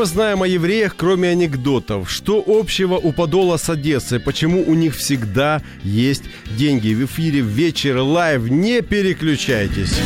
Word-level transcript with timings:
Мы 0.00 0.06
знаем 0.06 0.42
о 0.42 0.48
евреях, 0.48 0.96
кроме 0.96 1.28
анекдотов? 1.28 2.10
Что 2.10 2.42
общего 2.46 2.94
у 2.94 3.12
Подола 3.12 3.58
с 3.58 3.68
Одессой? 3.68 4.18
Почему 4.18 4.64
у 4.66 4.72
них 4.72 4.96
всегда 4.96 5.60
есть 5.82 6.22
деньги? 6.56 6.94
В 6.94 7.04
эфире 7.04 7.40
«Вечер 7.40 7.98
live». 7.98 8.48
Не 8.48 8.80
переключайтесь. 8.80 10.00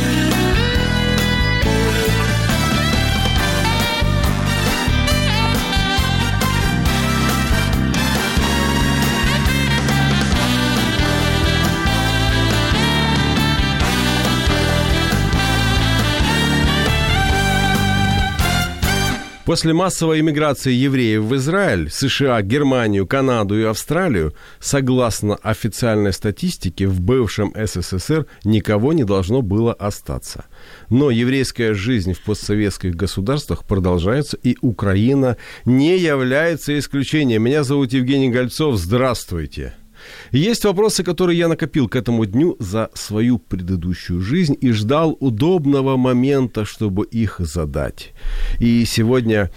После 19.45 19.73
массовой 19.73 20.21
иммиграции 20.21 20.73
евреев 20.73 21.21
в 21.21 21.35
Израиль, 21.35 21.91
США, 21.91 22.41
Германию, 22.41 23.05
Канаду 23.05 23.55
и 23.59 23.63
Австралию, 23.63 24.33
согласно 24.59 25.35
официальной 25.35 26.13
статистике, 26.13 26.87
в 26.87 26.99
бывшем 26.99 27.53
СССР 27.55 28.25
никого 28.43 28.91
не 28.91 29.03
должно 29.03 29.43
было 29.43 29.71
остаться. 29.71 30.45
Но 30.89 31.11
еврейская 31.11 31.75
жизнь 31.75 32.13
в 32.13 32.23
постсоветских 32.23 32.95
государствах 32.95 33.65
продолжается, 33.65 34.35
и 34.41 34.57
Украина 34.61 35.37
не 35.63 35.95
является 35.95 36.77
исключением. 36.79 37.43
Меня 37.43 37.63
зовут 37.63 37.93
Евгений 37.93 38.31
Гольцов. 38.31 38.77
Здравствуйте. 38.77 39.75
Есть 40.31 40.65
вопросы, 40.65 41.03
которые 41.03 41.37
я 41.37 41.47
накопил 41.47 41.87
к 41.87 41.95
этому 41.95 42.25
дню 42.25 42.55
за 42.59 42.89
свою 42.93 43.37
предыдущую 43.37 44.21
жизнь 44.21 44.57
и 44.59 44.71
ждал 44.71 45.17
удобного 45.19 45.97
момента, 45.97 46.65
чтобы 46.65 47.05
их 47.05 47.37
задать. 47.39 48.13
И 48.59 48.85
сегодня 48.85 49.51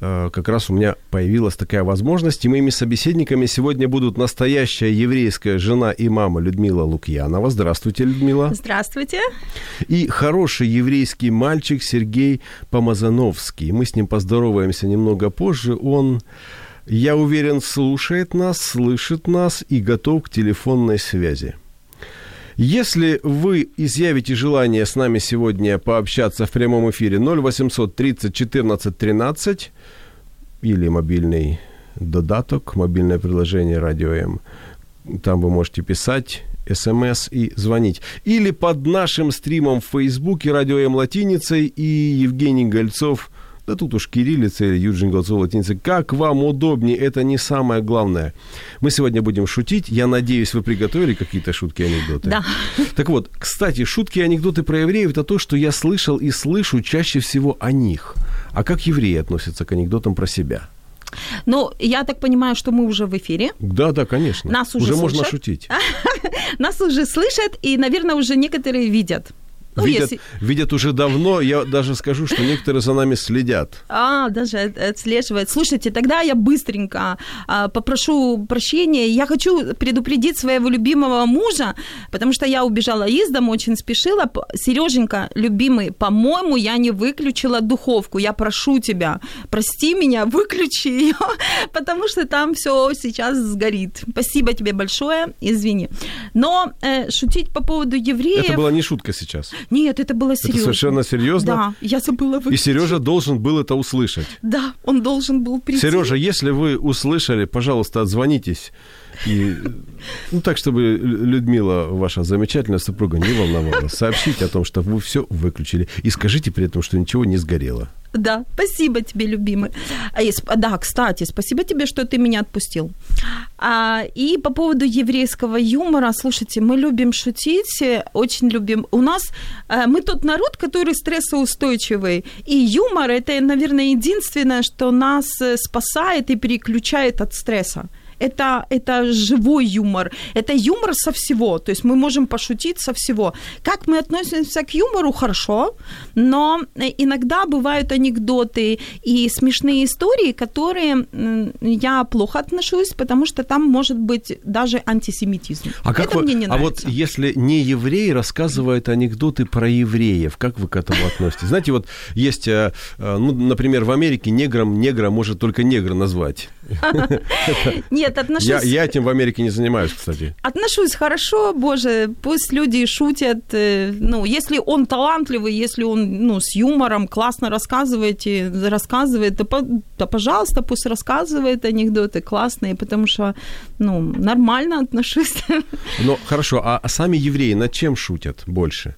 э, 0.00 0.30
как 0.32 0.48
раз 0.48 0.70
у 0.70 0.74
меня 0.74 0.96
появилась 1.10 1.56
такая 1.56 1.84
возможность, 1.84 2.44
и 2.44 2.48
моими 2.48 2.70
собеседниками 2.70 3.46
сегодня 3.46 3.88
будут 3.88 4.18
настоящая 4.18 4.92
еврейская 4.92 5.58
жена 5.58 5.92
и 5.92 6.08
мама 6.08 6.40
Людмила 6.40 6.82
Лукьянова. 6.82 7.50
Здравствуйте, 7.50 8.04
Людмила. 8.04 8.52
Здравствуйте. 8.54 9.20
И 9.88 10.06
хороший 10.08 10.68
еврейский 10.68 11.30
мальчик 11.30 11.82
Сергей 11.82 12.40
Помазановский. 12.70 13.72
Мы 13.72 13.84
с 13.84 13.94
ним 13.96 14.06
поздороваемся 14.06 14.86
немного 14.86 15.30
позже. 15.30 15.76
Он 15.76 16.20
я 16.86 17.16
уверен, 17.16 17.60
слушает 17.60 18.34
нас, 18.34 18.58
слышит 18.58 19.26
нас 19.26 19.64
и 19.68 19.80
готов 19.80 20.24
к 20.24 20.30
телефонной 20.30 20.98
связи. 20.98 21.54
Если 22.56 23.18
вы 23.22 23.68
изъявите 23.76 24.34
желание 24.34 24.86
с 24.86 24.94
нами 24.94 25.18
сегодня 25.18 25.78
пообщаться 25.78 26.46
в 26.46 26.50
прямом 26.50 26.88
эфире 26.90 27.18
0800 27.18 27.96
30 27.96 28.34
14 28.34 28.96
13 28.96 29.72
или 30.62 30.88
мобильный 30.88 31.58
додаток, 31.96 32.76
мобильное 32.76 33.18
приложение 33.18 33.78
Радио 33.78 34.12
М, 34.12 34.40
там 35.22 35.40
вы 35.40 35.50
можете 35.50 35.82
писать 35.82 36.44
смс 36.70 37.28
и 37.30 37.52
звонить. 37.56 38.00
Или 38.24 38.52
под 38.52 38.86
нашим 38.86 39.32
стримом 39.32 39.80
в 39.80 39.86
Фейсбуке 39.86 40.52
Радио 40.52 40.78
М 40.78 40.94
латиницей 40.94 41.66
и 41.66 41.82
Евгений 41.82 42.66
Гольцов– 42.66 43.30
да 43.66 43.76
тут 43.76 43.94
уж 43.94 44.08
кириллица 44.08 44.64
или 44.64 44.78
Юджин 44.78 45.10
Голцов 45.10 45.40
латиница. 45.40 45.74
Как 45.74 46.12
вам 46.12 46.44
удобнее, 46.44 46.96
это 46.96 47.24
не 47.24 47.38
самое 47.38 47.82
главное. 47.82 48.34
Мы 48.80 48.90
сегодня 48.90 49.22
будем 49.22 49.46
шутить. 49.46 49.88
Я 49.88 50.06
надеюсь, 50.06 50.54
вы 50.54 50.62
приготовили 50.62 51.14
какие-то 51.14 51.52
шутки 51.52 51.82
и 51.82 51.86
анекдоты. 51.86 52.30
Да. 52.30 52.44
Так 52.94 53.08
вот, 53.08 53.30
кстати, 53.38 53.84
шутки 53.84 54.18
и 54.18 54.22
анекдоты 54.22 54.62
про 54.62 54.80
евреев– 54.80 55.10
это 55.12 55.24
то, 55.24 55.38
что 55.38 55.56
я 55.56 55.72
слышал 55.72 56.18
и 56.18 56.30
слышу 56.30 56.82
чаще 56.82 57.20
всего 57.20 57.56
о 57.60 57.72
них. 57.72 58.14
А 58.52 58.64
как 58.64 58.86
евреи 58.86 59.16
относятся 59.16 59.64
к 59.64 59.72
анекдотам 59.72 60.14
про 60.14 60.26
себя? 60.26 60.68
Ну, 61.46 61.70
я 61.78 62.04
так 62.04 62.20
понимаю, 62.20 62.56
что 62.56 62.72
мы 62.72 62.84
уже 62.84 63.06
в 63.06 63.16
эфире. 63.16 63.52
Да, 63.60 63.92
да, 63.92 64.04
конечно. 64.04 64.50
Нас 64.50 64.74
уже, 64.74 64.92
уже 64.92 64.94
слышат. 64.94 65.16
можно 65.16 65.30
шутить. 65.30 65.68
Нас 66.58 66.80
уже 66.80 67.06
слышат, 67.06 67.58
и, 67.62 67.78
наверное, 67.78 68.14
уже 68.14 68.36
некоторые 68.36 68.88
видят. 68.88 69.32
Ну, 69.76 69.84
видят, 69.84 70.12
если- 70.12 70.20
видят 70.40 70.72
уже 70.72 70.92
давно, 70.92 71.40
я 71.40 71.64
даже 71.64 71.94
скажу, 71.94 72.26
что 72.26 72.42
некоторые 72.42 72.80
за 72.82 72.92
нами 72.94 73.14
следят. 73.16 73.82
А, 73.88 74.28
даже 74.28 74.58
от- 74.58 74.78
отслеживает. 74.78 75.50
Слушайте, 75.50 75.90
тогда 75.90 76.20
я 76.20 76.34
быстренько 76.34 77.18
а, 77.48 77.68
попрошу 77.68 78.46
прощения. 78.48 79.08
Я 79.08 79.26
хочу 79.26 79.74
предупредить 79.74 80.38
своего 80.38 80.68
любимого 80.68 81.26
мужа, 81.26 81.74
потому 82.10 82.32
что 82.32 82.46
я 82.46 82.64
убежала 82.64 83.04
из 83.08 83.30
дома, 83.30 83.50
очень 83.52 83.76
спешила. 83.76 84.30
Сереженька, 84.54 85.28
любимый, 85.34 85.92
по-моему, 85.92 86.56
я 86.56 86.76
не 86.76 86.90
выключила 86.90 87.60
духовку. 87.60 88.18
Я 88.18 88.32
прошу 88.32 88.78
тебя, 88.78 89.20
прости 89.50 89.94
меня, 89.94 90.24
выключи 90.34 90.88
ее, 90.88 91.14
потому 91.72 92.08
что 92.08 92.26
там 92.26 92.54
все 92.54 92.92
сейчас 92.94 93.36
сгорит. 93.38 94.02
Спасибо 94.10 94.52
тебе 94.52 94.72
большое, 94.72 95.32
извини. 95.40 95.88
Но 96.34 96.72
э, 96.82 97.10
шутить 97.10 97.50
по 97.52 97.62
поводу 97.62 97.96
евреев... 97.96 98.44
Это 98.44 98.54
была 98.56 98.70
не 98.72 98.82
шутка 98.82 99.12
сейчас. 99.12 99.52
Нет, 99.70 100.00
это 100.00 100.14
было 100.14 100.36
серьезно. 100.36 100.62
совершенно 100.62 101.02
серьезно? 101.02 101.46
Да, 101.46 101.74
я 101.80 102.00
забыла 102.00 102.38
выключить. 102.40 102.60
И 102.60 102.70
Сережа 102.70 102.98
должен 102.98 103.38
был 103.38 103.58
это 103.60 103.74
услышать. 103.74 104.26
Да, 104.42 104.74
он 104.84 105.02
должен 105.02 105.42
был 105.42 105.60
прийти. 105.60 105.80
Сережа, 105.80 106.14
если 106.14 106.50
вы 106.50 106.78
услышали, 106.78 107.44
пожалуйста, 107.44 108.00
отзвонитесь. 108.00 108.72
И, 109.26 109.56
ну, 110.32 110.40
так, 110.40 110.56
чтобы 110.56 110.80
Лю- 110.80 111.24
Людмила, 111.24 111.86
ваша 111.86 112.22
замечательная 112.24 112.78
супруга, 112.78 113.18
не 113.18 113.32
волновалась. 113.32 113.92
Сообщите 113.92 114.44
о 114.44 114.48
том, 114.48 114.64
что 114.64 114.82
вы 114.82 115.00
все 115.00 115.26
выключили. 115.30 115.88
И 116.02 116.10
скажите 116.10 116.50
при 116.50 116.66
этом, 116.66 116.82
что 116.82 116.98
ничего 116.98 117.24
не 117.24 117.36
сгорело. 117.36 117.88
Да, 118.14 118.44
спасибо 118.54 119.00
тебе, 119.00 119.26
любимый. 119.26 119.70
А, 120.12 120.56
да, 120.56 120.78
кстати, 120.78 121.24
спасибо 121.24 121.64
тебе, 121.64 121.86
что 121.86 122.04
ты 122.06 122.18
меня 122.18 122.40
отпустил. 122.40 122.90
А, 123.58 124.04
и 124.14 124.38
по 124.38 124.50
поводу 124.50 124.84
еврейского 124.84 125.56
юмора, 125.56 126.12
слушайте, 126.12 126.60
мы 126.60 126.76
любим 126.76 127.12
шутить, 127.12 127.82
очень 128.12 128.50
любим. 128.50 128.86
У 128.92 129.00
нас 129.00 129.22
э, 129.68 129.86
мы 129.86 130.00
тот 130.00 130.24
народ, 130.24 130.56
который 130.56 130.94
стрессоустойчивый, 130.94 132.24
и 132.46 132.56
юмор 132.56 133.10
это, 133.10 133.40
наверное, 133.40 133.96
единственное, 133.96 134.62
что 134.62 134.92
нас 134.92 135.26
э, 135.40 135.56
спасает 135.56 136.30
и 136.30 136.36
переключает 136.36 137.20
от 137.20 137.34
стресса. 137.34 137.88
Это, 138.24 138.64
это 138.70 139.12
живой 139.12 139.66
юмор, 139.66 140.10
это 140.34 140.52
юмор 140.54 140.94
со 140.94 141.10
всего, 141.12 141.58
то 141.58 141.70
есть 141.72 141.84
мы 141.84 141.94
можем 141.96 142.26
пошутить 142.26 142.80
со 142.80 142.92
всего. 142.92 143.32
Как 143.62 143.86
мы 143.86 143.98
относимся 143.98 144.62
к 144.62 144.74
юмору, 144.74 145.12
хорошо, 145.12 145.76
но 146.14 146.60
э, 146.74 146.90
иногда 146.98 147.44
бывают 147.46 147.92
анекдоты 147.92 148.78
и 149.02 149.28
смешные 149.28 149.84
истории, 149.84 150.32
которые 150.32 151.06
я 151.60 152.04
плохо 152.04 152.38
отношусь, 152.38 152.90
потому 152.96 153.26
что 153.26 153.42
там 153.42 153.62
может 153.62 153.98
быть 153.98 154.38
даже 154.44 154.82
антисемитизм. 154.86 155.70
А, 155.82 155.92
как 155.92 156.06
это 156.06 156.18
вы- 156.18 156.22
мне 156.24 156.34
не 156.34 156.46
а 156.46 156.56
вот 156.56 156.82
нравится. 156.82 156.88
если 156.88 157.32
не 157.36 157.60
еврей 157.60 158.12
рассказывает 158.12 158.88
анекдоты 158.88 159.44
про 159.44 159.68
евреев, 159.68 160.36
как 160.38 160.58
вы 160.58 160.68
к 160.68 160.76
этому 160.76 161.06
относитесь? 161.06 161.48
Знаете, 161.48 161.72
вот 161.72 161.86
есть, 162.14 162.48
э, 162.48 162.72
э, 162.98 163.16
ну, 163.18 163.32
например, 163.32 163.84
в 163.84 163.90
Америке 163.90 164.30
негром 164.30 164.80
негра 164.80 165.10
может 165.10 165.38
только 165.38 165.62
негр 165.62 165.94
назвать. 165.94 166.48
Нет, 167.90 168.13
отношусь... 168.18 168.48
Я, 168.48 168.60
я 168.62 168.84
этим 168.84 169.04
в 169.04 169.08
Америке 169.08 169.42
не 169.42 169.50
занимаюсь, 169.50 169.92
кстати. 169.92 170.34
Отношусь 170.42 170.94
хорошо, 170.94 171.52
боже, 171.54 172.10
пусть 172.22 172.52
люди 172.52 172.86
шутят. 172.86 173.38
э, 173.52 173.92
Ну, 174.00 174.24
если 174.24 174.60
он 174.66 174.86
талантливый, 174.86 175.52
если 175.54 175.84
он, 175.84 176.26
ну, 176.26 176.40
с 176.40 176.56
юмором 176.56 177.08
классно 177.08 177.50
рассказывает, 177.50 178.26
и 178.26 178.50
рассказывает, 178.68 179.36
то, 179.36 179.44
то, 179.96 180.06
пожалуйста, 180.06 180.62
пусть 180.62 180.86
рассказывает 180.86 181.64
анекдоты 181.64 182.20
классные, 182.20 182.74
потому 182.74 183.06
что, 183.06 183.34
ну, 183.78 184.00
нормально 184.00 184.80
отношусь. 184.80 185.34
Но 186.04 186.18
хорошо, 186.26 186.60
а 186.64 186.88
сами 186.88 187.16
евреи 187.16 187.54
над 187.54 187.72
чем 187.72 187.96
шутят 187.96 188.42
больше? 188.46 188.94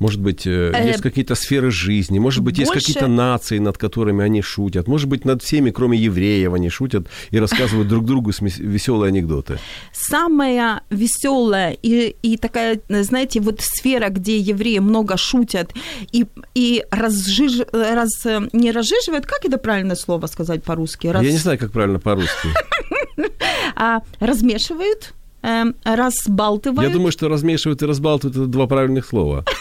Может 0.00 0.20
быть, 0.20 0.46
э, 0.46 0.70
Э, 0.80 0.86
есть 0.86 1.02
какие-то 1.02 1.34
сферы 1.34 1.70
жизни, 1.70 2.18
может 2.18 2.42
быть, 2.42 2.58
есть 2.58 2.72
какие-то 2.72 3.06
нации, 3.06 3.58
над 3.58 3.78
которыми 3.78 4.24
они 4.24 4.42
шутят, 4.42 4.88
может 4.88 5.08
быть, 5.08 5.24
над 5.24 5.42
всеми, 5.42 5.70
кроме 5.70 5.98
евреев, 5.98 6.52
они 6.52 6.68
шутят 6.70 7.06
и 7.30 7.38
рассказывают 7.38 7.88
друг 7.88 8.04
другу 8.04 8.32
веселые 8.40 9.08
анекдоты. 9.08 9.58
самая 9.92 10.82
веселая 10.90 11.76
и, 11.82 12.16
и 12.22 12.36
такая, 12.36 12.80
знаете, 12.88 13.40
вот 13.40 13.60
сфера, 13.60 14.08
где 14.08 14.38
евреи 14.38 14.78
много 14.78 15.16
шутят 15.16 15.72
и, 16.12 16.26
и 16.54 16.84
разжиж, 16.90 17.60
раз, 17.72 18.26
не 18.52 18.72
разжиживают, 18.72 19.26
как 19.26 19.44
это 19.44 19.58
правильное 19.58 19.96
слово 19.96 20.26
сказать 20.26 20.62
по-русски? 20.62 21.08
Раз, 21.08 21.22
Я 21.22 21.32
не 21.32 21.38
знаю, 21.38 21.58
как 21.58 21.72
правильно 21.72 21.98
по-русски. 21.98 22.48
а, 23.76 24.00
размешивают, 24.20 25.14
разбалтывают. 25.42 26.88
Я 26.88 26.92
думаю, 26.92 27.12
что 27.12 27.28
размешивают 27.28 27.82
и 27.82 27.86
разбалтывают 27.86 28.36
это 28.36 28.46
два 28.46 28.66
правильных 28.66 29.06
слова. 29.06 29.44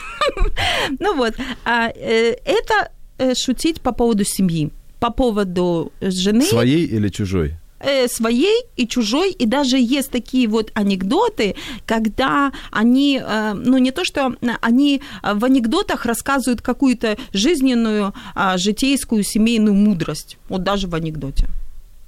Ну 0.99 1.15
вот, 1.15 1.33
а, 1.65 1.89
э, 1.89 2.35
это 2.45 2.91
э, 3.17 3.33
шутить 3.35 3.81
по 3.81 3.91
поводу 3.91 4.23
семьи, 4.23 4.71
по 4.99 5.11
поводу 5.11 5.91
жены. 6.01 6.43
Своей 6.43 6.85
или 6.85 7.09
чужой? 7.09 7.57
э, 7.79 8.07
своей 8.07 8.63
и 8.75 8.87
чужой, 8.87 9.31
и 9.31 9.45
даже 9.45 9.77
есть 9.77 10.11
такие 10.11 10.47
вот 10.47 10.71
анекдоты, 10.73 11.55
когда 11.85 12.51
они, 12.71 13.21
э, 13.23 13.53
ну 13.53 13.77
не 13.77 13.91
то, 13.91 14.03
что 14.03 14.35
они 14.61 15.01
в 15.23 15.45
анекдотах 15.45 16.05
рассказывают 16.05 16.61
какую-то 16.61 17.17
жизненную, 17.33 18.13
а, 18.35 18.57
житейскую, 18.57 19.23
семейную 19.23 19.75
мудрость, 19.75 20.37
вот 20.49 20.63
даже 20.63 20.87
в 20.87 20.95
анекдоте. 20.95 21.47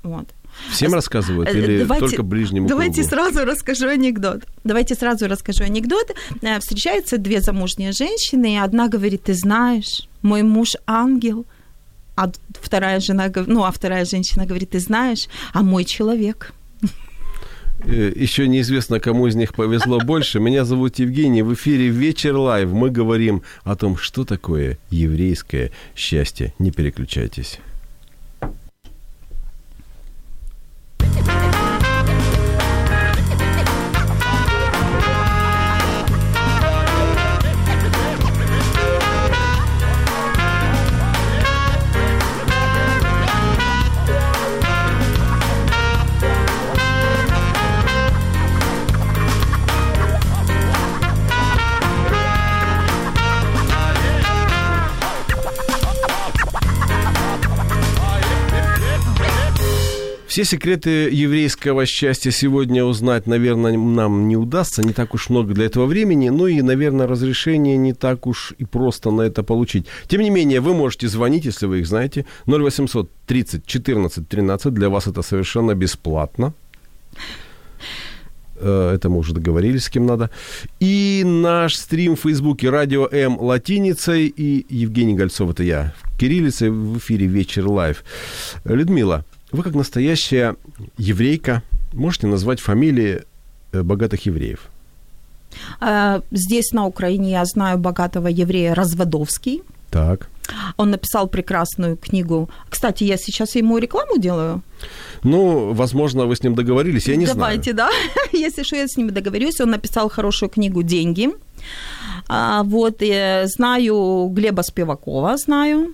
Вот. 0.03 0.27
Всем 0.69 0.93
рассказывают 0.93 1.49
Э, 1.49 1.57
или 1.57 1.79
давайте- 1.79 2.07
только 2.07 2.23
ближнему 2.23 2.67
Давайте 2.67 3.01
кругу? 3.01 3.09
сразу 3.09 3.45
расскажу 3.45 3.87
анекдот. 3.87 4.43
Давайте 4.63 4.95
сразу 4.95 5.27
расскажу 5.27 5.63
анекдот. 5.63 6.11
Э, 6.41 6.59
Встречаются 6.59 7.17
две 7.17 7.41
замужние 7.41 7.91
женщины, 7.91 8.53
и 8.53 8.57
одна 8.57 8.87
говорит, 8.87 9.23
ты 9.23 9.33
знаешь, 9.33 10.07
мой 10.21 10.43
муж 10.43 10.75
ангел, 10.85 11.45
а 12.15 12.31
вторая 12.61 12.99
жена, 12.99 13.31
ну, 13.47 13.63
а 13.63 13.71
вторая 13.71 14.05
женщина 14.05 14.45
говорит, 14.45 14.69
ты 14.71 14.79
знаешь, 14.79 15.27
а 15.53 15.61
мой 15.63 15.85
человек. 15.85 16.53
Э, 17.83 18.11
Еще 18.15 18.47
неизвестно, 18.47 18.99
кому 18.99 19.25
из 19.27 19.35
них 19.35 19.53
повезло 19.55 19.99
больше. 19.99 20.39
Меня 20.39 20.65
зовут 20.65 20.99
Евгений. 20.99 21.41
В 21.41 21.53
эфире 21.55 21.87
«Вечер 21.89 22.35
live». 22.37 22.69
Мы 22.69 22.91
говорим 22.91 23.41
о 23.63 23.75
том, 23.75 23.97
что 23.97 24.23
такое 24.23 24.77
еврейское 24.91 25.71
счастье. 25.95 26.53
Не 26.59 26.69
переключайтесь. 26.71 27.57
Все 60.31 60.45
секреты 60.45 61.09
еврейского 61.11 61.85
счастья 61.85 62.31
сегодня 62.31 62.85
узнать, 62.85 63.27
наверное, 63.27 63.77
нам 63.77 64.29
не 64.29 64.37
удастся. 64.37 64.81
Не 64.81 64.93
так 64.93 65.13
уж 65.13 65.29
много 65.29 65.53
для 65.53 65.65
этого 65.65 65.87
времени. 65.87 66.29
Ну 66.29 66.47
и, 66.47 66.61
наверное, 66.61 67.05
разрешение 67.05 67.75
не 67.75 67.91
так 67.91 68.25
уж 68.25 68.53
и 68.57 68.63
просто 68.63 69.11
на 69.11 69.23
это 69.23 69.43
получить. 69.43 69.87
Тем 70.07 70.21
не 70.21 70.29
менее, 70.29 70.61
вы 70.61 70.73
можете 70.73 71.09
звонить, 71.09 71.43
если 71.43 71.65
вы 71.65 71.79
их 71.79 71.85
знаете. 71.85 72.25
0800 72.47 73.11
30 73.27 73.65
14 73.65 74.29
13. 74.29 74.73
Для 74.73 74.87
вас 74.87 75.07
это 75.07 75.21
совершенно 75.21 75.75
бесплатно. 75.75 76.53
Э, 78.55 78.93
Это 78.95 79.09
мы 79.09 79.17
уже 79.17 79.33
договорились, 79.33 79.83
с 79.83 79.89
кем 79.89 80.05
надо. 80.05 80.29
И 80.79 81.23
наш 81.25 81.75
стрим 81.75 82.15
в 82.15 82.21
Фейсбуке 82.21 82.69
«Радио 82.69 83.05
М» 83.11 83.37
латиницей 83.37 84.27
и 84.27 84.65
Евгений 84.69 85.13
Гольцов, 85.13 85.49
это 85.49 85.63
я, 85.63 85.93
кириллицей 86.17 86.69
в 86.69 86.99
эфире 86.99 87.25
«Вечер 87.25 87.67
live». 87.67 88.05
Людмила, 88.63 89.25
вы 89.51 89.63
как 89.63 89.75
настоящая 89.75 90.55
еврейка 90.97 91.61
можете 91.93 92.27
назвать 92.27 92.59
фамилии 92.59 93.23
э, 93.71 93.81
богатых 93.83 94.25
евреев? 94.25 94.69
Э, 95.81 96.21
Здесь, 96.31 96.71
на 96.71 96.85
Украине, 96.85 97.31
я 97.31 97.45
знаю 97.45 97.77
богатого 97.77 98.27
еврея 98.27 98.73
Разводовский. 98.73 99.61
Так. 99.89 100.29
Он 100.77 100.89
написал 100.91 101.27
прекрасную 101.27 101.97
книгу. 101.97 102.49
Кстати, 102.69 103.03
я 103.03 103.17
сейчас 103.17 103.55
ему 103.55 103.77
рекламу 103.77 104.17
делаю. 104.17 104.61
Ну, 105.23 105.73
возможно, 105.73 106.25
вы 106.25 106.35
с 106.35 106.43
ним 106.43 106.55
договорились, 106.55 107.07
я 107.07 107.15
не 107.15 107.25
Давайте, 107.25 107.73
знаю. 107.73 107.91
да. 107.91 108.17
Если 108.37 108.63
что, 108.63 108.75
я 108.75 108.87
с 108.87 108.97
ним 108.97 109.09
договорюсь. 109.13 109.59
Он 109.61 109.69
написал 109.69 110.09
хорошую 110.09 110.49
книгу 110.49 110.83
«Деньги». 110.83 111.29
А, 112.27 112.63
вот, 112.63 113.01
э, 113.01 113.45
знаю 113.47 114.29
Глеба 114.33 114.61
Спивакова, 114.61 115.37
знаю. 115.37 115.93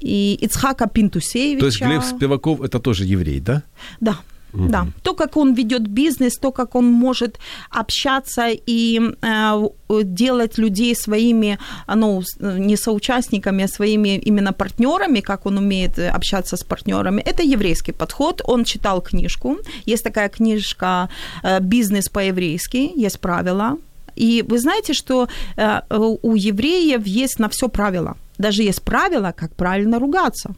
И 0.00 0.38
Ицхака 0.40 0.86
Пинтусевича. 0.88 1.60
То 1.60 1.66
есть 1.66 1.80
Глеб 1.80 2.02
Спиваков 2.02 2.60
это 2.60 2.78
тоже 2.78 3.04
еврей, 3.04 3.40
да? 3.40 3.62
Да. 4.00 4.18
Да, 4.52 4.86
то, 5.02 5.14
как 5.14 5.36
он 5.36 5.54
ведет 5.54 5.86
бизнес, 5.88 6.38
то, 6.38 6.52
как 6.52 6.74
он 6.74 6.86
может 6.86 7.38
общаться 7.70 8.48
и 8.48 9.00
э, 9.22 9.68
делать 10.04 10.58
людей 10.58 10.94
своими, 10.94 11.58
ну, 11.94 12.22
не 12.40 12.76
соучастниками, 12.76 13.64
а 13.64 13.68
своими 13.68 14.16
именно 14.26 14.52
партнерами, 14.52 15.20
как 15.20 15.46
он 15.46 15.58
умеет 15.58 15.98
общаться 15.98 16.56
с 16.56 16.64
партнерами, 16.64 17.20
это 17.20 17.42
еврейский 17.42 17.92
подход. 17.92 18.40
Он 18.44 18.64
читал 18.64 19.02
книжку. 19.02 19.58
Есть 19.86 20.04
такая 20.04 20.28
книжка 20.28 21.08
э, 21.42 21.60
«Бизнес 21.60 22.08
по-еврейски», 22.08 22.92
есть 22.96 23.20
правила. 23.20 23.76
И 24.16 24.44
вы 24.48 24.58
знаете, 24.58 24.94
что 24.94 25.28
э, 25.56 25.80
у 26.22 26.34
евреев 26.34 27.06
есть 27.06 27.38
на 27.38 27.48
все 27.48 27.68
правила. 27.68 28.16
Даже 28.38 28.62
есть 28.62 28.82
правила, 28.82 29.34
как 29.36 29.54
правильно 29.54 29.98
ругаться. 29.98 30.54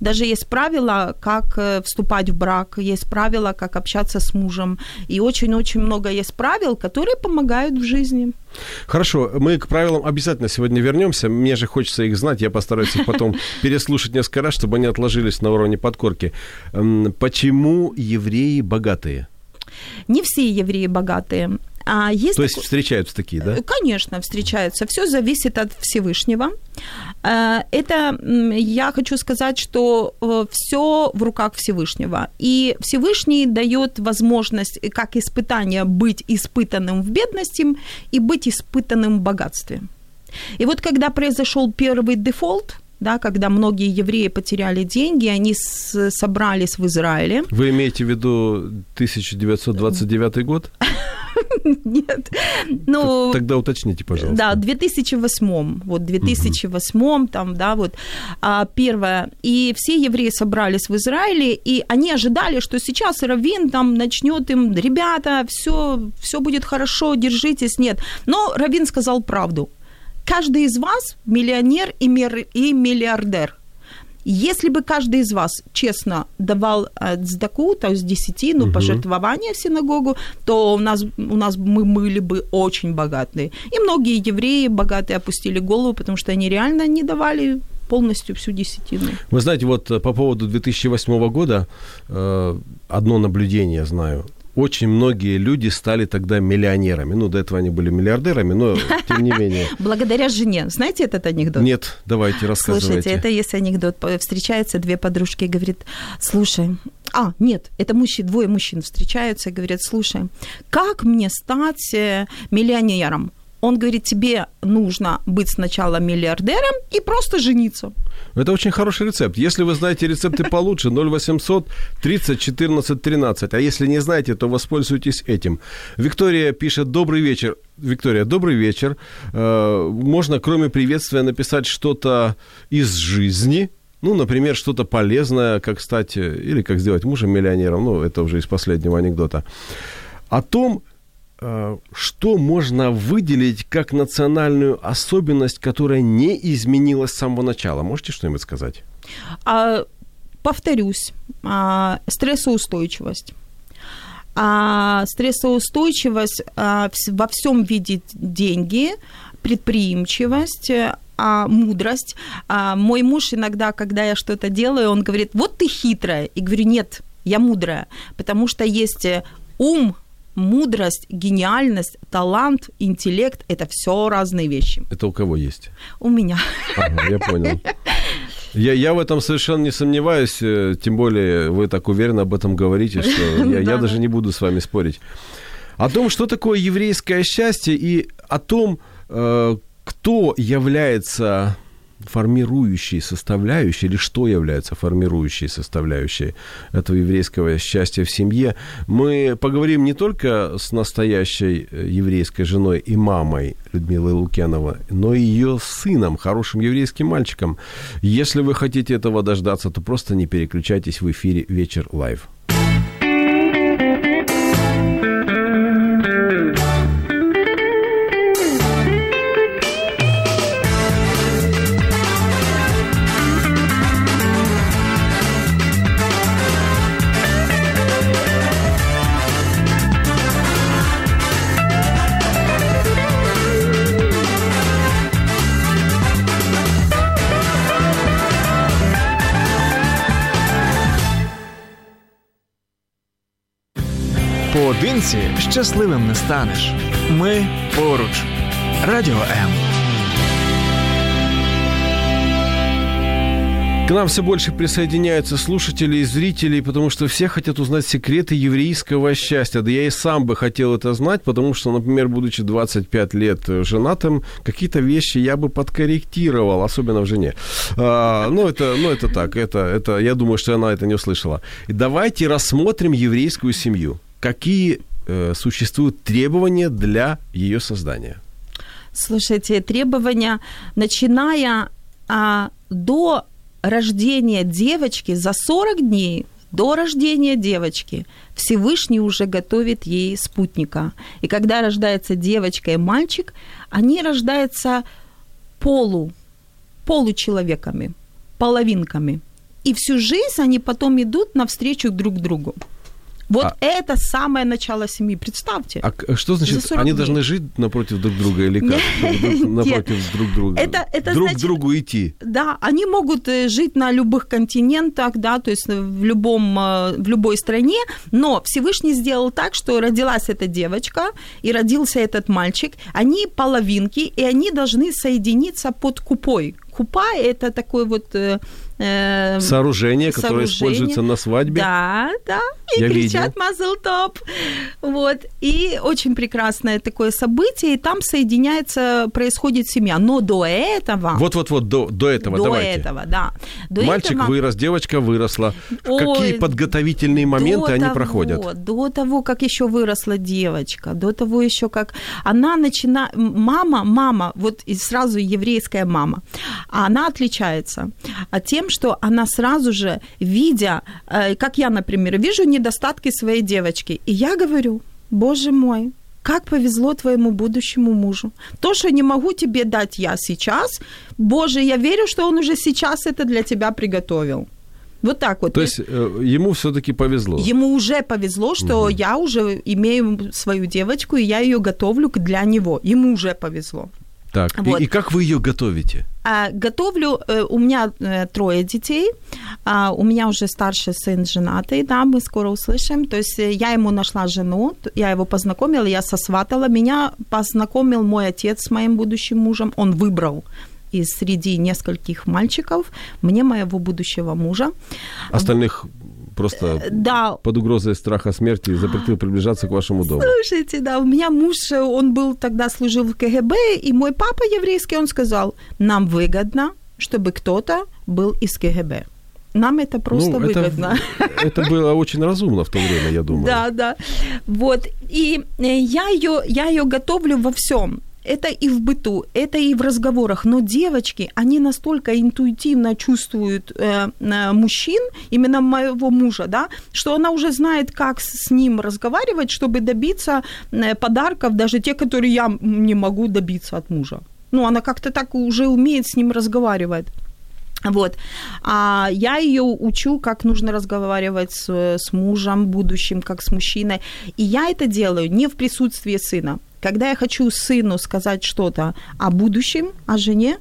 Даже 0.00 0.24
есть 0.24 0.46
правила, 0.46 1.14
как 1.20 1.58
э, 1.58 1.82
вступать 1.82 2.30
в 2.30 2.36
брак, 2.36 2.78
есть 2.78 3.08
правила, 3.10 3.52
как 3.52 3.76
общаться 3.76 4.18
с 4.18 4.32
мужем. 4.34 4.78
И 5.08 5.20
очень-очень 5.20 5.80
много 5.80 6.08
есть 6.08 6.34
правил, 6.34 6.74
которые 6.76 7.16
помогают 7.16 7.74
в 7.74 7.84
жизни. 7.84 8.32
Хорошо, 8.86 9.30
мы 9.38 9.58
к 9.58 9.68
правилам 9.68 10.06
обязательно 10.06 10.48
сегодня 10.48 10.80
вернемся. 10.80 11.28
Мне 11.28 11.56
же 11.56 11.66
хочется 11.66 12.04
их 12.04 12.16
знать. 12.16 12.40
Я 12.40 12.50
постараюсь 12.50 12.96
их 12.96 13.04
потом 13.04 13.36
переслушать 13.62 14.14
несколько 14.14 14.42
раз, 14.42 14.54
чтобы 14.54 14.78
они 14.78 14.86
отложились 14.86 15.42
на 15.42 15.50
уровне 15.50 15.76
подкорки. 15.76 16.32
Почему 17.18 17.92
евреи 17.96 18.62
богатые? 18.62 19.28
Не 20.08 20.22
все 20.22 20.48
евреи 20.48 20.86
богатые. 20.86 21.58
А 21.86 22.12
есть 22.12 22.36
То 22.36 22.42
есть 22.42 22.54
такой- 22.54 22.64
встречаются 22.64 23.14
такие, 23.14 23.42
да? 23.42 23.56
Э, 23.56 23.62
Конечно, 23.62 24.20
встречаются. 24.20 24.86
Все 24.86 25.06
зависит 25.06 25.58
от 25.58 25.72
Всевышнего. 25.80 26.50
Э, 27.22 27.62
Это 27.72 28.18
я 28.56 28.92
хочу 28.92 29.16
сказать, 29.16 29.58
что 29.58 30.14
все 30.50 31.10
в 31.14 31.22
руках 31.22 31.54
Всевышнего. 31.56 32.28
И 32.38 32.76
Всевышний 32.80 33.46
дает 33.46 33.98
возможность, 33.98 34.78
э, 34.82 34.88
как 34.90 35.16
испытание, 35.16 35.84
быть 35.84 36.22
испытанным 36.28 37.02
в 37.02 37.10
бедности 37.10 37.66
и 38.12 38.20
быть 38.20 38.46
испытанным 38.46 39.18
в 39.18 39.20
богатстве. 39.22 39.80
И 40.58 40.66
вот 40.66 40.80
когда 40.80 41.08
произошел 41.10 41.72
первый 41.72 42.14
дефолт, 42.16 42.76
да, 43.00 43.18
когда 43.18 43.48
многие 43.48 43.88
евреи 43.88 44.28
потеряли 44.28 44.84
деньги, 44.84 45.26
они 45.26 45.54
с- 45.54 46.10
собрались 46.10 46.78
в 46.78 46.86
Израиле. 46.86 47.44
Вы 47.50 47.70
имеете 47.70 48.04
в 48.04 48.10
виду 48.10 48.56
1929 48.94 50.44
год? 50.44 50.70
Нет. 51.84 52.30
Ну, 52.86 53.30
Тогда 53.32 53.56
уточните, 53.56 54.04
пожалуйста. 54.04 54.36
Да, 54.36 54.54
в 54.54 54.60
2008, 54.60 55.80
вот 55.84 56.04
2008, 56.04 57.28
там, 57.28 57.54
да, 57.54 57.74
вот, 57.74 57.94
а, 58.40 58.64
первое. 58.66 59.30
И 59.42 59.72
все 59.76 59.96
евреи 59.96 60.30
собрались 60.30 60.88
в 60.88 60.94
Израиле, 60.96 61.54
и 61.54 61.84
они 61.88 62.12
ожидали, 62.12 62.60
что 62.60 62.78
сейчас 62.78 63.22
Равин 63.22 63.70
там 63.70 63.94
начнет 63.94 64.50
им, 64.50 64.72
ребята, 64.74 65.44
все, 65.48 66.10
все 66.20 66.40
будет 66.40 66.64
хорошо, 66.64 67.14
держитесь. 67.14 67.78
Нет. 67.78 68.00
Но 68.26 68.52
Равин 68.56 68.86
сказал 68.86 69.22
правду. 69.22 69.70
Каждый 70.24 70.64
из 70.64 70.78
вас 70.78 71.16
миллионер 71.26 71.94
и, 72.00 72.08
мир, 72.08 72.46
и 72.54 72.72
миллиардер. 72.72 73.56
Если 74.24 74.68
бы 74.68 74.82
каждый 74.82 75.20
из 75.20 75.32
вас 75.32 75.50
честно 75.72 76.26
давал 76.38 76.88
э, 77.00 77.16
цдаку, 77.24 77.74
то 77.74 77.88
есть 77.88 78.06
десятину, 78.06 78.66
Мгм. 78.66 78.72
пожертвования 78.74 79.54
в 79.54 79.56
синагогу, 79.56 80.16
то 80.44 80.74
у 80.74 80.78
нас, 80.78 81.02
у 81.16 81.36
нас 81.36 81.56
мы 81.56 81.84
были 81.84 82.20
бы 82.20 82.44
очень 82.52 82.92
богатые. 82.94 83.50
И 83.72 83.78
многие 83.82 84.16
евреи 84.28 84.68
богатые 84.68 85.16
опустили 85.16 85.58
голову, 85.58 85.94
потому 85.94 86.18
что 86.18 86.32
они 86.32 86.50
реально 86.50 86.86
не 86.86 87.02
давали 87.02 87.60
полностью 87.88 88.34
всю 88.36 88.52
десятину. 88.52 89.10
Вы 89.30 89.40
знаете, 89.40 89.66
вот 89.66 89.90
э, 89.90 89.98
по 90.00 90.12
поводу 90.12 90.46
2008 90.46 91.28
года 91.30 91.66
э, 92.08 92.58
одно 92.88 93.18
наблюдение 93.18 93.84
знаю. 93.86 94.26
Очень 94.54 94.88
многие 94.88 95.38
люди 95.38 95.68
стали 95.68 96.06
тогда 96.06 96.40
миллионерами. 96.40 97.14
Ну, 97.14 97.28
до 97.28 97.38
этого 97.38 97.58
они 97.58 97.70
были 97.70 97.90
миллиардерами, 97.90 98.52
но 98.52 98.76
тем 99.08 99.22
не 99.22 99.32
менее. 99.32 99.66
Благодаря 99.78 100.28
жене. 100.28 100.68
Знаете 100.68 101.04
этот 101.04 101.26
анекдот? 101.26 101.62
Нет, 101.62 101.98
давайте 102.06 102.46
рассказывайте. 102.46 102.86
Слушайте, 102.86 103.10
это 103.10 103.28
есть 103.28 103.54
анекдот. 103.54 103.96
Встречаются 104.20 104.78
две 104.78 104.96
подружки 104.96 105.44
и 105.44 105.48
говорит, 105.48 105.84
слушай, 106.20 106.76
а, 107.12 107.32
нет, 107.38 107.70
это 107.78 107.94
мужчины, 107.94 108.28
двое 108.28 108.48
мужчин 108.48 108.82
встречаются 108.82 109.50
и 109.50 109.52
говорят, 109.52 109.82
слушай, 109.82 110.28
как 110.70 111.02
мне 111.02 111.28
стать 111.28 111.92
э, 111.94 112.26
миллионером? 112.50 113.32
Он 113.60 113.78
говорит, 113.78 114.04
тебе 114.04 114.46
нужно 114.62 115.20
быть 115.26 115.50
сначала 115.50 116.00
миллиардером 116.00 116.74
и 116.90 117.00
просто 117.00 117.38
жениться. 117.38 117.92
Это 118.34 118.52
очень 118.52 118.70
хороший 118.70 119.06
рецепт. 119.06 119.36
Если 119.36 119.64
вы 119.64 119.74
знаете 119.74 120.06
рецепты 120.06 120.44
получше, 120.44 120.90
0800 120.90 121.68
30 122.02 122.40
14 122.40 123.02
13. 123.02 123.54
А 123.54 123.60
если 123.60 123.86
не 123.86 124.00
знаете, 124.00 124.34
то 124.34 124.48
воспользуйтесь 124.48 125.22
этим. 125.26 125.60
Виктория 125.98 126.52
пишет 126.52 126.90
«Добрый 126.90 127.20
вечер». 127.20 127.56
Виктория, 127.76 128.24
добрый 128.24 128.56
вечер. 128.56 128.96
Э, 129.32 129.88
можно, 129.90 130.38
кроме 130.38 130.68
приветствия, 130.68 131.22
написать 131.22 131.66
что-то 131.66 132.36
из 132.70 132.94
жизни, 132.94 133.70
ну, 134.02 134.14
например, 134.14 134.56
что-то 134.56 134.84
полезное, 134.84 135.60
как 135.60 135.80
стать, 135.80 136.16
или 136.16 136.62
как 136.62 136.78
сделать 136.78 137.04
мужа 137.04 137.26
миллионером, 137.26 137.84
ну, 137.84 138.02
это 138.02 138.22
уже 138.22 138.38
из 138.38 138.46
последнего 138.46 138.98
анекдота, 138.98 139.44
о 140.28 140.42
том, 140.42 140.82
Э, 140.82 140.89
что 141.40 142.36
можно 142.36 142.90
выделить 142.90 143.64
как 143.64 143.92
национальную 143.92 144.78
особенность, 144.86 145.58
которая 145.58 146.02
не 146.02 146.38
изменилась 146.52 147.12
с 147.12 147.16
самого 147.16 147.42
начала? 147.42 147.82
Можете 147.82 148.12
что-нибудь 148.12 148.42
сказать? 148.42 148.82
А, 149.44 149.84
повторюсь, 150.42 151.12
а, 151.42 152.00
стрессоустойчивость. 152.06 153.32
А, 154.34 155.04
стрессоустойчивость 155.06 156.42
а, 156.56 156.90
во 157.08 157.28
всем 157.28 157.64
видеть 157.64 158.04
деньги, 158.12 158.92
предприимчивость, 159.42 160.70
а, 161.16 161.48
мудрость. 161.48 162.16
А, 162.48 162.76
мой 162.76 163.02
муж 163.02 163.32
иногда, 163.34 163.72
когда 163.72 164.04
я 164.04 164.14
что-то 164.14 164.48
делаю, 164.48 164.90
он 164.90 165.02
говорит, 165.02 165.30
вот 165.34 165.58
ты 165.58 165.68
хитрая. 165.68 166.26
И 166.26 166.40
говорю, 166.40 166.64
нет, 166.64 167.02
я 167.24 167.38
мудрая, 167.38 167.88
потому 168.16 168.46
что 168.46 168.64
есть 168.64 169.06
ум, 169.58 169.96
мудрость, 170.34 171.06
гениальность, 171.08 171.98
талант, 172.10 172.70
интеллект– 172.78 173.44
это 173.48 173.66
все 173.68 174.08
разные 174.08 174.48
вещи. 174.48 174.82
Это 174.90 175.06
у 175.06 175.12
кого 175.12 175.36
есть? 175.36 175.70
У 175.98 176.08
меня. 176.08 176.38
Ага, 176.76 177.02
я 177.08 177.18
понял. 177.18 177.60
Я, 178.52 178.72
я 178.72 178.94
в 178.94 178.98
этом 178.98 179.20
совершенно 179.20 179.62
не 179.62 179.70
сомневаюсь, 179.70 180.38
э, 180.42 180.74
тем 180.80 180.96
более 180.96 181.50
вы 181.50 181.68
так 181.68 181.88
уверенно 181.88 182.22
об 182.22 182.34
этом 182.34 182.56
говорите, 182.56 183.02
что 183.02 183.44
я, 183.44 183.60
я 183.60 183.76
даже 183.76 183.98
не 183.98 184.08
буду 184.08 184.32
с 184.32 184.40
вами 184.40 184.58
спорить. 184.58 185.00
О 185.76 185.88
том, 185.88 186.10
что 186.10 186.26
такое 186.26 186.58
еврейское 186.58 187.22
счастье 187.22 187.74
и 187.74 188.08
о 188.28 188.38
том, 188.38 188.80
э, 189.08 189.56
кто 189.84 190.34
является 190.36 191.56
формирующей 192.04 193.00
составляющей, 193.00 193.86
или 193.86 193.96
что 193.96 194.26
является 194.26 194.74
формирующей 194.74 195.48
составляющей 195.48 196.34
этого 196.72 196.96
еврейского 196.96 197.58
счастья 197.58 198.04
в 198.04 198.10
семье, 198.10 198.56
мы 198.86 199.36
поговорим 199.40 199.84
не 199.84 199.94
только 199.94 200.56
с 200.58 200.72
настоящей 200.72 201.68
э, 201.70 201.86
еврейской 201.88 202.44
женой 202.44 202.78
и 202.78 202.96
мамой 202.96 203.56
Людмилой 203.72 204.12
Лукьянова, 204.12 204.78
но 204.90 205.14
и 205.14 205.20
ее 205.20 205.58
сыном, 205.62 206.16
хорошим 206.16 206.60
еврейским 206.60 207.06
мальчиком. 207.06 207.58
Если 208.02 208.42
вы 208.42 208.54
хотите 208.54 208.94
этого 208.94 209.22
дождаться, 209.22 209.70
то 209.70 209.80
просто 209.80 210.14
не 210.14 210.26
переключайтесь 210.26 211.00
в 211.00 211.10
эфире 211.10 211.44
«Вечер 211.48 211.86
Live». 211.92 212.28
Поодинці 245.00 245.50
щасливим 245.50 246.06
не 246.08 246.14
станеш. 246.14 246.72
Ми 247.10 247.46
поруч. 247.76 248.22
Радіо 248.86 249.14
М. 249.14 249.50
К 253.88 253.94
нам 253.94 254.06
все 254.06 254.22
больше 254.22 254.52
присоединяются 254.52 255.38
слушатели 255.38 255.96
и 255.96 256.04
зрители, 256.04 256.62
потому 256.62 256.90
что 256.90 257.06
все 257.06 257.28
хотят 257.28 257.58
узнать 257.58 257.86
секреты 257.86 258.34
еврейского 258.46 259.14
счастья. 259.14 259.62
Да 259.62 259.70
я 259.70 259.86
и 259.86 259.90
сам 259.90 260.26
бы 260.26 260.36
хотел 260.36 260.74
это 260.74 260.94
знать, 260.94 261.22
потому 261.22 261.54
что, 261.54 261.72
например, 261.72 262.08
будучи 262.08 262.42
25 262.42 263.14
лет 263.14 263.64
женатым, 263.64 264.22
какие-то 264.44 264.80
вещи 264.80 265.18
я 265.18 265.36
бы 265.36 265.48
подкорректировал, 265.48 266.62
особенно 266.62 267.00
в 267.00 267.06
жене. 267.06 267.32
А, 267.76 268.28
ну, 268.30 268.48
это, 268.48 268.76
ну, 268.78 268.90
это 268.90 269.08
так, 269.08 269.36
это, 269.36 269.58
это, 269.58 269.98
я 269.98 270.14
думаю, 270.14 270.38
что 270.38 270.54
она 270.54 270.72
это 270.72 270.86
не 270.86 270.94
услышала. 270.94 271.40
Давайте 271.68 272.28
рассмотрим 272.28 272.92
еврейскую 272.92 273.52
семью 273.52 273.98
какие 274.20 274.80
э, 275.06 275.34
существуют 275.34 276.02
требования 276.02 276.68
для 276.68 277.18
ее 277.32 277.60
создания? 277.60 278.20
Слушайте, 278.92 279.60
требования, 279.60 280.40
начиная 280.74 281.68
а, 282.08 282.50
до 282.70 283.24
рождения 283.62 284.44
девочки 284.44 285.14
за 285.14 285.32
40 285.32 285.78
дней 285.78 286.26
до 286.52 286.74
рождения 286.74 287.36
девочки 287.36 288.06
Всевышний 288.34 289.00
уже 289.00 289.26
готовит 289.26 289.84
ей 289.84 290.16
спутника. 290.16 290.92
И 291.20 291.28
когда 291.28 291.60
рождается 291.62 292.16
девочка 292.16 292.72
и 292.72 292.76
мальчик, 292.76 293.34
они 293.70 294.02
рождаются 294.02 294.82
полу, 295.60 296.10
получеловеками, 296.86 297.92
половинками. 298.38 299.20
И 299.62 299.74
всю 299.74 299.98
жизнь 299.98 300.40
они 300.40 300.58
потом 300.58 301.00
идут 301.00 301.34
навстречу 301.34 301.92
друг 301.92 302.14
другу. 302.14 302.54
Вот 303.30 303.44
а... 303.44 303.56
это 303.60 303.96
самое 303.96 304.44
начало 304.44 304.88
семьи, 304.88 305.14
представьте. 305.14 305.80
А 305.80 306.16
что 306.16 306.34
значит, 306.34 306.72
они 306.72 306.90
дней. 306.90 306.92
должны 306.92 307.22
жить 307.22 307.58
напротив 307.58 308.00
друг 308.00 308.16
друга 308.18 308.42
или 308.42 308.58
как? 308.58 308.80
Напротив 309.48 310.12
друг 310.12 310.34
друга. 310.34 310.60
Это, 310.60 310.84
это 310.92 311.14
друг 311.14 311.28
значит, 311.28 311.40
другу 311.40 311.76
идти. 311.76 312.14
Да, 312.20 312.58
они 312.60 312.86
могут 312.86 313.28
э, 313.28 313.48
жить 313.48 313.76
на 313.76 313.92
любых 313.92 314.26
континентах, 314.26 315.12
да, 315.14 315.38
то 315.38 315.50
есть 315.50 315.68
в, 315.68 316.04
любом, 316.04 316.58
э, 316.58 316.96
в 316.98 317.08
любой 317.08 317.36
стране, 317.36 317.78
но 318.10 318.42
Всевышний 318.44 318.94
сделал 318.94 319.30
так, 319.30 319.54
что 319.54 319.80
родилась 319.80 320.28
эта 320.28 320.48
девочка 320.48 321.12
и 321.42 321.52
родился 321.52 322.00
этот 322.00 322.28
мальчик, 322.28 322.72
они 322.92 323.28
половинки, 323.28 324.00
и 324.00 324.24
они 324.24 324.50
должны 324.50 324.92
соединиться 324.92 325.70
под 325.70 326.00
купой. 326.00 326.56
Купа– 326.72 327.04
это 327.16 327.52
такой 327.52 327.84
вот 327.84 328.16
э, 328.80 329.40
сооружение, 329.40 330.12
которое 330.12 330.46
используется 330.46 331.02
на 331.02 331.16
свадьбе. 331.16 331.60
Да, 331.60 332.10
да. 332.26 332.40
И 332.76 332.80
Я 332.80 332.88
кричат 332.88 333.36
мазл 333.36 333.74
топ. 333.82 334.18
Вот. 334.80 335.24
И 335.40 335.78
очень 335.82 336.14
прекрасное 336.14 336.78
такое 336.78 337.10
событие, 337.10 337.74
и 337.74 337.76
там 337.76 338.00
соединяется, 338.00 339.08
происходит 339.12 339.68
семья. 339.68 339.98
Но 339.98 340.20
до 340.20 340.46
этого... 340.46 341.14
Вот-вот-вот, 341.18 341.68
до, 341.68 341.88
до 341.90 342.08
этого, 342.08 342.36
до 342.36 342.44
давайте. 342.44 342.80
этого, 342.80 343.04
да. 343.06 343.32
До 343.68 343.82
Мальчик 343.82 344.12
этого... 344.12 344.26
вырос, 344.26 344.54
девочка 344.54 345.00
выросла. 345.00 345.54
Ой, 345.86 346.04
Какие 346.04 346.32
подготовительные 346.38 347.26
моменты 347.26 347.72
они 347.72 347.84
того, 347.84 347.94
проходят? 347.94 348.64
До 348.64 348.88
того, 348.88 349.22
как 349.22 349.42
еще 349.42 349.66
выросла 349.66 350.18
девочка, 350.18 350.94
до 350.94 351.12
того 351.12 351.42
еще 351.42 351.68
как... 351.68 351.94
Она 352.24 352.56
начинает... 352.56 353.14
Мама, 353.16 353.84
мама, 353.84 354.32
вот 354.34 354.62
и 354.66 354.74
сразу 354.74 355.18
еврейская 355.18 355.84
мама, 355.84 356.22
она 356.68 357.08
отличается 357.08 357.90
от 358.30 358.44
тем, 358.44 358.69
что 358.70 358.96
она 359.00 359.26
сразу 359.26 359.72
же, 359.72 360.00
видя, 360.20 360.82
э, 361.06 361.34
как 361.34 361.58
я, 361.58 361.70
например, 361.70 362.18
вижу 362.18 362.44
недостатки 362.44 363.10
своей 363.10 363.42
девочки, 363.42 364.00
и 364.06 364.12
я 364.12 364.36
говорю, 364.36 364.80
боже 365.10 365.50
мой, 365.50 365.92
как 366.22 366.44
повезло 366.44 366.94
твоему 366.94 367.30
будущему 367.30 367.92
мужу. 367.92 368.30
То, 368.60 368.74
что 368.74 368.90
не 368.90 369.02
могу 369.02 369.32
тебе 369.32 369.64
дать 369.64 369.98
я 369.98 370.16
сейчас, 370.16 370.80
Боже, 371.18 371.60
я 371.60 371.76
верю, 371.76 372.06
что 372.06 372.28
он 372.28 372.38
уже 372.38 372.56
сейчас 372.56 373.06
это 373.06 373.24
для 373.24 373.42
тебя 373.42 373.70
приготовил. 373.70 374.46
Вот 375.02 375.18
так 375.18 375.42
вот. 375.42 375.54
То 375.54 375.62
есть 375.62 375.80
э, 375.80 376.20
ему 376.22 376.52
все-таки 376.52 376.92
повезло. 376.92 377.38
Ему 377.38 377.74
уже 377.74 378.02
повезло, 378.02 378.54
что 378.54 378.82
угу. 378.82 378.88
я 378.88 379.16
уже 379.16 379.60
имею 379.64 380.30
свою 380.32 380.66
девочку, 380.66 381.16
и 381.16 381.22
я 381.22 381.38
ее 381.38 381.58
готовлю 381.58 382.10
для 382.14 382.44
него. 382.44 382.80
Ему 382.82 383.14
уже 383.14 383.34
повезло. 383.34 383.88
Так, 384.32 384.50
вот. 384.58 384.80
и, 384.80 384.84
и 384.84 384.86
как 384.86 385.12
вы 385.12 385.22
ее 385.22 385.38
готовите? 385.38 386.04
А, 386.22 386.50
готовлю, 386.52 387.18
э, 387.28 387.42
у 387.48 387.58
меня 387.58 387.92
э, 388.00 388.26
трое 388.26 388.62
детей, 388.62 389.10
а, 389.64 389.92
у 389.92 390.04
меня 390.04 390.28
уже 390.28 390.46
старший 390.46 390.92
сын 390.92 391.24
женатый, 391.24 391.82
да, 391.82 392.04
мы 392.04 392.20
скоро 392.20 392.50
услышим. 392.50 393.06
То 393.06 393.16
есть 393.16 393.38
э, 393.38 393.52
я 393.52 393.72
ему 393.72 393.90
нашла 393.90 394.26
жену, 394.26 394.72
я 394.94 395.10
его 395.10 395.24
познакомила, 395.24 395.86
я 395.86 396.02
сосватала. 396.02 396.68
Меня 396.68 397.12
познакомил 397.30 398.02
мой 398.02 398.26
отец 398.28 398.60
с 398.60 398.70
моим 398.70 398.96
будущим 398.96 399.38
мужем, 399.38 399.72
он 399.76 399.92
выбрал 399.92 400.44
из 400.92 401.08
среди 401.08 401.58
нескольких 401.58 402.26
мальчиков 402.26 402.90
мне 403.22 403.42
моего 403.42 403.78
будущего 403.78 404.34
мужа. 404.34 404.72
Остальных 405.32 405.86
просто 406.36 406.82
да. 406.90 407.36
под 407.42 407.56
угрозой 407.56 407.94
страха 407.94 408.32
смерти 408.32 408.74
запретил 408.74 409.16
приближаться 409.16 409.66
к 409.66 409.70
вашему 409.70 410.04
дому. 410.04 410.22
Слушайте, 410.22 410.80
да, 410.80 410.98
у 410.98 411.04
меня 411.04 411.30
муж, 411.30 411.72
он 411.72 412.14
был 412.14 412.34
тогда 412.34 412.68
служил 412.68 413.04
в 413.04 413.14
КГБ, 413.14 413.54
и 413.82 413.92
мой 413.92 414.12
папа 414.12 414.42
еврейский, 414.44 414.98
он 414.98 415.06
сказал, 415.06 415.54
нам 415.78 416.06
выгодно, 416.06 416.72
чтобы 416.98 417.32
кто-то 417.32 417.84
был 418.06 418.34
из 418.40 418.58
КГБ. 418.58 419.04
Нам 419.54 419.78
это 419.78 419.98
просто 419.98 420.30
ну, 420.30 420.38
выгодно. 420.38 420.96
Это, 421.18 421.46
это 421.62 421.70
было 421.70 421.92
очень 421.92 422.24
разумно 422.24 422.62
в 422.62 422.68
то 422.68 422.78
время, 422.78 423.10
я 423.10 423.22
думаю. 423.22 423.46
Да, 423.46 423.70
да. 423.70 423.96
Вот. 424.46 424.86
И 425.08 425.40
э, 425.58 425.78
я 425.78 426.08
ее, 426.08 426.42
я 426.46 426.66
ее 426.66 426.84
готовлю 426.84 427.36
во 427.36 427.50
всем 427.50 428.00
это 428.24 428.48
и 428.48 428.68
в 428.68 428.80
быту, 428.80 429.24
это 429.34 429.58
и 429.58 429.74
в 429.74 429.82
разговорах. 429.82 430.44
Но 430.44 430.60
девочки, 430.60 431.30
они 431.34 431.58
настолько 431.58 432.12
интуитивно 432.12 432.94
чувствуют 432.94 433.72
э, 433.76 434.08
э, 434.20 434.52
мужчин, 434.52 435.00
именно 435.30 435.60
моего 435.60 436.10
мужа, 436.10 436.46
да, 436.46 436.68
что 436.92 437.14
она 437.14 437.30
уже 437.30 437.52
знает, 437.52 437.90
как 437.90 438.20
с 438.20 438.50
ним 438.50 438.80
разговаривать, 438.80 439.50
чтобы 439.50 439.80
добиться 439.80 440.42
э, 440.72 440.94
подарков, 440.94 441.54
даже 441.54 441.80
те, 441.80 441.94
которые 441.94 442.34
я 442.34 442.50
не 442.60 442.94
могу 442.94 443.28
добиться 443.28 443.76
от 443.76 443.90
мужа. 443.90 444.20
Ну, 444.52 444.66
она 444.66 444.80
как-то 444.80 445.10
так 445.10 445.34
уже 445.34 445.66
умеет 445.66 446.06
с 446.06 446.16
ним 446.16 446.32
разговаривать. 446.32 447.06
Вот. 447.84 448.16
А 448.62 449.08
я 449.10 449.38
ее 449.38 449.62
учу, 449.62 450.18
как 450.18 450.44
нужно 450.44 450.72
разговаривать 450.72 451.52
с, 451.52 451.96
с 451.98 452.12
мужем 452.12 452.66
будущим, 452.66 453.22
как 453.22 453.42
с 453.42 453.50
мужчиной. 453.50 454.00
И 454.36 454.42
я 454.42 454.68
это 454.68 454.86
делаю 454.86 455.30
не 455.30 455.46
в 455.46 455.52
присутствии 455.52 456.18
сына. 456.18 456.58
Когда 456.80 457.10
я 457.10 457.16
хочу 457.16 457.50
сыну 457.50 457.98
сказать 457.98 458.42
что-то 458.42 458.94
о 459.18 459.30
будущем, 459.30 459.92
о 460.06 460.16
жене, 460.16 460.58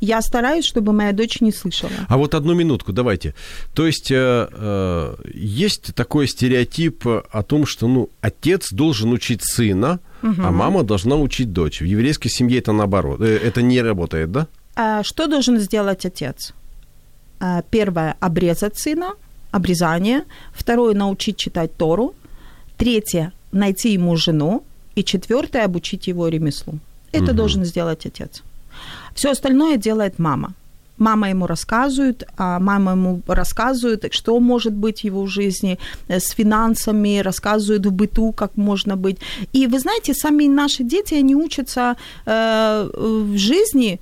я 0.00 0.20
стараюсь, 0.20 0.66
чтобы 0.66 0.92
моя 0.92 1.12
дочь 1.12 1.40
не 1.40 1.52
слышала. 1.52 1.92
А 2.08 2.16
вот 2.16 2.34
одну 2.34 2.54
минутку, 2.54 2.92
давайте. 2.92 3.34
То 3.72 3.86
есть 3.86 4.10
э, 4.10 4.48
э, 4.52 5.14
есть 5.32 5.94
такой 5.94 6.28
стереотип 6.28 7.06
о 7.06 7.42
том, 7.42 7.64
что 7.64 7.88
ну, 7.88 8.10
отец 8.20 8.72
должен 8.72 9.12
учить 9.12 9.40
сына, 9.42 10.00
угу. 10.22 10.42
а 10.42 10.50
мама 10.50 10.82
должна 10.82 11.16
учить 11.16 11.52
дочь. 11.52 11.80
В 11.80 11.84
еврейской 11.84 12.28
семье 12.28 12.58
это 12.58 12.72
наоборот. 12.72 13.20
Э, 13.20 13.36
это 13.36 13.62
не 13.62 13.80
работает, 13.80 14.30
да? 14.30 14.46
А 14.76 15.02
что 15.02 15.26
должен 15.26 15.58
сделать 15.58 16.04
отец? 16.04 16.52
А, 17.40 17.62
первое– 17.62 18.16
обрезать 18.20 18.78
сына, 18.78 19.12
обрезание. 19.52 20.24
Второе– 20.52 20.94
научить 20.96 21.38
читать 21.38 21.76
Тору. 21.76 22.14
Третье– 22.76 23.32
найти 23.52 23.92
ему 23.92 24.16
жену. 24.16 24.64
И 24.96 25.02
четвертое– 25.02 25.64
обучить 25.64 26.08
его 26.08 26.28
ремеслу. 26.28 26.78
Это 27.12 27.30
угу. 27.30 27.34
должен 27.34 27.64
сделать 27.64 28.06
отец. 28.06 28.42
Все 29.14 29.30
остальное 29.30 29.76
делает 29.76 30.18
мама. 30.18 30.54
Мама 30.98 31.28
ему 31.30 31.46
рассказывает, 31.46 32.22
а 32.36 32.60
мама 32.60 32.92
ему 32.92 33.20
рассказывает, 33.26 34.12
что 34.12 34.38
может 34.40 34.72
быть 34.72 35.00
в 35.00 35.04
его 35.04 35.26
жизни 35.26 35.78
э, 36.08 36.20
с 36.20 36.30
финансами, 36.30 37.22
рассказывает 37.22 37.86
в 37.86 37.92
быту, 37.92 38.32
как 38.32 38.56
можно 38.56 38.96
быть. 38.96 39.18
И 39.52 39.66
вы 39.66 39.80
знаете, 39.80 40.14
сами 40.14 40.46
наши 40.46 40.84
дети, 40.84 41.14
они 41.14 41.34
учатся 41.34 41.96
э, 42.26 42.90
в 42.94 43.36
жизни 43.36 43.98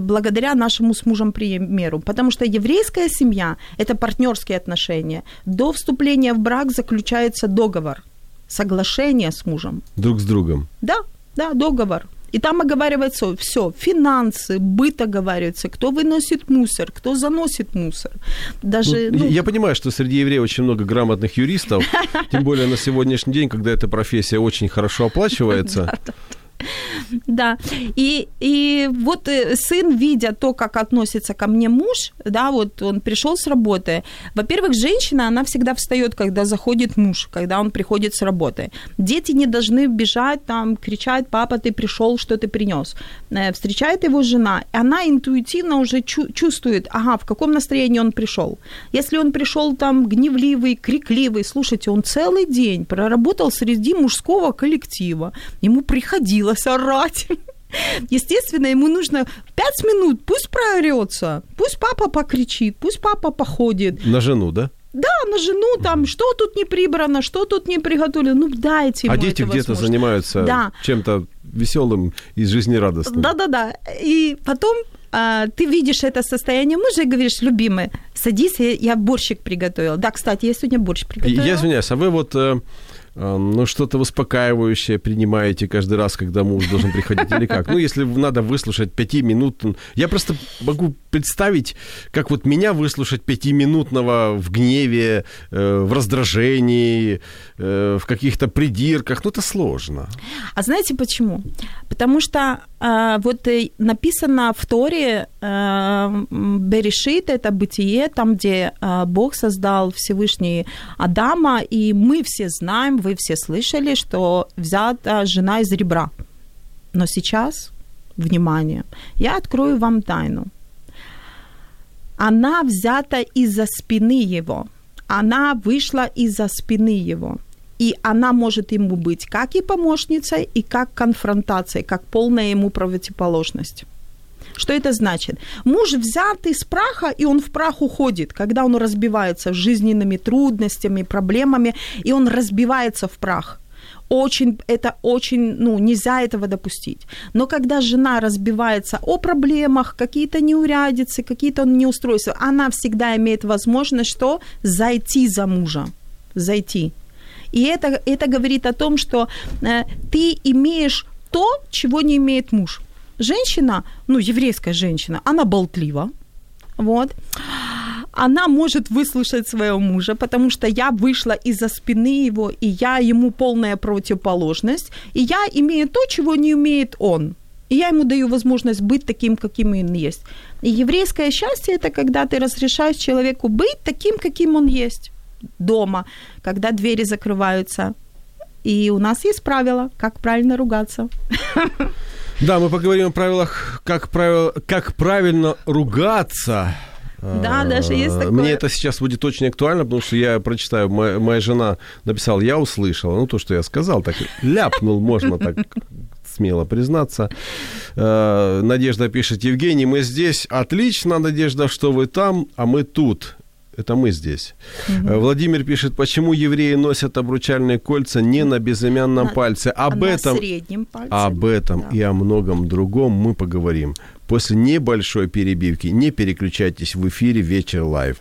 благодаря 0.00 0.54
нашему 0.54 0.92
с 0.92 1.06
мужем 1.06 1.32
примеру. 1.32 1.98
Потому 2.00 2.30
что 2.30 2.44
еврейская 2.44 3.08
семья– 3.08 3.56
это 3.78 3.94
партнерские 3.94 4.58
отношения. 4.58 5.22
До 5.46 5.72
вступления 5.72 6.34
в 6.34 6.38
брак 6.38 6.70
заключается 6.70 7.46
договор– 7.46 8.02
соглашение 8.52 9.30
с 9.30 9.46
мужем. 9.46 9.82
Друг 9.96 10.20
с 10.20 10.24
другом. 10.24 10.68
Да, 10.80 10.98
да, 11.36 11.54
договор. 11.54 12.02
И 12.32 12.38
там 12.38 12.62
оговаривается 12.62 13.36
все, 13.36 13.72
финансы, 13.76 14.58
быт 14.58 15.02
оговаривается, 15.02 15.68
кто 15.68 15.90
выносит 15.90 16.48
мусор, 16.48 16.90
кто 16.90 17.14
заносит 17.14 17.74
мусор. 17.74 18.12
Даже, 18.62 19.10
ну, 19.12 19.18
ну... 19.18 19.28
Я 19.28 19.42
понимаю, 19.42 19.74
что 19.74 19.90
среди 19.90 20.16
евреев 20.16 20.42
очень 20.42 20.64
много 20.64 20.84
грамотных 20.84 21.36
юристов, 21.36 21.84
тем 22.32 22.42
более 22.42 22.66
на 22.66 22.78
сегодняшний 22.78 23.34
день, 23.34 23.48
когда 23.50 23.70
эта 23.70 23.86
профессия 23.86 24.38
очень 24.38 24.68
хорошо 24.68 25.06
оплачивается. 25.06 25.98
Да, 27.26 27.56
и, 27.96 28.28
и 28.40 28.88
вот 28.92 29.28
э, 29.28 29.56
сын, 29.56 29.96
видя 29.96 30.32
то, 30.32 30.54
как 30.54 30.76
относится 30.76 31.34
ко 31.34 31.46
мне 31.46 31.68
муж, 31.68 32.12
да, 32.24 32.50
вот 32.50 32.82
он 32.82 33.00
пришел 33.00 33.36
с 33.36 33.46
работы. 33.46 34.02
Во-первых, 34.34 34.74
женщина, 34.74 35.28
она 35.28 35.44
всегда 35.44 35.74
встает, 35.74 36.14
когда 36.14 36.44
заходит 36.44 36.96
муж, 36.96 37.28
когда 37.32 37.60
он 37.60 37.70
приходит 37.70 38.14
с 38.14 38.22
работы. 38.22 38.70
Дети 38.98 39.32
не 39.32 39.46
должны 39.46 39.86
бежать, 39.86 40.44
там, 40.46 40.76
кричать, 40.76 41.28
папа, 41.28 41.58
ты 41.58 41.72
пришел, 41.72 42.18
что 42.18 42.36
ты 42.36 42.48
принес. 42.48 42.96
Э, 43.30 43.52
встречает 43.52 44.04
его 44.04 44.22
жена, 44.22 44.64
она 44.72 45.04
интуитивно 45.04 45.76
уже 45.78 45.98
чу- 45.98 46.32
чувствует, 46.32 46.88
ага, 46.90 47.16
в 47.16 47.24
каком 47.24 47.52
настроении 47.52 48.00
он 48.00 48.12
пришел. 48.12 48.58
Если 48.92 49.18
он 49.18 49.32
пришел 49.32 49.76
там 49.76 50.08
гневливый, 50.08 50.74
крикливый, 50.76 51.44
слушайте, 51.44 51.90
он 51.90 52.02
целый 52.02 52.46
день 52.46 52.84
проработал 52.84 53.50
среди 53.50 53.94
мужского 53.94 54.52
коллектива, 54.52 55.32
ему 55.62 55.82
приходилось 55.82 56.51
приходилось 56.52 56.66
орать. 56.66 57.28
Естественно, 58.10 58.66
ему 58.66 58.88
нужно 58.88 59.26
пять 59.54 59.84
минут, 59.84 60.24
пусть 60.26 60.50
проорется, 60.50 61.42
пусть 61.56 61.78
папа 61.78 62.08
покричит, 62.10 62.76
пусть 62.78 63.00
папа 63.00 63.30
походит. 63.30 64.04
На 64.04 64.20
жену, 64.20 64.52
да? 64.52 64.70
Да, 64.92 65.08
на 65.30 65.38
жену 65.38 65.82
там, 65.82 66.06
что 66.06 66.34
тут 66.34 66.54
не 66.54 66.66
прибрано, 66.66 67.22
что 67.22 67.46
тут 67.46 67.68
не 67.68 67.78
приготовлено, 67.78 68.34
ну 68.34 68.48
дайте 68.50 69.06
ему 69.06 69.14
А 69.14 69.16
дети 69.16 69.42
где-то 69.42 69.74
занимаются 69.74 70.42
да. 70.42 70.72
чем-то 70.82 71.24
веселым 71.44 72.12
и 72.34 72.44
жизнерадостным. 72.44 73.22
Да-да-да, 73.22 73.72
и 74.02 74.36
потом 74.44 74.76
а, 75.10 75.46
ты 75.46 75.64
видишь 75.64 76.04
это 76.04 76.22
состояние 76.22 76.76
мужа 76.76 77.02
и 77.02 77.06
говоришь, 77.06 77.40
любимый, 77.40 77.90
садись, 78.14 78.58
я, 78.58 78.72
я 78.72 78.96
борщик 78.96 79.40
приготовил. 79.40 79.96
Да, 79.96 80.10
кстати, 80.10 80.46
я 80.46 80.54
сегодня 80.54 80.78
борщ 80.78 81.06
приготовила. 81.06 81.42
Я 81.42 81.54
извиняюсь, 81.54 81.90
а 81.90 81.96
вы 81.96 82.10
вот 82.10 82.34
э, 82.34 82.60
ну, 83.14 83.66
что-то 83.66 83.98
успокаивающее 83.98 84.98
принимаете 84.98 85.68
каждый 85.68 85.98
раз, 85.98 86.16
когда 86.16 86.44
муж 86.44 86.68
должен 86.68 86.92
приходить, 86.92 87.30
или 87.30 87.46
как? 87.46 87.68
Ну, 87.68 87.78
если 87.78 88.04
надо 88.04 88.42
выслушать 88.42 88.92
пяти 88.92 89.22
минут... 89.22 89.62
Я 89.94 90.08
просто 90.08 90.34
могу 90.60 90.96
представить, 91.12 91.76
как 92.10 92.30
вот 92.30 92.46
меня 92.46 92.72
выслушать 92.72 93.22
пятиминутного 93.22 94.34
в 94.38 94.50
гневе, 94.50 95.24
э, 95.52 95.84
в 95.84 95.92
раздражении, 95.92 97.20
э, 97.58 97.98
в 98.00 98.06
каких-то 98.06 98.48
придирках. 98.48 99.24
Ну, 99.24 99.30
это 99.30 99.42
сложно. 99.42 100.08
А 100.54 100.62
знаете 100.62 100.94
почему? 100.94 101.42
Потому 101.88 102.20
что 102.20 102.38
э, 102.80 103.18
вот 103.22 103.48
написано 103.78 104.52
в 104.56 104.66
Торе 104.66 105.26
э, 105.40 106.24
Берешит, 106.30 107.30
это 107.30 107.50
бытие, 107.50 108.08
там, 108.08 108.34
где 108.34 108.72
э, 108.80 109.04
Бог 109.06 109.34
создал 109.34 109.90
Всевышний 109.92 110.66
Адама, 110.98 111.60
и 111.60 111.92
мы 111.92 112.22
все 112.24 112.48
знаем, 112.48 112.96
вы 112.96 113.14
все 113.18 113.36
слышали, 113.36 113.94
что 113.94 114.48
взята 114.56 115.26
жена 115.26 115.60
из 115.60 115.72
ребра. 115.72 116.10
Но 116.94 117.06
сейчас, 117.06 117.70
внимание, 118.16 118.84
я 119.16 119.36
открою 119.36 119.78
вам 119.78 120.02
тайну. 120.02 120.46
Она 122.24 122.62
взята 122.62 123.20
из-за 123.34 123.66
спины 123.66 124.22
его. 124.22 124.66
Она 125.08 125.54
вышла 125.64 126.06
из-за 126.06 126.46
спины 126.46 127.12
его. 127.12 127.38
И 127.80 127.96
она 128.02 128.32
может 128.32 128.72
ему 128.72 128.94
быть 128.94 129.26
как 129.26 129.56
и 129.56 129.60
помощницей, 129.60 130.48
и 130.54 130.62
как 130.62 130.94
конфронтацией, 130.94 131.84
как 131.84 132.04
полная 132.04 132.50
ему 132.50 132.70
противоположность. 132.70 133.86
Что 134.56 134.72
это 134.72 134.92
значит? 134.92 135.40
Муж 135.64 135.94
взят 135.94 136.46
из 136.46 136.62
праха, 136.62 137.10
и 137.10 137.24
он 137.24 137.40
в 137.40 137.50
прах 137.50 137.82
уходит, 137.82 138.32
когда 138.32 138.64
он 138.64 138.76
разбивается 138.76 139.52
жизненными 139.52 140.16
трудностями, 140.16 141.02
проблемами, 141.02 141.74
и 142.04 142.12
он 142.12 142.28
разбивается 142.28 143.08
в 143.08 143.18
прах 143.18 143.61
очень, 144.12 144.58
это 144.68 144.94
очень, 145.02 145.56
ну, 145.58 145.78
нельзя 145.78 146.22
этого 146.22 146.46
допустить. 146.46 147.06
Но 147.34 147.46
когда 147.46 147.80
жена 147.80 148.20
разбивается 148.20 148.98
о 149.02 149.18
проблемах, 149.18 149.94
какие-то 149.96 150.40
неурядицы, 150.40 151.22
какие-то 151.22 151.64
неустройства, 151.64 152.34
она 152.40 152.68
всегда 152.70 153.16
имеет 153.16 153.44
возможность 153.44 154.10
что? 154.10 154.40
Зайти 154.62 155.28
за 155.28 155.46
мужа. 155.46 155.86
Зайти. 156.34 156.92
И 157.52 157.62
это, 157.62 158.00
это 158.06 158.26
говорит 158.26 158.66
о 158.66 158.72
том, 158.72 158.98
что 158.98 159.28
э, 159.62 159.84
ты 160.10 160.36
имеешь 160.44 161.06
то, 161.30 161.46
чего 161.70 162.02
не 162.02 162.16
имеет 162.16 162.52
муж 162.52 162.80
женщина, 163.22 163.84
ну, 164.06 164.18
еврейская 164.18 164.72
женщина, 164.72 165.20
она 165.24 165.44
болтлива, 165.44 166.10
вот, 166.76 167.14
она 168.12 168.48
может 168.48 168.90
выслушать 168.90 169.48
своего 169.48 169.78
мужа, 169.78 170.14
потому 170.14 170.50
что 170.50 170.66
я 170.66 170.90
вышла 170.90 171.32
из-за 171.32 171.68
спины 171.68 172.26
его, 172.26 172.50
и 172.50 172.68
я 172.68 172.98
ему 172.98 173.30
полная 173.30 173.76
противоположность, 173.76 174.90
и 175.14 175.22
я 175.22 175.46
имею 175.52 175.88
то, 175.88 176.00
чего 176.08 176.34
не 176.36 176.54
умеет 176.54 176.94
он. 176.98 177.34
И 177.70 177.76
я 177.76 177.88
ему 177.88 178.04
даю 178.04 178.28
возможность 178.28 178.82
быть 178.82 179.06
таким, 179.06 179.36
каким 179.36 179.72
он 179.72 179.94
есть. 179.94 180.22
И 180.60 180.68
еврейское 180.68 181.30
счастье– 181.30 181.74
это 181.76 181.88
когда 181.90 182.26
ты 182.26 182.38
разрешаешь 182.38 182.96
человеку 182.96 183.48
быть 183.48 183.78
таким, 183.82 184.18
каким 184.18 184.56
он 184.56 184.66
есть 184.66 185.10
дома, 185.58 186.04
когда 186.42 186.70
двери 186.70 187.04
закрываются. 187.04 187.94
И 188.62 188.90
у 188.90 188.98
нас 188.98 189.24
есть 189.24 189.42
правила, 189.42 189.90
как 189.96 190.20
правильно 190.20 190.56
ругаться. 190.56 191.08
Да, 192.40 192.58
мы 192.58 192.68
поговорим 192.68 193.06
о 193.06 193.10
правилах, 193.10 193.80
как, 193.84 194.08
правило, 194.08 194.52
как 194.66 194.94
правильно 194.94 195.56
ругаться. 195.64 196.74
Да, 197.22 197.64
даже 197.64 197.94
есть 197.94 198.18
такое. 198.18 198.32
Мне 198.32 198.50
это 198.50 198.68
сейчас 198.68 198.98
будет 198.98 199.24
очень 199.24 199.46
актуально, 199.46 199.84
потому 199.84 200.02
что 200.02 200.16
я 200.16 200.40
прочитаю, 200.40 200.88
моя, 200.88 201.20
моя 201.20 201.40
жена 201.40 201.78
написала, 202.04 202.40
я 202.40 202.58
услышала, 202.58 203.16
ну 203.16 203.26
то, 203.26 203.38
что 203.38 203.54
я 203.54 203.62
сказал, 203.62 204.02
так 204.02 204.16
ляпнул, 204.42 205.00
можно 205.00 205.38
так 205.38 205.56
смело 206.34 206.64
признаться. 206.64 207.30
Э, 207.94 208.60
Надежда 208.62 209.08
пишет, 209.08 209.44
Евгений, 209.44 209.86
мы 209.86 210.02
здесь. 210.02 210.46
Отлично, 210.50 211.18
Надежда, 211.18 211.68
что 211.68 211.92
вы 211.92 212.06
там, 212.06 212.46
а 212.56 212.66
мы 212.66 212.82
тут. 212.82 213.36
Это 213.76 213.94
мы 213.94 214.10
здесь. 214.10 214.54
Угу. 214.88 215.18
Владимир 215.20 215.64
пишет, 215.64 215.94
почему 215.96 216.34
евреи 216.34 216.74
носят 216.74 217.16
обручальные 217.16 217.78
кольца 217.78 218.20
не 218.20 218.44
на 218.44 218.58
безымянном 218.58 219.26
на, 219.26 219.32
пальце. 219.32 219.68
Об 219.68 220.04
а 220.04 220.08
этом, 220.08 220.34
на 220.34 220.40
среднем 220.40 220.84
пальце. 220.84 221.08
Об 221.10 221.44
этом 221.44 221.80
да. 221.80 221.96
и 221.96 222.02
о 222.02 222.12
многом 222.12 222.68
другом 222.68 223.12
мы 223.12 223.34
поговорим 223.34 223.94
после 224.32 224.56
небольшой 224.56 225.28
перебивки. 225.28 225.88
Не 225.88 226.10
переключайтесь 226.10 226.94
в 226.94 227.06
эфире 227.06 227.42
«Вечер 227.42 227.82
Live». 227.82 228.16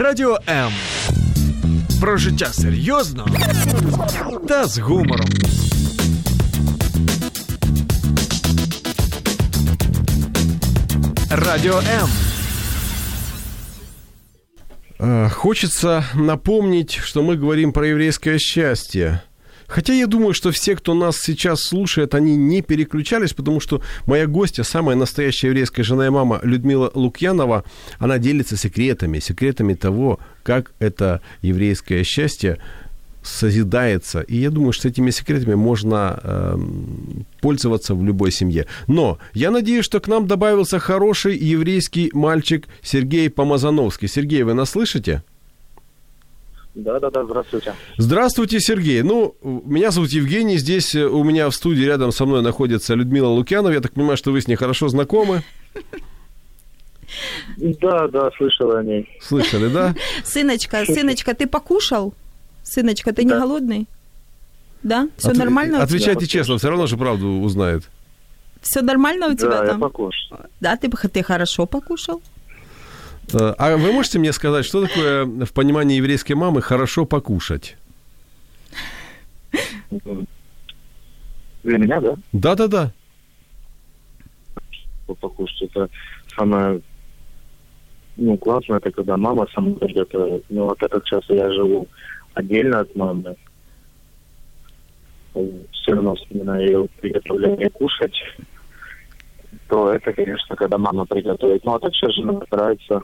Радіо 0.00 0.38
М. 0.48 0.72
Про 2.00 2.16
життя 2.16 2.46
серйозно 2.46 3.26
та 4.48 4.64
з 4.64 4.78
гумором. 4.78 5.28
Радио 11.30 11.82
М. 15.00 15.30
Хочется 15.30 16.04
напомнить, 16.14 17.00
что 17.02 17.22
мы 17.22 17.36
говорим 17.36 17.72
про 17.72 17.86
еврейское 17.86 18.38
счастье. 18.38 19.20
Хотя 19.70 19.94
я 19.94 20.08
думаю, 20.08 20.34
что 20.34 20.50
все, 20.50 20.74
кто 20.74 20.94
нас 20.94 21.20
сейчас 21.20 21.60
слушает, 21.62 22.14
они 22.16 22.36
не 22.36 22.60
переключались, 22.60 23.32
потому 23.32 23.60
что 23.60 23.80
моя 24.04 24.26
гостья, 24.26 24.64
самая 24.64 24.96
настоящая 24.96 25.48
еврейская 25.48 25.84
жена 25.84 26.08
и 26.08 26.10
мама 26.10 26.40
Людмила 26.42 26.90
Лукьянова, 26.92 27.64
она 28.00 28.18
делится 28.18 28.56
секретами, 28.56 29.20
секретами 29.20 29.74
того, 29.74 30.18
как 30.42 30.72
это 30.80 31.20
еврейское 31.40 32.02
счастье 32.02 32.58
созидается. 33.22 34.22
И 34.22 34.38
я 34.38 34.50
думаю, 34.50 34.72
что 34.72 34.88
этими 34.88 35.10
секретами 35.10 35.54
можно 35.54 36.18
э, 36.20 36.56
пользоваться 37.40 37.94
в 37.94 38.02
любой 38.02 38.32
семье. 38.32 38.66
Но 38.88 39.18
я 39.34 39.52
надеюсь, 39.52 39.84
что 39.84 40.00
к 40.00 40.08
нам 40.08 40.26
добавился 40.26 40.80
хороший 40.80 41.36
еврейский 41.36 42.10
мальчик 42.12 42.66
Сергей 42.82 43.30
Помазановский. 43.30 44.08
Сергей, 44.08 44.42
вы 44.42 44.54
нас 44.54 44.70
слышите? 44.70 45.22
Да, 46.82 46.98
да, 46.98 47.10
да, 47.10 47.24
здравствуйте. 47.24 47.74
Здравствуйте, 47.98 48.60
Сергей. 48.60 49.02
Ну, 49.02 49.36
меня 49.42 49.90
зовут 49.90 50.10
Евгений. 50.10 50.56
Здесь 50.56 50.94
э, 50.94 51.04
у 51.04 51.22
меня 51.24 51.48
в 51.50 51.54
студии 51.54 51.82
рядом 51.82 52.10
со 52.10 52.24
мной 52.24 52.42
находится 52.42 52.94
Людмила 52.94 53.28
Лукьянова. 53.28 53.72
Я 53.72 53.80
так 53.80 53.92
понимаю, 53.92 54.16
что 54.16 54.32
вы 54.32 54.40
с 54.40 54.48
ней 54.48 54.56
хорошо 54.56 54.88
знакомы. 54.88 55.42
Да, 57.56 58.08
да, 58.08 58.30
слышала 58.38 58.78
о 58.78 58.82
ней. 58.82 59.08
Слышали, 59.20 59.68
да? 59.68 59.94
Сыночка, 60.24 60.84
сыночка, 60.86 61.34
ты 61.34 61.46
покушал? 61.46 62.14
Сыночка, 62.62 63.12
ты 63.12 63.24
не 63.24 63.32
голодный? 63.32 63.86
Да? 64.82 65.08
Все 65.18 65.32
нормально? 65.32 65.82
Отвечайте 65.82 66.26
честно, 66.26 66.56
все 66.56 66.70
равно 66.70 66.86
же 66.86 66.96
правду 66.96 67.26
узнает. 67.26 67.84
Все 68.62 68.80
нормально 68.80 69.28
у 69.28 69.34
тебя 69.34 69.50
да, 69.50 69.66
там? 69.66 69.80
я 69.80 69.80
покушал. 69.80 70.38
Да, 70.60 70.76
ты, 70.76 70.88
ты 70.88 71.22
хорошо 71.22 71.66
покушал? 71.66 72.22
Э, 73.34 73.54
а 73.58 73.76
вы 73.76 73.92
можете 73.92 74.18
мне 74.18 74.32
сказать, 74.32 74.64
что 74.64 74.86
такое 74.86 75.24
в 75.24 75.52
понимании 75.52 75.96
еврейской 75.96 76.34
мамы 76.34 76.62
хорошо 76.62 77.04
покушать? 77.04 77.76
Для 81.62 81.78
меня, 81.78 82.00
да? 82.00 82.14
Да-да-да. 82.32 82.92
Покушать 85.06 85.62
это 85.62 85.90
самое 86.36 86.80
ну, 88.20 88.36
классно, 88.36 88.74
это 88.74 88.90
когда 88.90 89.16
мама 89.16 89.46
сама 89.54 89.74
приготовит. 89.76 90.44
Ну, 90.50 90.66
вот 90.66 90.82
этот 90.82 91.04
час 91.06 91.22
я 91.28 91.50
живу 91.52 91.88
отдельно 92.34 92.80
от 92.80 92.94
мамы. 92.94 93.34
Все 95.32 95.94
равно 95.94 96.14
вспоминаю 96.16 96.62
ее 96.62 96.88
приготовление 97.00 97.70
кушать. 97.70 98.14
То 99.68 99.92
это, 99.92 100.12
конечно, 100.12 100.54
когда 100.54 100.76
мама 100.76 101.06
приготовит. 101.06 101.64
Ну, 101.64 101.74
а 101.74 101.80
так 101.80 101.94
сейчас 101.94 102.14
жена 102.14 102.40
старается 102.46 103.00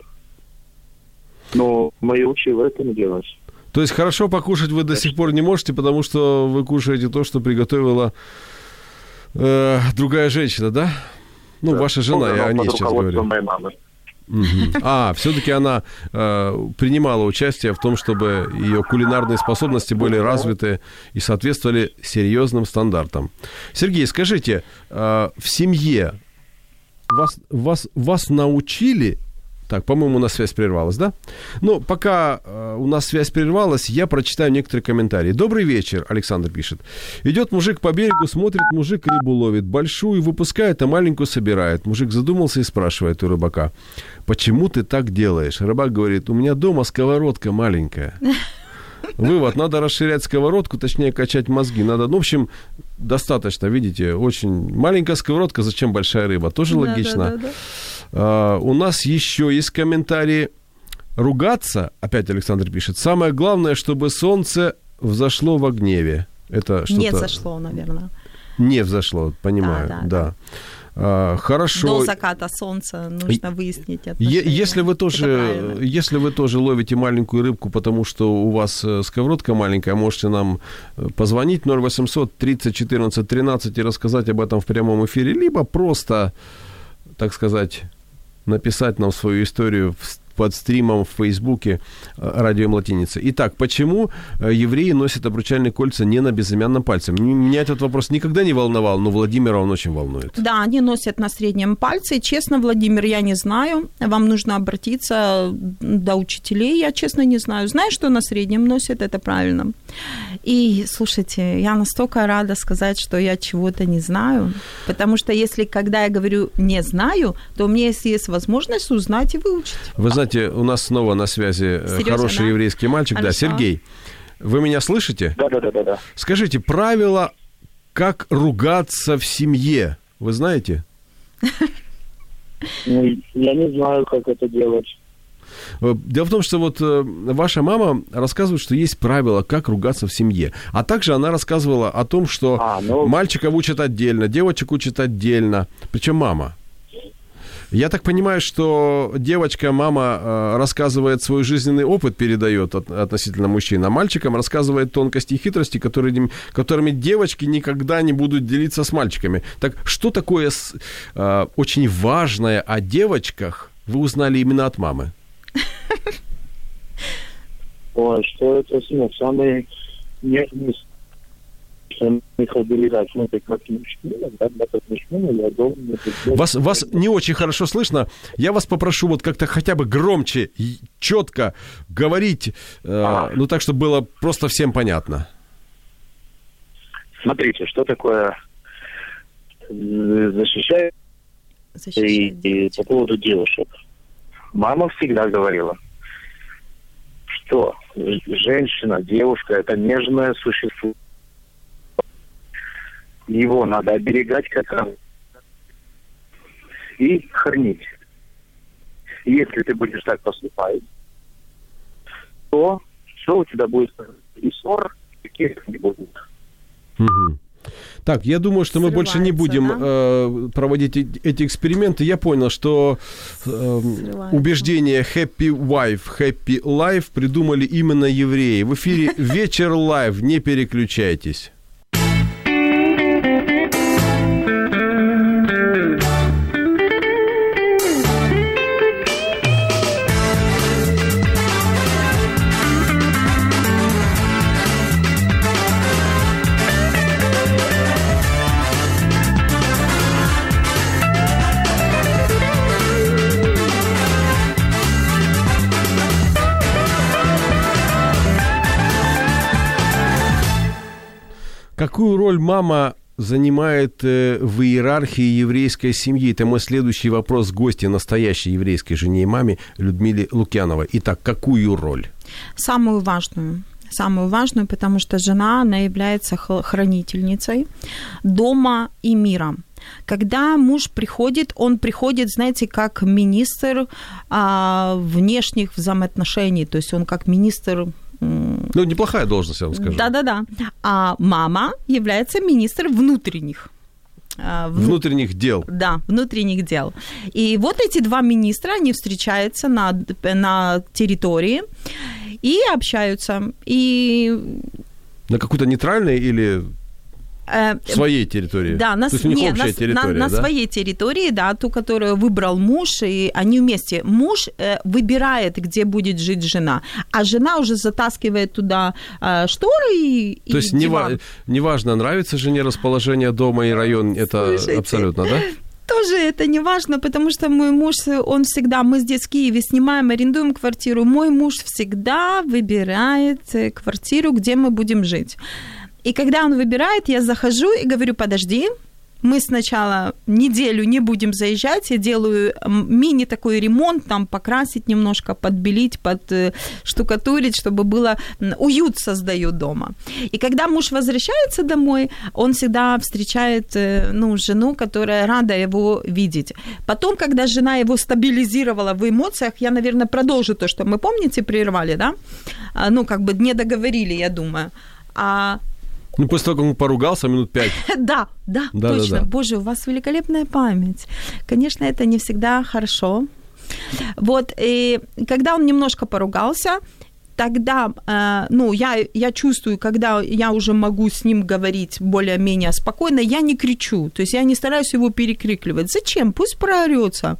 но 1.54 1.90
мои 2.00 2.24
учила 2.24 2.66
это 2.66 2.82
не 2.82 2.94
делать. 2.94 3.26
То 3.72 3.82
есть 3.82 3.92
хорошо 3.92 4.28
покушать 4.28 4.70
вы 4.70 4.84
до 4.84 4.96
сих 4.96 5.14
пор 5.14 5.32
не 5.32 5.42
можете, 5.42 5.74
потому 5.74 6.02
что 6.02 6.48
вы 6.48 6.64
кушаете 6.64 7.08
то, 7.08 7.24
что 7.24 7.40
приготовила 7.40 8.12
э, 9.34 9.80
другая 9.94 10.30
женщина, 10.30 10.70
да? 10.70 10.90
Ну, 11.60 11.72
да. 11.72 11.78
ваша 11.78 12.00
жена, 12.00 12.34
я 12.34 12.46
о 12.46 12.52
ней 12.52 12.68
сейчас 12.70 12.90
говорю. 12.90 13.22
Моей 13.24 13.42
мамы. 13.42 13.72
Угу. 14.28 14.80
А, 14.82 15.12
все-таки 15.14 15.50
она 15.50 15.82
э, 16.12 16.68
принимала 16.76 17.24
участие 17.24 17.74
в 17.74 17.78
том, 17.78 17.96
чтобы 17.96 18.50
ее 18.54 18.82
кулинарные 18.82 19.38
способности 19.38 19.94
были 19.94 20.16
развиты 20.16 20.80
и 21.12 21.20
соответствовали 21.20 21.92
серьезным 22.02 22.64
стандартам. 22.64 23.30
Сергей, 23.72 24.06
скажите, 24.06 24.64
э, 24.90 25.30
в 25.36 25.48
семье 25.48 26.14
вас, 27.10 27.38
вас, 27.50 27.88
вас 27.94 28.28
научили 28.28 29.18
так, 29.68 29.84
по-моему, 29.84 30.16
у 30.16 30.18
нас 30.20 30.34
связь 30.34 30.52
прервалась, 30.52 30.96
да? 30.96 31.12
Ну, 31.60 31.80
пока 31.80 32.40
э, 32.44 32.76
у 32.78 32.86
нас 32.86 33.06
связь 33.06 33.30
прервалась, 33.30 33.90
я 33.90 34.06
прочитаю 34.06 34.52
некоторые 34.52 34.82
комментарии. 34.82 35.32
Добрый 35.32 35.64
вечер, 35.64 36.06
Александр 36.08 36.50
пишет. 36.50 36.80
Идет 37.24 37.52
мужик 37.52 37.80
по 37.80 37.92
берегу, 37.92 38.26
смотрит, 38.26 38.62
мужик 38.72 39.06
рыбу 39.06 39.32
ловит. 39.32 39.64
Большую 39.64 40.22
выпускает, 40.22 40.82
а 40.82 40.86
маленькую 40.86 41.26
собирает. 41.26 41.86
Мужик 41.86 42.12
задумался 42.12 42.60
и 42.60 42.64
спрашивает 42.64 43.22
у 43.22 43.28
рыбака, 43.28 43.72
почему 44.24 44.68
ты 44.68 44.84
так 44.84 45.10
делаешь? 45.10 45.60
Рыбак 45.60 45.92
говорит, 45.92 46.30
у 46.30 46.34
меня 46.34 46.54
дома 46.54 46.84
сковородка 46.84 47.50
маленькая. 47.50 48.14
Вывод, 49.16 49.56
надо 49.56 49.80
расширять 49.80 50.24
сковородку, 50.24 50.78
точнее 50.78 51.12
качать 51.12 51.48
мозги. 51.48 51.82
Надо, 51.82 52.06
ну, 52.06 52.16
в 52.16 52.20
общем, 52.20 52.48
достаточно, 52.98 53.66
видите, 53.66 54.14
очень 54.14 54.74
маленькая 54.74 55.16
сковородка, 55.16 55.62
зачем 55.62 55.92
большая 55.92 56.28
рыба? 56.28 56.50
Тоже 56.50 56.74
да, 56.74 56.80
логично. 56.80 57.24
Да, 57.24 57.30
да, 57.30 57.36
да. 57.38 57.48
Uh, 58.12 58.58
у 58.60 58.74
нас 58.74 59.04
еще 59.04 59.54
есть 59.54 59.70
комментарии. 59.70 60.50
Ругаться, 61.16 61.92
опять 62.00 62.28
Александр 62.30 62.70
пишет, 62.70 62.98
самое 62.98 63.32
главное, 63.32 63.74
чтобы 63.74 64.10
солнце 64.10 64.76
взошло 65.00 65.56
во 65.56 65.70
гневе. 65.70 66.26
Это 66.48 66.86
что-то... 66.86 67.00
Не 67.00 67.10
взошло, 67.10 67.58
наверное. 67.58 68.10
Не 68.58 68.82
взошло, 68.82 69.32
понимаю, 69.42 69.88
да. 69.88 70.00
да, 70.02 70.08
да. 70.08 70.34
Uh, 70.98 71.36
хорошо. 71.36 71.98
До 71.98 72.04
заката 72.06 72.48
солнца 72.48 73.10
нужно 73.10 73.50
выяснить 73.50 74.08
отношения. 74.08 74.42
Если 74.50 74.80
вы 74.80 74.94
тоже, 74.94 75.76
если 75.78 76.16
вы 76.16 76.30
тоже 76.30 76.58
ловите 76.58 76.96
маленькую 76.96 77.42
рыбку, 77.42 77.68
потому 77.68 78.02
что 78.04 78.32
у 78.32 78.50
вас 78.50 78.82
э, 78.82 79.02
сковородка 79.02 79.52
маленькая, 79.52 79.94
можете 79.94 80.28
нам 80.28 80.58
э, 80.96 81.08
позвонить 81.14 81.66
0800 81.66 82.34
30 82.38 82.74
14 82.74 83.28
13 83.28 83.78
и 83.78 83.82
рассказать 83.82 84.30
об 84.30 84.40
этом 84.40 84.60
в 84.60 84.64
прямом 84.64 85.04
эфире, 85.04 85.34
либо 85.34 85.64
просто, 85.64 86.32
так 87.18 87.34
сказать, 87.34 87.82
написать 88.46 88.98
нам 88.98 89.12
свою 89.12 89.42
историю 89.42 89.94
в 89.98 90.25
под 90.36 90.54
стримом 90.54 91.04
в 91.04 91.08
Фейсбуке 91.16 91.80
э, 92.16 92.40
радио 92.40 92.66
М 92.66 92.74
латиница. 92.74 93.20
Итак, 93.22 93.56
почему 93.56 94.10
э, 94.40 94.52
евреи 94.52 94.92
носят 94.92 95.26
обручальные 95.26 95.72
кольца 95.72 96.04
не 96.04 96.20
на 96.20 96.32
безымянном 96.32 96.82
пальце? 96.82 97.12
Меня 97.12 97.62
этот 97.62 97.80
вопрос 97.80 98.10
никогда 98.10 98.44
не 98.44 98.52
волновал, 98.52 98.98
но 98.98 99.10
Владимира 99.10 99.58
он 99.58 99.70
очень 99.70 99.92
волнует. 99.92 100.32
Да, 100.36 100.62
они 100.62 100.80
носят 100.80 101.18
на 101.18 101.28
среднем 101.28 101.76
пальце. 101.76 102.20
Честно, 102.20 102.58
Владимир, 102.58 103.04
я 103.04 103.20
не 103.20 103.34
знаю. 103.34 103.88
Вам 104.00 104.28
нужно 104.28 104.56
обратиться 104.56 105.50
до 105.52 106.16
учителей. 106.16 106.80
Я, 106.80 106.92
честно, 106.92 107.24
не 107.24 107.38
знаю. 107.38 107.68
Знаю, 107.68 107.90
что 107.90 108.08
на 108.08 108.20
среднем 108.20 108.66
носят, 108.66 109.02
это 109.02 109.18
правильно. 109.18 109.72
И, 110.44 110.84
слушайте, 110.88 111.60
я 111.60 111.74
настолько 111.74 112.26
рада 112.26 112.54
сказать, 112.54 112.98
что 113.00 113.16
я 113.18 113.36
чего-то 113.36 113.86
не 113.86 114.00
знаю. 114.00 114.52
Потому 114.86 115.16
что 115.16 115.32
если, 115.32 115.64
когда 115.64 116.04
я 116.04 116.10
говорю 116.10 116.50
«не 116.58 116.82
знаю», 116.82 117.34
то 117.56 117.64
у 117.64 117.68
меня 117.68 117.86
есть 117.86 118.28
возможность 118.28 118.90
узнать 118.90 119.34
и 119.34 119.38
выучить. 119.38 119.78
Вы 119.96 120.10
знаете, 120.10 120.25
у 120.34 120.64
нас 120.64 120.82
снова 120.82 121.14
на 121.14 121.26
связи 121.26 121.80
э, 121.82 121.86
Серёжа, 121.98 122.10
хороший 122.16 122.38
да? 122.38 122.44
еврейский 122.48 122.88
мальчик. 122.88 123.18
Хорошо. 123.18 123.28
Да, 123.28 123.48
Сергей. 123.48 123.80
Вы 124.40 124.60
меня 124.60 124.80
слышите? 124.80 125.34
Да, 125.38 125.48
да, 125.48 125.60
да, 125.60 125.70
да, 125.70 125.82
да. 125.84 125.98
Скажите, 126.14 126.60
правила, 126.60 127.32
как 127.92 128.26
ругаться 128.30 129.16
в 129.18 129.24
семье, 129.24 129.96
вы 130.18 130.32
знаете? 130.32 130.84
Ну, 132.86 133.04
я 133.34 133.54
не 133.54 133.70
знаю, 133.76 134.06
как 134.06 134.26
это 134.26 134.48
делать. 134.48 134.86
Э, 135.82 135.94
Дело 135.94 136.24
в 136.24 136.30
том, 136.30 136.42
что 136.42 136.58
вот 136.58 136.80
э, 136.80 137.02
ваша 137.04 137.62
мама 137.62 138.02
рассказывает, 138.12 138.62
что 138.62 138.74
есть 138.74 138.98
правила, 138.98 139.42
как 139.42 139.68
ругаться 139.68 140.06
в 140.06 140.12
семье. 140.12 140.52
А 140.72 140.82
также 140.82 141.14
она 141.14 141.30
рассказывала 141.30 141.90
о 141.90 142.04
том, 142.06 142.26
что 142.26 142.58
А, 142.60 142.80
ну- 142.80 143.06
мальчиков 143.06 143.52
учат 143.54 143.78
отдельно, 143.80 144.26
девочек 144.28 144.72
учат 144.72 145.00
отдельно. 145.00 145.68
Причем 145.92 146.16
мама. 146.16 146.56
Я 147.76 147.90
так 147.90 148.02
понимаю, 148.02 148.40
что 148.40 149.12
девочка, 149.18 149.70
мама 149.70 150.18
э, 150.18 150.56
рассказывает 150.56 151.22
свой 151.22 151.44
жизненный 151.44 151.84
опыт, 151.84 152.16
передает 152.16 152.74
от- 152.74 152.90
относительно 152.90 153.48
мужчин, 153.48 153.84
а 153.84 153.90
мальчикам 153.90 154.34
рассказывает 154.34 154.92
тонкости 154.92 155.34
и 155.34 155.36
хитрости, 155.36 155.76
которые, 155.76 156.30
которыми 156.52 156.90
девочки 156.90 157.44
никогда 157.44 158.00
не 158.00 158.14
будут 158.14 158.46
делиться 158.46 158.82
с 158.82 158.92
мальчиками. 158.92 159.42
Так 159.60 159.76
что 159.84 160.10
такое 160.10 160.48
с- 160.48 160.74
э, 161.14 161.46
очень 161.56 161.86
важное 161.86 162.62
о 162.62 162.80
девочках 162.80 163.70
вы 163.86 164.00
узнали 164.00 164.38
именно 164.38 164.64
от 164.64 164.78
мамы? 164.78 165.12
Ой, 167.94 168.24
что 168.24 168.56
это 168.60 168.80
ну, 168.88 169.10
самый 169.18 169.68
нежный 170.22 170.74
Вас, 176.26 176.54
вас 176.54 176.84
не 176.92 177.08
очень 177.08 177.34
хорошо 177.34 177.66
слышно. 177.66 178.08
Я 178.36 178.52
вас 178.52 178.66
попрошу 178.66 179.08
вот 179.08 179.22
как-то 179.22 179.46
хотя 179.46 179.74
бы 179.74 179.84
громче, 179.84 180.50
и 180.58 180.78
четко 180.98 181.54
говорить, 181.88 182.54
э, 182.84 183.30
ну 183.34 183.46
так, 183.46 183.60
чтобы 183.60 183.80
было 183.80 184.06
просто 184.20 184.48
всем 184.48 184.72
понятно. 184.72 185.28
Смотрите, 187.22 187.66
что 187.66 187.84
такое 187.84 188.36
э, 189.68 190.30
защищает 190.34 190.94
и, 191.74 191.78
Защищать 191.78 192.44
и 192.44 192.70
по 192.76 192.84
поводу 192.84 193.16
девушек. 193.16 193.68
Мама 194.52 194.88
всегда 194.90 195.28
говорила, 195.28 195.76
что 197.46 197.74
женщина, 197.94 199.02
девушка– 199.02 199.54
это 199.54 199.76
нежное 199.76 200.32
существо. 200.34 200.92
Его 203.26 203.64
надо 203.66 203.92
оберегать 203.92 204.48
как 204.48 204.70
раз 204.72 204.88
и 206.98 207.26
хранить. 207.30 207.82
Если 209.24 209.62
ты 209.62 209.74
будешь 209.74 210.02
так 210.04 210.20
поступать, 210.20 210.82
то 212.50 212.80
что 213.22 213.38
у 213.38 213.44
тебя 213.44 213.66
будет 213.66 213.92
и 214.36 214.50
ссор, 214.52 214.94
каких 215.22 215.66
не 215.66 215.78
будет. 215.78 216.08
Мгм. 216.98 217.38
Так, 218.04 218.24
я 218.24 218.38
думаю, 218.38 218.64
что 218.64 218.78
мы 218.78 218.92
больше 218.92 219.18
не 219.18 219.32
будем 219.32 219.66
да? 219.68 219.76
э, 219.80 220.48
проводить 220.54 220.96
эти 220.96 221.44
эксперименты. 221.44 222.04
Я 222.04 222.16
понял, 222.16 222.50
что 222.50 222.98
э, 223.44 223.80
убеждение 224.30 225.00
happy 225.02 225.48
wife, 225.48 226.02
happy 226.20 226.62
life 226.62 227.06
придумали 227.12 227.64
именно 227.64 228.04
евреи. 228.04 228.62
В 228.62 228.74
эфире 228.74 229.12
вечер 229.18 229.72
Live, 229.72 230.22
не 230.22 230.38
переключайтесь. 230.38 231.50
Какую 261.76 262.16
роль 262.16 262.38
мама 262.38 262.94
занимает 263.18 264.02
э, 264.02 264.38
в 264.40 264.62
иерархии 264.62 265.40
еврейской 265.40 265.92
семьи? 265.92 266.32
Это 266.32 266.46
мой 266.46 266.58
следующий 266.58 267.10
вопрос 267.10 267.52
гости 267.52 267.84
настоящей 267.84 268.52
еврейской 268.52 268.94
жене 268.94 269.22
и 269.22 269.26
маме 269.26 269.58
Людмиле 269.76 270.26
Лукьяновой. 270.32 270.88
Итак, 270.92 271.20
какую 271.22 271.76
роль? 271.76 272.06
Самую 272.56 273.00
важную. 273.00 273.62
Самую 273.90 274.28
важную, 274.28 274.66
потому 274.66 274.98
что 274.98 275.18
жена, 275.18 275.60
она 275.60 275.78
является 275.84 276.36
хранительницей 276.36 277.66
дома 278.24 278.88
и 279.02 279.14
мира. 279.14 279.54
Когда 280.06 280.56
муж 280.56 280.90
приходит, 280.90 281.52
он 281.56 281.78
приходит, 281.78 282.30
знаете, 282.30 282.66
как 282.66 283.02
министр 283.02 283.86
а, 284.30 284.96
внешних 284.96 285.76
взаимоотношений, 285.76 286.64
то 286.64 286.78
есть 286.78 286.94
он 286.94 287.04
как 287.04 287.26
министр 287.28 287.86
Ну, 288.74 288.84
неплохая 288.84 289.26
должность, 289.26 289.60
я 289.60 289.66
вам 289.66 289.76
скажу. 289.76 289.96
Да-да-да. 289.96 290.44
А 290.82 291.14
мама 291.18 291.72
является 291.88 292.40
министр 292.40 292.88
внутренних. 292.88 293.68
а, 294.38 294.68
вну- 294.68 294.86
Внутренних 294.86 295.34
дел. 295.34 295.64
Да, 295.68 296.00
внутренних 296.08 296.64
дел. 296.64 296.92
И 297.34 297.56
вот 297.58 297.76
эти 297.80 298.00
два 298.02 298.20
министра, 298.20 298.72
они 298.72 298.92
встречаются 298.92 299.68
на, 299.68 299.92
на 300.22 300.82
территории 300.92 301.62
и 302.42 302.58
общаются. 302.74 303.52
И 303.64 304.38
На 305.30 305.38
какой-то 305.38 305.64
нейтральной 305.66 306.18
или 306.18 306.62
в 307.46 307.90
своей 307.90 308.26
территории? 308.26 308.76
Да, 308.76 308.96
на, 308.96 309.08
То 309.08 309.16
есть 309.16 309.24
у 309.24 309.28
них 309.28 309.38
не, 309.38 309.50
общая 309.50 309.66
на, 309.66 309.72
территория, 309.72 310.12
на, 310.12 310.18
на 310.18 310.28
да? 310.28 310.36
своей 310.36 310.66
территории, 310.66 311.30
да, 311.30 311.54
ту, 311.54 311.70
которую 311.70 312.16
выбрал 312.16 312.58
муж, 312.58 313.02
и 313.02 313.30
они 313.34 313.60
вместе. 313.60 314.02
Муж 314.02 314.48
э, 314.58 314.78
выбирает, 314.84 315.56
где 315.56 315.84
будет 315.84 316.18
жить 316.18 316.42
жена, 316.42 316.82
а 317.12 317.24
жена 317.24 317.58
уже 317.58 317.76
затаскивает 317.76 318.52
туда 318.52 318.94
э, 319.20 319.46
шторы 319.48 319.94
и, 319.94 320.42
То 320.50 320.58
и 320.58 320.60
есть 320.60 320.72
не 320.72 320.80
диван. 320.80 321.20
неважно, 321.46 321.96
нравится 321.96 322.36
жене 322.36 322.62
расположение 322.62 323.32
дома 323.32 323.66
и 323.66 323.70
район, 323.72 324.14
это 324.14 324.58
Слушайте. 324.58 324.78
абсолютно, 324.78 325.24
да? 325.24 325.40
Тоже 325.86 326.16
это 326.16 326.46
не 326.46 326.58
важно, 326.58 326.98
потому 326.98 327.30
что 327.30 327.48
мой 327.48 327.70
муж, 327.70 327.94
он 328.08 328.42
всегда, 328.42 328.82
мы 328.82 328.98
здесь 328.98 329.22
в 329.22 329.28
Киеве 329.28 329.60
снимаем, 329.60 330.10
арендуем 330.10 330.52
квартиру, 330.52 331.04
мой 331.04 331.30
муж 331.30 331.54
всегда 331.64 332.42
выбирает 332.42 333.40
э, 333.54 333.70
квартиру, 333.70 334.32
где 334.32 334.56
мы 334.56 334.70
будем 334.70 335.04
жить. 335.04 335.36
И 336.06 336.12
когда 336.12 336.44
он 336.44 336.54
выбирает, 336.54 337.08
я 337.08 337.20
захожу 337.20 337.72
и 337.82 337.88
говорю, 337.88 338.14
подожди, 338.14 338.68
мы 339.22 339.40
сначала 339.40 340.12
неделю 340.26 340.84
не 340.84 341.00
будем 341.00 341.32
заезжать, 341.32 341.90
я 341.90 341.96
делаю 341.98 342.52
мини 342.66 343.24
такой 343.24 343.60
ремонт, 343.60 344.04
там 344.04 344.26
покрасить 344.26 344.88
немножко, 344.88 345.34
подбелить, 345.34 345.98
подштукатурить, 345.98 347.56
чтобы 347.56 347.82
было 347.82 348.16
уют 348.58 348.98
создаю 348.98 349.50
дома. 349.50 349.94
И 350.32 350.38
когда 350.38 350.68
муж 350.68 350.92
возвращается 350.92 351.62
домой, 351.62 352.10
он 352.34 352.52
всегда 352.52 352.96
встречает 352.98 353.76
э, 353.76 354.12
ну, 354.12 354.36
жену, 354.36 354.74
которая 354.74 355.26
рада 355.26 355.54
его 355.54 356.02
видеть. 356.04 356.54
Потом, 356.86 357.16
когда 357.16 357.46
жена 357.46 357.80
его 357.80 357.96
стабилизировала 357.96 358.94
в 358.94 359.08
эмоциях, 359.08 359.54
я, 359.60 359.70
наверное, 359.70 360.06
продолжу 360.06 360.54
то, 360.54 360.68
что 360.68 360.84
мы, 360.84 360.98
помните, 360.98 361.42
прервали, 361.42 361.96
да? 361.96 362.14
А, 362.74 362.90
Ну, 362.90 363.04
как 363.04 363.20
бы 363.20 363.32
не 363.34 363.54
договорили, 363.54 364.14
я 364.14 364.28
думаю. 364.28 364.70
А 365.14 365.58
Ну, 366.18 366.28
после 366.28 366.44
того, 366.46 366.56
как 366.56 366.64
он 366.66 366.76
поругался 366.76 367.28
минут 367.28 367.52
пять. 367.52 367.72
да, 367.98 368.28
да, 368.46 368.68
Да, 368.72 368.88
точно. 368.88 369.16
да, 369.16 369.22
да. 369.22 369.26
Боже, 369.26 369.56
у 369.56 369.60
вас 369.60 369.86
великолепная 369.86 370.44
память. 370.44 371.06
Конечно, 371.46 371.84
это 371.84 372.06
не 372.06 372.18
всегда 372.18 372.62
хорошо. 372.64 373.26
Вот, 374.16 374.52
и 374.56 375.00
когда 375.28 375.54
он 375.54 375.66
немножко 375.66 376.06
поругался, 376.06 376.78
тогда, 377.36 377.92
э, 378.06 378.46
ну, 378.50 378.72
я, 378.72 378.96
я 379.14 379.32
чувствую, 379.32 379.78
когда 379.78 380.22
я 380.22 380.52
уже 380.52 380.72
могу 380.72 381.08
с 381.08 381.24
ним 381.24 381.42
говорить 381.46 382.00
более-менее 382.00 382.72
спокойно, 382.72 383.20
я 383.20 383.40
не 383.40 383.56
кричу, 383.56 384.10
то 384.10 384.22
есть 384.22 384.34
я 384.34 384.44
не 384.44 384.54
стараюсь 384.54 384.94
его 384.94 385.10
перекрикливать. 385.10 385.90
Зачем? 385.90 386.32
Пусть 386.32 386.58
проорется. 386.58 387.36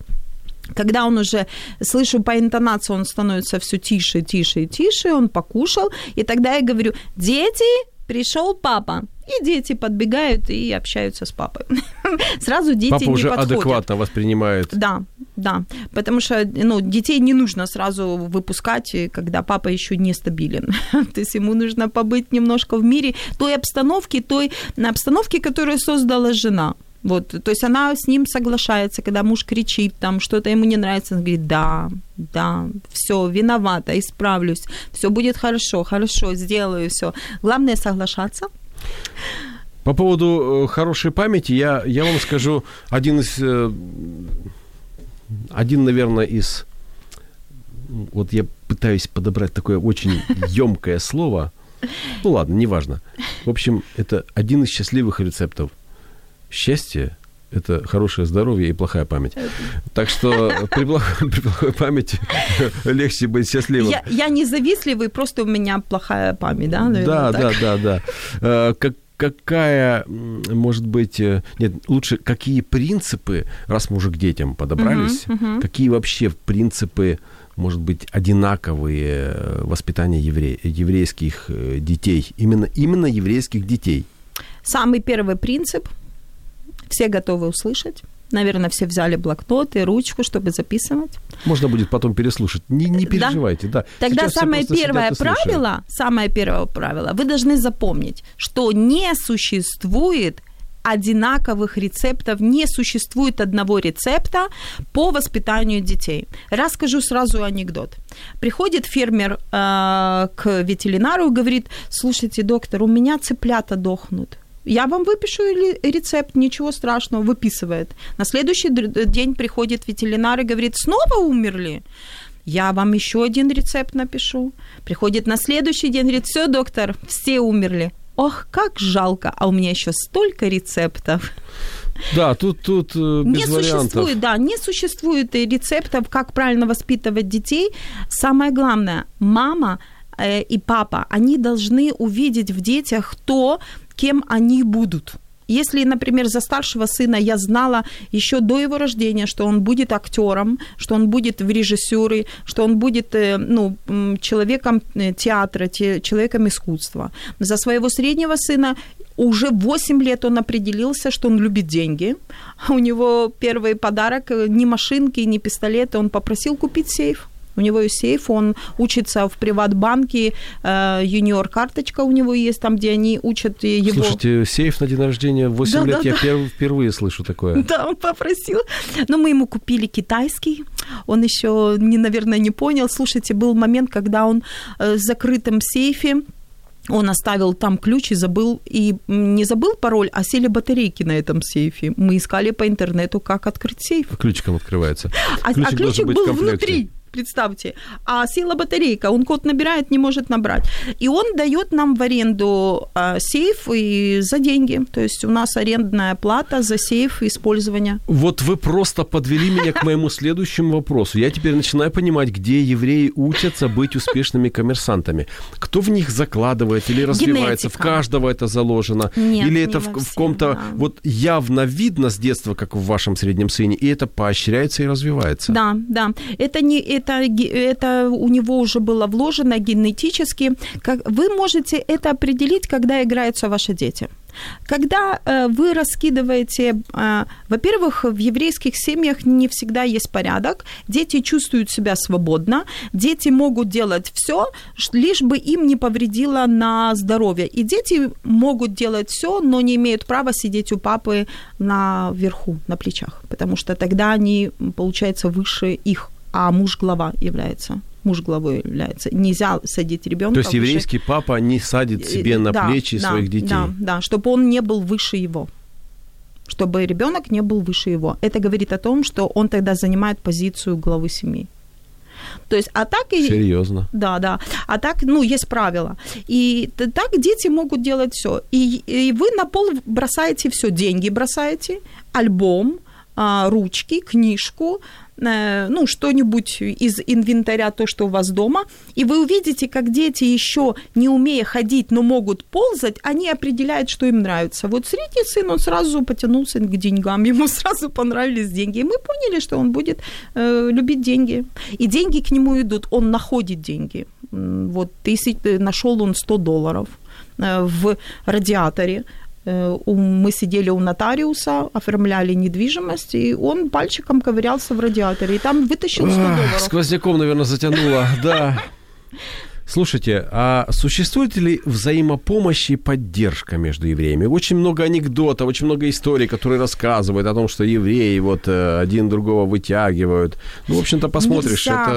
Когда 0.75 1.07
он 1.07 1.19
уже, 1.19 1.47
слышу 1.81 2.23
по 2.23 2.37
интонации, 2.37 2.93
он 2.93 3.05
становится 3.05 3.59
все 3.59 3.79
тише, 3.79 4.23
тише 4.23 4.63
и 4.63 4.67
тише, 4.67 5.13
он 5.13 5.29
покушал, 5.29 5.91
и 6.17 6.25
тогда 6.25 6.57
я 6.57 6.63
говорю, 6.63 6.93
дети, 7.17 7.65
пришел 8.07 8.55
папа. 8.55 9.03
И 9.27 9.45
дети 9.45 9.75
подбегают 9.75 10.51
и 10.51 10.73
общаются 10.73 11.27
с 11.27 11.33
папой. 11.33 11.65
Сразу 12.41 12.75
дети 12.75 12.91
Папа 12.91 13.05
не 13.05 13.11
уже 13.11 13.29
подходят. 13.29 13.53
адекватно 13.53 13.97
воспринимает. 13.97 14.69
Да, 14.73 15.03
да. 15.35 15.65
Потому 15.93 16.21
что 16.21 16.45
ну, 16.45 16.81
детей 16.81 17.19
не 17.19 17.35
нужно 17.35 17.67
сразу 17.67 18.07
выпускать, 18.17 18.95
когда 19.13 19.43
папа 19.43 19.69
еще 19.69 19.97
не 19.97 20.15
стабилен. 20.15 20.73
То 21.15 21.21
есть 21.21 21.35
ему 21.35 21.55
нужно 21.55 21.89
побыть 21.89 22.33
немножко 22.33 22.77
в 22.77 22.85
мире 22.85 23.15
той 23.37 23.57
обстановки, 23.57 24.21
той 24.21 24.53
обстановки, 24.77 25.41
которую 25.41 25.79
создала 25.79 26.33
жена. 26.33 26.75
Вот, 27.07 27.29
то 27.29 27.51
есть 27.51 27.63
она 27.63 27.95
с 27.95 28.09
ним 28.09 28.27
соглашается, 28.27 29.01
когда 29.01 29.23
муж 29.23 29.45
кричит, 29.45 29.95
там 30.01 30.19
что-то 30.19 30.51
ему 30.51 30.65
не 30.65 30.77
нравится, 30.77 31.15
он 31.15 31.21
говорит, 31.21 31.47
да, 31.47 31.89
да, 32.17 32.67
все, 32.91 33.29
виновата, 33.29 33.97
исправлюсь, 33.97 34.65
все 34.93 35.09
будет 35.09 35.37
хорошо, 35.37 35.85
хорошо, 35.85 36.35
сделаю 36.35 36.91
все. 36.91 37.15
Главное 37.43 37.77
соглашаться. 37.77 38.47
По 39.85 39.95
поводу 39.95 40.65
э, 40.65 40.67
хорошей 40.67 41.13
памяти, 41.13 41.53
я, 41.53 41.85
я 41.87 42.05
вам 42.05 42.19
скажу, 42.19 42.65
один 42.91 43.21
из, 43.21 43.39
э, 43.39 43.71
один, 45.51 45.85
наверное, 45.85 46.25
из, 46.25 46.67
вот 47.89 48.33
я 48.33 48.47
пытаюсь 48.67 49.07
подобрать 49.07 49.53
такое 49.53 49.79
очень 49.79 50.23
емкое 50.49 50.99
слово, 50.99 51.53
ну 52.25 52.31
ладно, 52.31 52.55
неважно. 52.55 53.01
В 53.45 53.51
общем, 53.51 53.85
это 53.97 54.25
один 54.35 54.65
из 54.65 54.71
счастливых 54.71 55.21
рецептов– 55.21 55.71
счастье– 56.51 57.17
это 57.51 57.87
хорошее 57.87 58.27
здоровье 58.27 58.69
и 58.69 58.73
плохая 58.73 59.05
память. 59.05 59.35
Так 59.95 60.09
что 60.09 60.53
при 60.71 60.85
плохой, 60.85 61.31
при 61.31 61.41
плохой 61.41 61.73
памяти 61.73 62.19
легче 62.85 63.27
быть 63.27 63.49
счастливым. 63.49 63.91
Я, 63.91 64.03
я 64.09 64.29
не 64.29 64.45
завистливый, 64.45 65.09
просто 65.09 65.43
у 65.43 65.47
меня 65.47 65.79
плохая 65.79 66.35
память, 66.35 66.71
да? 66.71 66.89
Наверное, 66.89 67.05
да, 67.07 67.33
так? 67.33 67.41
да, 67.41 67.53
да, 67.61 67.79
да. 67.79 68.03
Э, 68.41 68.75
как, 68.75 68.95
какая, 69.17 70.05
может 70.07 70.87
быть, 70.87 71.21
э, 71.21 71.43
нет, 71.59 71.73
лучше, 71.89 72.17
какие 72.17 72.61
принципы, 72.61 73.47
раз 73.67 73.91
мы 73.91 73.99
уже 73.99 74.11
к 74.11 74.17
детям 74.17 74.55
подобрались, 74.55 75.27
Мгм, 75.27 75.53
мгм. 75.53 75.61
какие 75.61 75.89
вообще 75.89 76.31
принципы, 76.31 77.19
может 77.55 77.81
быть, 77.81 78.07
одинаковые 78.11 79.61
воспитания 79.63 80.21
евре, 80.21 80.59
еврейских 80.63 81.45
э, 81.49 81.79
детей, 81.81 82.33
именно, 82.37 82.69
именно 82.75 83.07
еврейских 83.07 83.67
детей? 83.67 84.05
Самый 84.63 85.01
первый 85.01 85.37
принцип– 85.37 85.89
все 86.89 87.09
готовы 87.09 87.49
услышать. 87.49 88.03
Наверное, 88.33 88.69
все 88.71 88.87
взяли 88.87 89.17
блокнот 89.17 89.77
и 89.77 89.85
ручку, 89.85 90.25
чтобы 90.25 90.51
записывать. 90.51 91.13
Можно 91.45 91.69
будет 91.69 91.91
потом 91.91 92.15
переслушать. 92.15 92.63
Не, 92.69 92.87
не 92.87 93.07
переживайте, 93.07 93.69
да. 93.69 93.85
Тогда 94.01 94.23
Сейчас 94.23 94.33
самое 94.33 94.67
первое 94.67 95.13
правило, 95.13 95.85
самое 95.89 96.29
первое 96.29 96.67
правило, 96.67 97.13
вы 97.15 97.25
должны 97.25 97.57
запомнить, 97.57 98.25
что 98.37 98.73
не 98.73 99.15
существует 99.15 100.43
одинаковых 100.83 101.79
рецептов, 101.79 102.41
не 102.41 102.67
существует 102.67 103.41
одного 103.41 103.79
рецепта 103.79 104.49
по 104.93 105.11
воспитанию 105.11 105.81
детей. 105.81 106.29
Расскажу 106.51 107.01
сразу 107.01 107.43
анекдот. 107.43 107.97
Приходит 108.41 108.87
фермер 108.87 109.33
э, 109.35 110.29
к 110.37 110.63
ветеринару 110.63 111.27
и 111.27 111.35
говорит, 111.35 111.67
слушайте, 111.91 112.43
доктор, 112.43 112.83
у 112.83 112.87
меня 112.87 113.19
цыплята 113.19 113.77
дохнут. 113.77 114.39
Я 114.67 114.87
вам 114.87 115.05
выпишу 115.05 115.43
рецепт, 115.83 116.35
ничего 116.37 116.73
страшного, 116.73 117.23
выписывает. 117.23 117.89
На 118.19 118.25
следующий 118.25 118.69
д- 118.69 119.05
день 119.07 119.35
приходит 119.35 119.87
ветеринар 119.89 120.41
и 120.41 120.45
говорит, 120.45 120.75
снова 120.77 121.25
умерли? 121.25 121.83
Я 122.45 122.73
вам 122.73 122.93
еще 122.95 123.25
один 123.25 123.49
рецепт 123.51 123.95
напишу. 123.95 124.53
Приходит 124.85 125.27
на 125.27 125.37
следующий 125.37 125.89
день, 125.89 126.03
говорит, 126.03 126.27
все, 126.27 126.47
доктор, 126.49 126.95
все 127.07 127.41
умерли. 127.41 127.93
Ох, 128.17 128.47
как 128.51 128.79
жалко, 128.79 129.33
а 129.37 129.47
у 129.47 129.53
меня 129.53 129.71
еще 129.71 129.93
столько 129.93 130.49
рецептов. 130.49 131.31
Да, 132.15 132.35
тут, 132.35 132.61
тут 132.63 132.97
э, 132.97 133.23
без 133.25 133.47
не 133.49 133.55
вариантов. 133.55 133.83
существует, 133.83 134.21
да, 134.21 134.37
не 134.39 134.57
существует 134.57 135.35
э, 135.35 135.45
рецептов, 135.47 136.09
как 136.09 136.33
правильно 136.33 136.67
воспитывать 136.67 137.29
детей. 137.29 137.71
Самое 138.09 138.51
главное, 138.53 139.05
мама 139.19 139.79
э, 140.19 140.43
и 140.43 140.59
папа, 140.59 141.07
они 141.11 141.37
должны 141.39 141.93
увидеть 141.93 142.51
в 142.51 142.61
детях 142.61 143.15
то, 143.25 143.61
кем 143.97 144.25
они 144.29 144.63
будут. 144.63 145.17
Если, 145.49 145.85
например, 145.85 146.27
за 146.27 146.41
старшего 146.41 146.87
сына 146.87 147.17
я 147.17 147.37
знала 147.37 147.85
еще 148.13 148.41
до 148.41 148.59
его 148.59 148.79
рождения, 148.79 149.27
что 149.27 149.47
он 149.47 149.61
будет 149.61 149.93
актером, 149.93 150.59
что 150.77 150.95
он 150.95 151.09
будет 151.09 151.41
в 151.41 151.49
режиссеры, 151.49 152.27
что 152.45 152.65
он 152.65 152.77
будет 152.77 153.15
э, 153.15 153.37
ну, 153.39 153.77
человеком 154.21 154.83
э, 154.95 155.13
театра, 155.13 155.69
те- 155.69 156.01
человеком 156.01 156.47
искусства. 156.49 157.11
За 157.39 157.57
своего 157.57 157.89
среднего 157.89 158.37
сына 158.37 158.77
уже 159.17 159.51
8 159.51 160.03
лет 160.03 160.25
он 160.25 160.39
определился, 160.39 161.11
что 161.11 161.29
он 161.29 161.39
любит 161.39 161.67
деньги. 161.67 162.17
У 162.69 162.79
него 162.79 163.33
первый 163.39 163.77
подарок 163.77 164.33
э, 164.33 164.47
ни 164.49 164.65
машинки, 164.65 165.21
ни 165.21 165.39
пистолеты. 165.39 165.99
Он 165.99 166.11
попросил 166.11 166.57
купить 166.57 166.91
сейф. 166.91 167.29
У 167.57 167.61
него 167.61 167.81
есть 167.81 167.99
сейф, 167.99 168.31
он 168.31 168.55
учится 168.79 169.29
в 169.29 169.33
приватбанке, 169.33 170.35
э, 170.63 171.01
юниор-карточка 171.05 172.01
у 172.01 172.13
него 172.13 172.35
есть, 172.35 172.61
там, 172.61 172.77
где 172.77 172.93
они 172.93 173.19
учат 173.23 173.65
э, 173.65 173.79
его. 173.79 174.03
Слушайте, 174.03 174.45
сейф 174.45 174.81
на 174.81 174.87
день 174.87 174.99
рождения 174.99 175.49
в 175.49 175.55
8 175.55 175.73
Да, 175.73 175.85
лет, 175.85 175.97
да, 176.03 176.09
я 176.09 176.13
да. 176.13 176.19
пер- 176.23 176.49
впервые 176.49 176.93
слышу 176.93 177.25
такое. 177.25 177.63
Да, 177.69 177.87
он 177.87 177.97
попросил. 177.97 178.61
Но 179.09 179.19
мы 179.19 179.31
ему 179.31 179.47
купили 179.47 179.87
китайский. 179.87 180.65
Он 181.07 181.23
еще, 181.23 181.77
не, 181.79 181.99
наверное, 181.99 182.39
не 182.39 182.51
понял. 182.51 182.89
Слушайте, 182.89 183.35
был 183.35 183.55
момент, 183.55 183.91
когда 183.91 184.27
он 184.27 184.43
э, 184.79 184.95
в 184.95 184.99
закрытом 184.99 185.61
сейфе 185.61 186.23
он 186.89 187.11
оставил 187.11 187.55
там 187.55 187.79
ключ 187.79 188.13
и 188.13 188.15
забыл, 188.15 188.61
и 188.65 188.95
не 189.09 189.45
забыл 189.45 189.75
пароль, 189.75 190.09
а 190.13 190.23
сели 190.23 190.47
батарейки 190.47 191.03
на 191.03 191.13
этом 191.19 191.43
сейфе. 191.43 191.93
Мы 191.97 192.17
искали 192.17 192.51
по 192.51 192.67
интернету, 192.67 193.21
как 193.21 193.47
открыть 193.47 193.79
сейф. 193.81 194.17
Ключиком 194.19 194.57
открывается. 194.57 195.11
А, 195.43 195.53
Ключик 195.53 195.73
а 195.73 195.77
ключик 195.77 196.07
был 196.07 196.27
комплекте. 196.27 196.67
внутри. 196.67 196.91
Представьте, 197.13 197.75
а 198.05 198.27
села 198.27 198.55
батарейка, 198.55 199.11
он 199.11 199.25
код 199.25 199.45
набирает, 199.45 199.91
не 199.91 199.99
может 199.99 200.29
набрать. 200.29 200.65
И 200.99 201.09
он 201.09 201.37
дает 201.37 201.73
нам 201.73 201.95
в 201.95 202.03
аренду 202.03 202.89
а, 202.95 203.19
сейф 203.19 203.69
и 203.73 204.19
за 204.21 204.39
деньги. 204.39 204.81
То 204.93 205.01
есть 205.01 205.25
у 205.25 205.31
нас 205.31 205.57
арендная 205.57 206.15
плата 206.15 206.63
за 206.63 206.79
сейф 206.79 207.23
и 207.23 207.29
использование. 207.29 208.01
Вот 208.07 208.43
вы 208.43 208.57
просто 208.57 209.05
подвели 209.05 209.51
меня 209.51 209.73
к 209.73 209.83
моему 209.85 210.11
следующему 210.11 210.77
вопросу. 210.77 211.19
Я 211.19 211.31
теперь 211.31 211.55
начинаю 211.55 211.91
понимать, 211.91 212.31
где 212.31 212.61
евреи 212.61 213.13
учатся 213.15 213.69
быть 213.69 213.97
успешными 213.97 214.49
коммерсантами. 214.49 215.27
Кто 215.59 215.81
в 215.81 215.91
них 215.91 216.11
закладывает 216.11 216.91
или 216.91 217.03
развивается? 217.03 217.69
В 217.69 217.73
Генетика. 217.73 217.83
каждого 217.83 218.29
это 218.29 218.47
заложено? 218.47 219.11
Нет, 219.17 219.47
или 219.47 219.61
это 219.61 219.81
в, 219.81 219.87
в 219.87 220.15
ком-то 220.15 220.55
да. 220.55 220.61
вот 220.75 221.01
явно 221.03 221.65
видно 221.65 222.11
с 222.11 222.19
детства, 222.19 222.55
как 222.55 222.75
в 222.75 222.85
вашем 222.85 223.17
среднем 223.17 223.49
сыне, 223.49 223.77
и 223.77 223.87
это 223.87 224.07
поощряется 224.07 224.83
и 224.83 224.87
развивается? 224.87 225.53
Да, 225.53 225.77
да. 225.89 226.13
Это 226.39 226.63
не 226.63 226.81
это, 226.81 227.06
ге- 227.29 227.49
это 227.49 228.09
у 228.11 228.29
него 228.29 228.59
уже 228.59 228.81
было 228.81 229.07
вложено 229.07 229.59
генетически. 229.59 230.53
Как, 230.83 231.01
вы 231.05 231.29
можете 231.37 231.77
это 231.77 232.11
определить, 232.11 232.67
когда 232.67 233.03
играются 233.03 233.49
ваши 233.49 233.75
дети. 233.75 234.09
Когда 234.67 235.21
э, 235.25 235.49
вы 235.49 235.75
раскидываете, 235.75 236.83
э, 236.93 237.25
во-первых, 237.49 238.05
в 238.05 238.17
еврейских 238.17 238.75
семьях 238.77 239.27
не 239.27 239.49
всегда 239.49 239.83
есть 239.83 240.11
порядок, 240.11 240.65
дети 240.89 241.21
чувствуют 241.21 241.71
себя 241.71 241.97
свободно, 241.97 242.65
дети 242.93 243.31
могут 243.31 243.69
делать 243.69 244.13
все, 244.15 244.47
лишь 244.93 245.23
бы 245.23 245.37
им 245.39 245.67
не 245.67 245.77
повредило 245.77 246.47
на 246.47 246.95
здоровье. 246.95 247.47
И 247.47 247.63
дети 247.63 248.11
могут 248.25 248.75
делать 248.75 249.11
все, 249.11 249.41
но 249.41 249.61
не 249.61 249.77
имеют 249.77 250.07
права 250.07 250.33
сидеть 250.33 250.73
у 250.73 250.79
папы 250.79 251.27
наверху, 251.59 252.57
на 252.69 252.77
плечах, 252.77 253.23
потому 253.29 253.57
что 253.57 253.75
тогда 253.75 254.13
они, 254.13 254.51
получается, 254.77 255.29
выше 255.29 255.79
их, 255.85 256.11
а 256.37 256.53
муж 256.53 256.77
глава 256.79 257.13
является. 257.21 257.81
Муж 258.05 258.21
главой 258.21 258.59
является. 258.59 259.09
Нельзя 259.15 259.59
садить 259.65 260.07
ребенка. 260.07 260.35
То 260.35 260.41
есть 260.41 260.55
еврейский 260.55 260.99
папа 260.99 261.41
не 261.41 261.59
садит 261.59 262.07
себе 262.07 262.39
на 262.39 262.53
плечи 262.53 262.99
своих 262.99 263.29
детей. 263.29 263.49
Да, 263.49 263.69
да, 263.81 264.01
чтобы 264.01 264.31
он 264.31 264.51
не 264.51 264.61
был 264.61 264.81
выше 264.81 265.17
его. 265.17 265.49
Чтобы 266.47 266.87
ребенок 266.87 267.31
не 267.31 267.43
был 267.43 267.61
выше 267.61 267.91
его. 267.91 268.17
Это 268.21 268.39
говорит 268.39 268.73
о 268.73 268.79
том, 268.79 269.03
что 269.03 269.27
он 269.27 269.49
тогда 269.49 269.75
занимает 269.75 270.19
позицию 270.19 270.77
главы 270.77 271.09
семьи. 271.09 271.47
То 272.49 272.57
есть, 272.57 272.71
а 272.75 272.85
так 272.85 273.13
и... 273.13 273.29
Серьезно. 273.29 273.89
Да, 273.93 274.19
да. 274.19 274.39
А 274.67 274.79
так, 274.79 275.03
ну, 275.03 275.23
есть 275.23 275.49
правила. 275.49 275.97
И 276.29 276.71
так 276.77 277.11
дети 277.19 277.49
могут 277.49 277.83
делать 277.83 278.15
все. 278.15 278.43
И, 278.53 278.83
и 278.87 279.13
вы 279.13 279.27
на 279.37 279.47
пол 279.47 279.71
бросаете 279.87 280.49
все. 280.51 280.71
Деньги 280.71 281.09
бросаете, 281.09 281.81
альбом, 282.13 282.79
а, 283.17 283.49
ручки, 283.51 284.01
книжку, 284.01 284.81
э, 284.81 285.06
ну, 285.19 285.87
что-нибудь 285.87 286.61
из 286.61 287.01
инвентаря, 287.07 287.71
то, 287.71 287.87
что 287.87 288.07
у 288.07 288.09
вас 288.09 288.31
дома, 288.31 288.65
и 288.95 289.05
вы 289.05 289.23
увидите, 289.23 289.69
как 289.69 289.91
дети 289.91 290.25
еще 290.25 290.75
не 290.95 291.09
умея 291.09 291.45
ходить, 291.45 291.91
но 291.91 292.03
могут 292.03 292.45
ползать, 292.45 292.97
они 293.03 293.31
определяют, 293.31 293.89
что 293.89 294.07
им 294.07 294.21
нравится. 294.21 294.69
Вот 294.69 294.87
средний 294.87 295.25
сын, 295.25 295.51
он 295.51 295.59
сразу 295.59 296.03
потянулся 296.05 296.59
к 296.59 296.77
деньгам, 296.77 297.25
ему 297.25 297.49
сразу 297.49 297.91
понравились 297.91 298.51
деньги, 298.51 298.81
и 298.81 298.85
мы 298.85 298.95
поняли, 298.99 299.41
что 299.41 299.59
он 299.59 299.73
будет 299.73 300.01
э, 300.35 300.71
любить 300.71 301.01
деньги. 301.01 301.45
И 301.79 301.87
деньги 301.87 302.21
к 302.21 302.31
нему 302.31 302.61
идут, 302.61 302.87
он 302.91 303.11
находит 303.11 303.61
деньги. 303.61 304.07
Вот 304.31 304.93
тысяч, 305.03 305.37
нашел 305.45 306.03
он 306.03 306.15
100 306.15 306.37
долларов 306.37 306.89
э, 307.39 307.63
в 307.63 307.97
радиаторе, 308.27 309.05
Э, 309.05 309.26
мы 309.47 310.33
сидели 310.33 310.71
у 310.71 310.81
нотариуса, 310.81 311.69
оформляли 311.73 312.35
недвижимость, 312.35 313.15
и 313.15 313.35
он 313.35 313.71
пальчиком 313.71 314.21
ковырялся 314.21 314.75
в 314.75 314.81
радиаторе, 314.81 315.37
и 315.37 315.39
там 315.39 315.67
вытащил 315.67 316.11
100 316.11 316.17
долларов. 316.17 316.61
Сквозняком, 316.61 317.19
наверное, 317.19 317.45
затянуло, 317.45 318.07
да. 318.23 318.59
Слушайте, 319.69 320.25
а 320.31 320.67
существует 320.71 321.37
ли 321.37 321.61
взаимопомощь 321.65 322.71
и 322.71 322.77
поддержка 322.77 323.57
между 323.57 323.89
евреями? 323.89 324.27
Очень 324.27 324.57
много 324.57 324.85
анекдотов, 324.85 325.49
очень 325.49 325.67
много 325.67 325.89
историй, 325.89 326.29
которые 326.29 326.61
рассказывают 326.61 327.27
о 327.27 327.35
том, 327.35 327.49
что 327.49 327.65
евреи 327.65 328.21
вот 328.21 328.47
э, 328.47 328.81
один 328.81 329.09
другого 329.09 329.45
вытягивают. 329.45 330.39
Ну, 330.69 330.77
в 330.77 330.79
общем-то, 330.79 331.09
посмотришь, 331.09 331.67
Нельзя. 331.67 331.83
это 331.83 331.93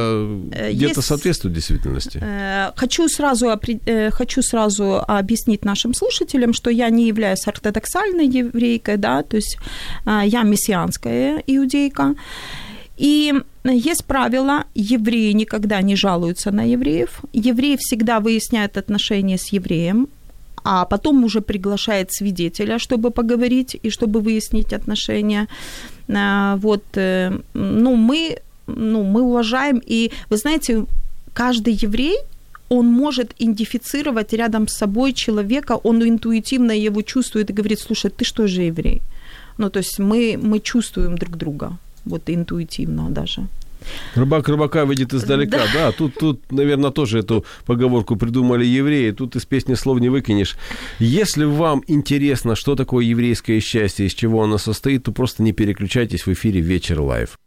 э, 0.51 0.71
где-то 0.73 0.99
Есть... 0.99 1.07
соответствует 1.07 1.53
действительности. 1.53 2.19
Э, 2.21 2.71
хочу 2.75 3.07
сразу, 3.07 3.59
хочу 4.11 4.41
сразу 4.41 5.03
объяснить 5.07 5.63
нашим 5.63 5.93
слушателям, 5.93 6.53
что 6.53 6.71
я 6.71 6.89
не 6.89 7.07
являюсь 7.07 7.47
ортодоксальной 7.47 8.27
еврейкой, 8.27 8.97
да, 8.97 9.21
то 9.21 9.35
есть 9.35 9.57
я 10.05 10.43
мессианская 10.43 11.43
иудейка. 11.45 12.15
И 12.99 13.33
есть 13.63 14.03
правило, 14.05 14.65
евреи 14.75 15.31
никогда 15.31 15.81
не 15.81 15.95
жалуются 15.95 16.51
на 16.51 16.63
евреев. 16.63 17.21
Евреи 17.31 17.77
всегда 17.77 18.19
выясняют 18.19 18.77
отношения 18.77 19.37
с 19.37 19.53
евреем, 19.53 20.07
а 20.65 20.83
потом 20.83 21.23
уже 21.23 21.39
приглашает 21.39 22.11
свидетеля, 22.11 22.77
чтобы 22.77 23.11
поговорить 23.11 23.77
и 23.81 23.89
чтобы 23.89 24.19
выяснить 24.19 24.73
отношения. 24.73 25.47
А, 26.09 26.57
вот, 26.57 26.83
э, 26.95 27.31
ну, 27.53 27.95
мы, 27.95 28.37
ну, 28.67 29.03
мы 29.03 29.21
уважаем, 29.21 29.81
и 29.87 30.11
вы 30.29 30.37
знаете, 30.37 30.85
каждый 31.33 31.73
еврей, 31.85 32.17
он 32.67 32.85
может 32.87 33.33
идентифицировать 33.39 34.33
рядом 34.33 34.67
с 34.67 34.73
собой 34.73 35.13
человека, 35.13 35.79
он 35.83 36.03
интуитивно 36.03 36.73
его 36.73 37.01
чувствует 37.01 37.49
и 37.49 37.53
говорит, 37.53 37.79
слушай, 37.79 38.11
ты 38.11 38.25
что 38.25 38.47
же 38.47 38.63
еврей? 38.63 39.01
Ну, 39.57 39.69
то 39.69 39.79
есть 39.79 39.99
мы, 39.99 40.37
мы 40.41 40.59
чувствуем 40.59 41.17
друг 41.17 41.37
друга 41.37 41.77
вот 42.05 42.29
интуитивно 42.29 43.09
даже. 43.09 43.47
Рыбак 44.15 44.47
рыбака 44.47 44.83
видит 44.83 45.13
издалека, 45.13 45.57
да. 45.57 45.73
да. 45.73 45.91
Тут, 45.91 46.15
тут, 46.15 46.51
наверное, 46.51 46.91
тоже 46.91 47.19
эту 47.19 47.45
поговорку 47.65 48.15
придумали 48.15 48.65
евреи. 48.65 49.11
Тут 49.11 49.35
из 49.35 49.45
песни 49.45 49.75
слов 49.75 49.99
не 49.99 50.09
выкинешь. 50.09 50.57
Если 50.99 51.45
вам 51.45 51.83
интересно, 51.87 52.55
что 52.55 52.75
такое 52.75 53.05
еврейское 53.05 53.59
счастье, 53.59 54.05
из 54.05 54.13
чего 54.13 54.43
оно 54.43 54.57
состоит, 54.57 55.03
то 55.03 55.11
просто 55.11 55.43
не 55.43 55.53
переключайтесь 55.53 56.25
в 56.25 56.33
эфире 56.33 56.61
«Вечер 56.61 57.01
Live». 57.01 57.37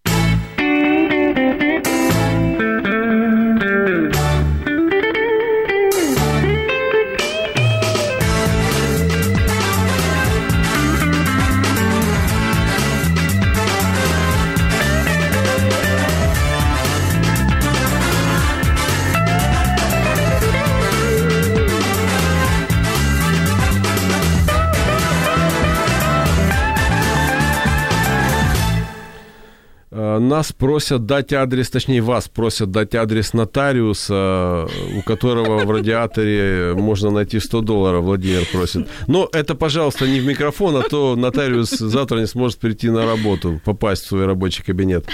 Нас 30.42 30.52
просят 30.52 31.06
дать 31.06 31.32
адрес, 31.32 31.70
точнее, 31.70 32.00
вас 32.00 32.26
просят 32.26 32.72
дать 32.72 32.96
адрес 32.96 33.32
нотариуса, 33.32 34.66
у 34.98 35.02
которого 35.02 35.64
в 35.64 35.70
радиаторе 35.70 36.74
можно 36.74 37.10
найти 37.10 37.38
100 37.38 37.60
долларов, 37.60 38.04
Владимир 38.04 38.44
просит. 38.50 38.88
Но 39.06 39.28
это, 39.32 39.54
пожалуйста, 39.54 40.08
не 40.08 40.18
в 40.18 40.26
микрофон, 40.26 40.74
а 40.76 40.82
то 40.82 41.14
нотариус 41.14 41.70
завтра 41.70 42.18
не 42.18 42.26
сможет 42.26 42.58
прийти 42.58 42.90
на 42.90 43.06
работу, 43.06 43.60
попасть 43.64 44.02
в 44.02 44.08
свой 44.08 44.26
рабочий 44.26 44.64
кабинет. 44.64 45.06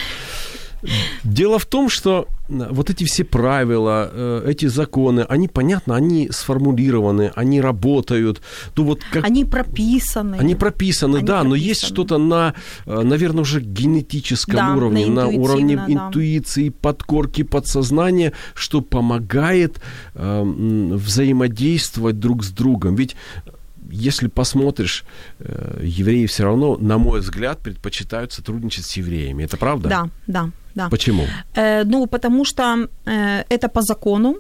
Дело 1.25 1.59
в 1.59 1.67
том, 1.67 1.89
что 1.89 2.29
вот 2.49 2.91
эти 2.91 3.05
все 3.05 3.25
правила, 3.25 4.11
э, 4.13 4.45
эти 4.47 4.67
законы, 4.67 5.27
они, 5.29 5.49
понятно, 5.49 5.97
они 5.97 6.31
сформулированы, 6.31 7.33
они 7.35 7.61
работают. 7.61 8.41
Ну, 8.77 8.85
вот 8.85 9.01
как... 9.11 9.25
Они 9.25 9.45
прописаны. 9.45 10.37
Они 10.37 10.55
прописаны, 10.55 11.19
они 11.19 11.27
да, 11.27 11.41
прописаны. 11.41 11.49
но 11.49 11.55
есть 11.57 11.85
что-то 11.85 12.19
на, 12.19 12.55
э, 12.87 13.03
наверное, 13.03 13.43
уже 13.43 13.61
генетическом 13.61 14.57
да, 14.57 14.75
уровне, 14.75 15.07
на, 15.07 15.25
на 15.25 15.29
уровне 15.29 15.77
да. 15.77 15.87
интуиции, 15.89 16.69
подкорки, 16.71 17.43
подсознания, 17.43 18.33
что 18.55 18.81
помогает 18.81 19.81
э, 20.15 20.43
взаимодействовать 20.43 22.19
друг 22.19 22.45
с 22.45 22.51
другом. 22.51 22.95
Ведь 22.95 23.17
если 23.89 24.29
посмотришь, 24.29 25.05
э, 25.41 25.81
евреи 25.83 26.27
все 26.27 26.45
равно, 26.45 26.77
на 26.77 26.99
мой 26.99 27.21
взгляд, 27.21 27.59
предпочитают 27.59 28.33
сотрудничать 28.33 28.85
с 28.85 28.97
евреями. 28.97 29.45
Это 29.45 29.57
правда? 29.57 29.89
Да, 29.89 30.11
да, 30.27 30.51
да. 30.75 30.89
Почему? 30.89 31.25
Э, 31.55 31.85
ну, 31.85 32.07
потому 32.07 32.45
что 32.45 32.89
э, 33.07 33.45
это 33.49 33.69
по 33.69 33.83
закону 33.83 34.37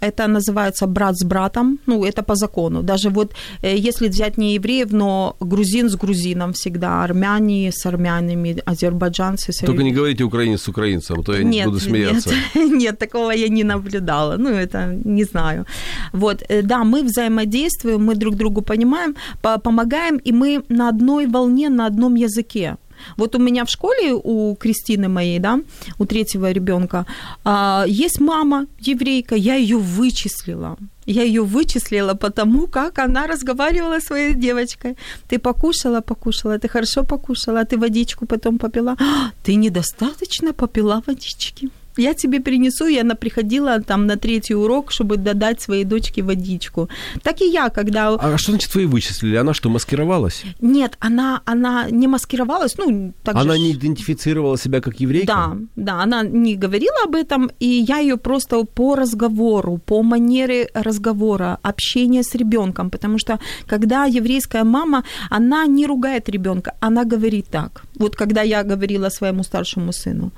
это 0.00 0.26
называется 0.26 0.86
брат 0.86 1.16
с 1.16 1.24
братом, 1.24 1.78
ну, 1.86 2.04
это 2.04 2.22
по 2.22 2.34
закону. 2.34 2.82
Даже 2.82 3.10
вот 3.10 3.34
э, 3.62 3.76
если 3.76 4.08
взять 4.08 4.38
не 4.38 4.54
евреев, 4.54 4.92
но 4.92 5.36
грузин 5.40 5.88
с 5.88 5.96
грузином 5.96 6.52
всегда, 6.52 7.04
армяне 7.04 7.70
с 7.72 7.86
армянами, 7.86 8.62
азербайджанцы 8.64 9.52
с 9.52 9.66
Только 9.66 9.82
не 9.82 9.92
говорите 9.92 10.24
украинец 10.24 10.62
с 10.62 10.68
украинцем, 10.68 11.20
а 11.20 11.22
то 11.22 11.32
я 11.32 11.42
нет, 11.44 11.52
не 11.52 11.64
буду 11.64 11.80
смеяться. 11.80 12.30
Нет, 12.54 12.70
нет, 12.80 12.98
такого 12.98 13.32
я 13.32 13.48
не 13.48 13.64
наблюдала, 13.64 14.36
ну, 14.38 14.48
это 14.48 14.98
не 15.04 15.24
знаю. 15.24 15.64
Вот, 16.12 16.42
э, 16.48 16.62
да, 16.62 16.84
мы 16.84 17.02
взаимодействуем, 17.02 18.04
мы 18.04 18.14
друг 18.14 18.34
другу 18.34 18.62
понимаем, 18.62 19.14
помогаем, 19.62 20.16
и 20.16 20.32
мы 20.32 20.62
на 20.68 20.88
одной 20.88 21.26
волне, 21.26 21.68
на 21.68 21.86
одном 21.86 22.16
языке. 22.16 22.76
Вот 23.16 23.34
у 23.34 23.38
меня 23.38 23.64
в 23.64 23.70
школе, 23.70 24.12
у 24.12 24.54
Кристины 24.54 25.08
моей, 25.08 25.38
да, 25.38 25.60
у 25.98 26.04
третьего 26.04 26.52
ребенка, 26.52 27.06
а, 27.44 27.84
есть 27.86 28.20
мама 28.20 28.66
еврейка, 28.80 29.34
я 29.34 29.54
ее 29.54 29.76
вычислила. 29.76 30.76
Я 31.06 31.22
ее 31.22 31.42
вычислила 31.42 32.14
потому, 32.14 32.66
как 32.66 32.98
она 32.98 33.26
разговаривала 33.26 33.98
с 33.98 34.04
своей 34.04 34.34
девочкой. 34.34 34.96
Ты 35.28 35.38
покушала, 35.38 36.00
покушала, 36.00 36.58
ты 36.58 36.68
хорошо 36.68 37.04
покушала, 37.04 37.64
ты 37.64 37.78
водичку 37.78 38.26
потом 38.26 38.58
попила. 38.58 38.96
А, 39.00 39.30
ты 39.42 39.56
недостаточно 39.56 40.52
попила 40.52 41.02
водички 41.06 41.70
я 42.00 42.14
тебе 42.14 42.40
принесу, 42.40 42.86
и 42.86 42.98
она 42.98 43.14
приходила 43.14 43.80
там 43.80 44.06
на 44.06 44.16
третий 44.16 44.54
урок, 44.54 44.90
чтобы 44.90 45.16
додать 45.16 45.60
своей 45.60 45.84
дочке 45.84 46.22
водичку. 46.22 46.88
Так 47.22 47.40
и 47.40 47.44
я, 47.44 47.68
когда... 47.68 48.14
А 48.14 48.38
что 48.38 48.52
значит 48.52 48.74
вы 48.74 48.86
вычислили? 48.86 49.36
Она 49.36 49.54
что, 49.54 49.68
маскировалась? 49.68 50.44
Нет, 50.60 50.96
она, 51.00 51.42
она 51.44 51.90
не 51.90 52.08
маскировалась, 52.08 52.78
ну, 52.78 53.12
так 53.22 53.36
Она 53.36 53.54
же... 53.54 53.60
не 53.60 53.72
идентифицировала 53.72 54.58
себя 54.58 54.80
как 54.80 55.00
еврейка? 55.00 55.26
Да, 55.26 55.56
да, 55.76 56.02
она 56.02 56.22
не 56.22 56.56
говорила 56.56 56.96
об 57.04 57.14
этом, 57.14 57.50
и 57.60 57.66
я 57.66 57.98
ее 57.98 58.16
просто 58.16 58.64
по 58.64 58.96
разговору, 58.96 59.78
по 59.78 60.02
манере 60.02 60.68
разговора, 60.74 61.58
общения 61.62 62.22
с 62.22 62.34
ребенком, 62.34 62.90
потому 62.90 63.18
что 63.18 63.38
когда 63.66 64.04
еврейская 64.04 64.64
мама, 64.64 65.04
она 65.30 65.66
не 65.66 65.86
ругает 65.86 66.28
ребенка, 66.28 66.74
она 66.80 67.04
говорит 67.04 67.46
так. 67.50 67.82
Вот 67.98 68.16
когда 68.16 68.42
я 68.42 68.62
говорила 68.62 69.10
своему 69.10 69.42
старшему 69.42 69.92
сыну, 69.92 70.32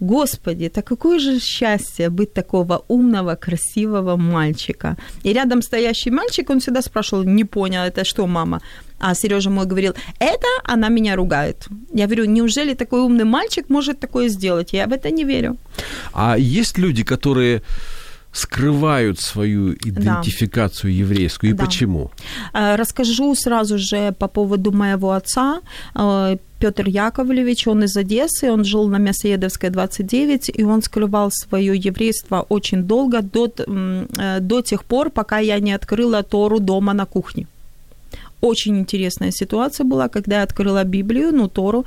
Господи, 0.00 0.64
это 0.64 0.82
какое 0.82 1.18
же 1.18 1.40
счастье 1.40 2.08
быть 2.08 2.32
такого 2.32 2.84
умного, 2.88 3.34
красивого 3.34 4.16
мальчика. 4.16 4.96
И 5.24 5.32
рядом 5.32 5.62
стоящий 5.62 6.10
мальчик, 6.10 6.50
он 6.50 6.60
всегда 6.60 6.82
спрашивал, 6.82 7.24
не 7.24 7.44
понял, 7.44 7.82
это 7.82 8.04
что, 8.04 8.26
мама? 8.26 8.60
А 9.00 9.14
Сережа 9.14 9.50
мой 9.50 9.66
говорил, 9.66 9.94
это 10.20 10.46
она 10.64 10.88
меня 10.88 11.16
ругает. 11.16 11.68
Я 11.94 12.06
говорю, 12.06 12.24
неужели 12.24 12.74
такой 12.74 13.00
умный 13.00 13.24
мальчик 13.24 13.70
может 13.70 14.00
такое 14.00 14.28
сделать? 14.28 14.72
Я 14.72 14.86
в 14.86 14.92
это 14.92 15.10
не 15.10 15.24
верю. 15.24 15.56
А 16.12 16.36
есть 16.38 16.78
люди, 16.78 17.04
которые 17.04 17.62
скрывают 18.38 19.20
свою 19.20 19.72
идентификацию 19.72 20.92
да. 20.92 20.98
еврейскую 20.98 21.50
и 21.50 21.54
да. 21.54 21.64
почему? 21.64 22.10
Э, 22.54 22.76
расскажу 22.76 23.34
сразу 23.34 23.78
же 23.78 24.12
по 24.12 24.28
поводу 24.28 24.72
моего 24.72 25.10
отца. 25.10 25.60
Э, 25.94 26.36
Петр 26.60 26.88
Яковлевич, 26.88 27.68
он 27.68 27.84
из 27.84 27.96
Одессы, 27.96 28.50
он 28.50 28.64
жил 28.64 28.88
на 28.88 28.98
Мясоедовской 28.98 29.70
29, 29.70 30.50
и 30.58 30.64
он 30.64 30.82
скрывал 30.82 31.30
свое 31.30 31.76
еврейство 31.76 32.46
очень 32.48 32.82
долго, 32.82 33.22
до, 33.22 33.48
э, 33.56 34.40
до 34.40 34.62
тех 34.62 34.84
пор, 34.84 35.10
пока 35.10 35.38
я 35.38 35.60
не 35.60 35.72
открыла 35.72 36.22
Тору 36.22 36.58
дома 36.60 36.94
на 36.94 37.06
кухне. 37.06 37.46
Очень 38.40 38.78
интересная 38.78 39.32
ситуация 39.32 39.84
была, 39.86 40.08
когда 40.08 40.36
я 40.36 40.42
открыла 40.42 40.84
Библию, 40.84 41.32
ну, 41.32 41.48
Тору. 41.48 41.84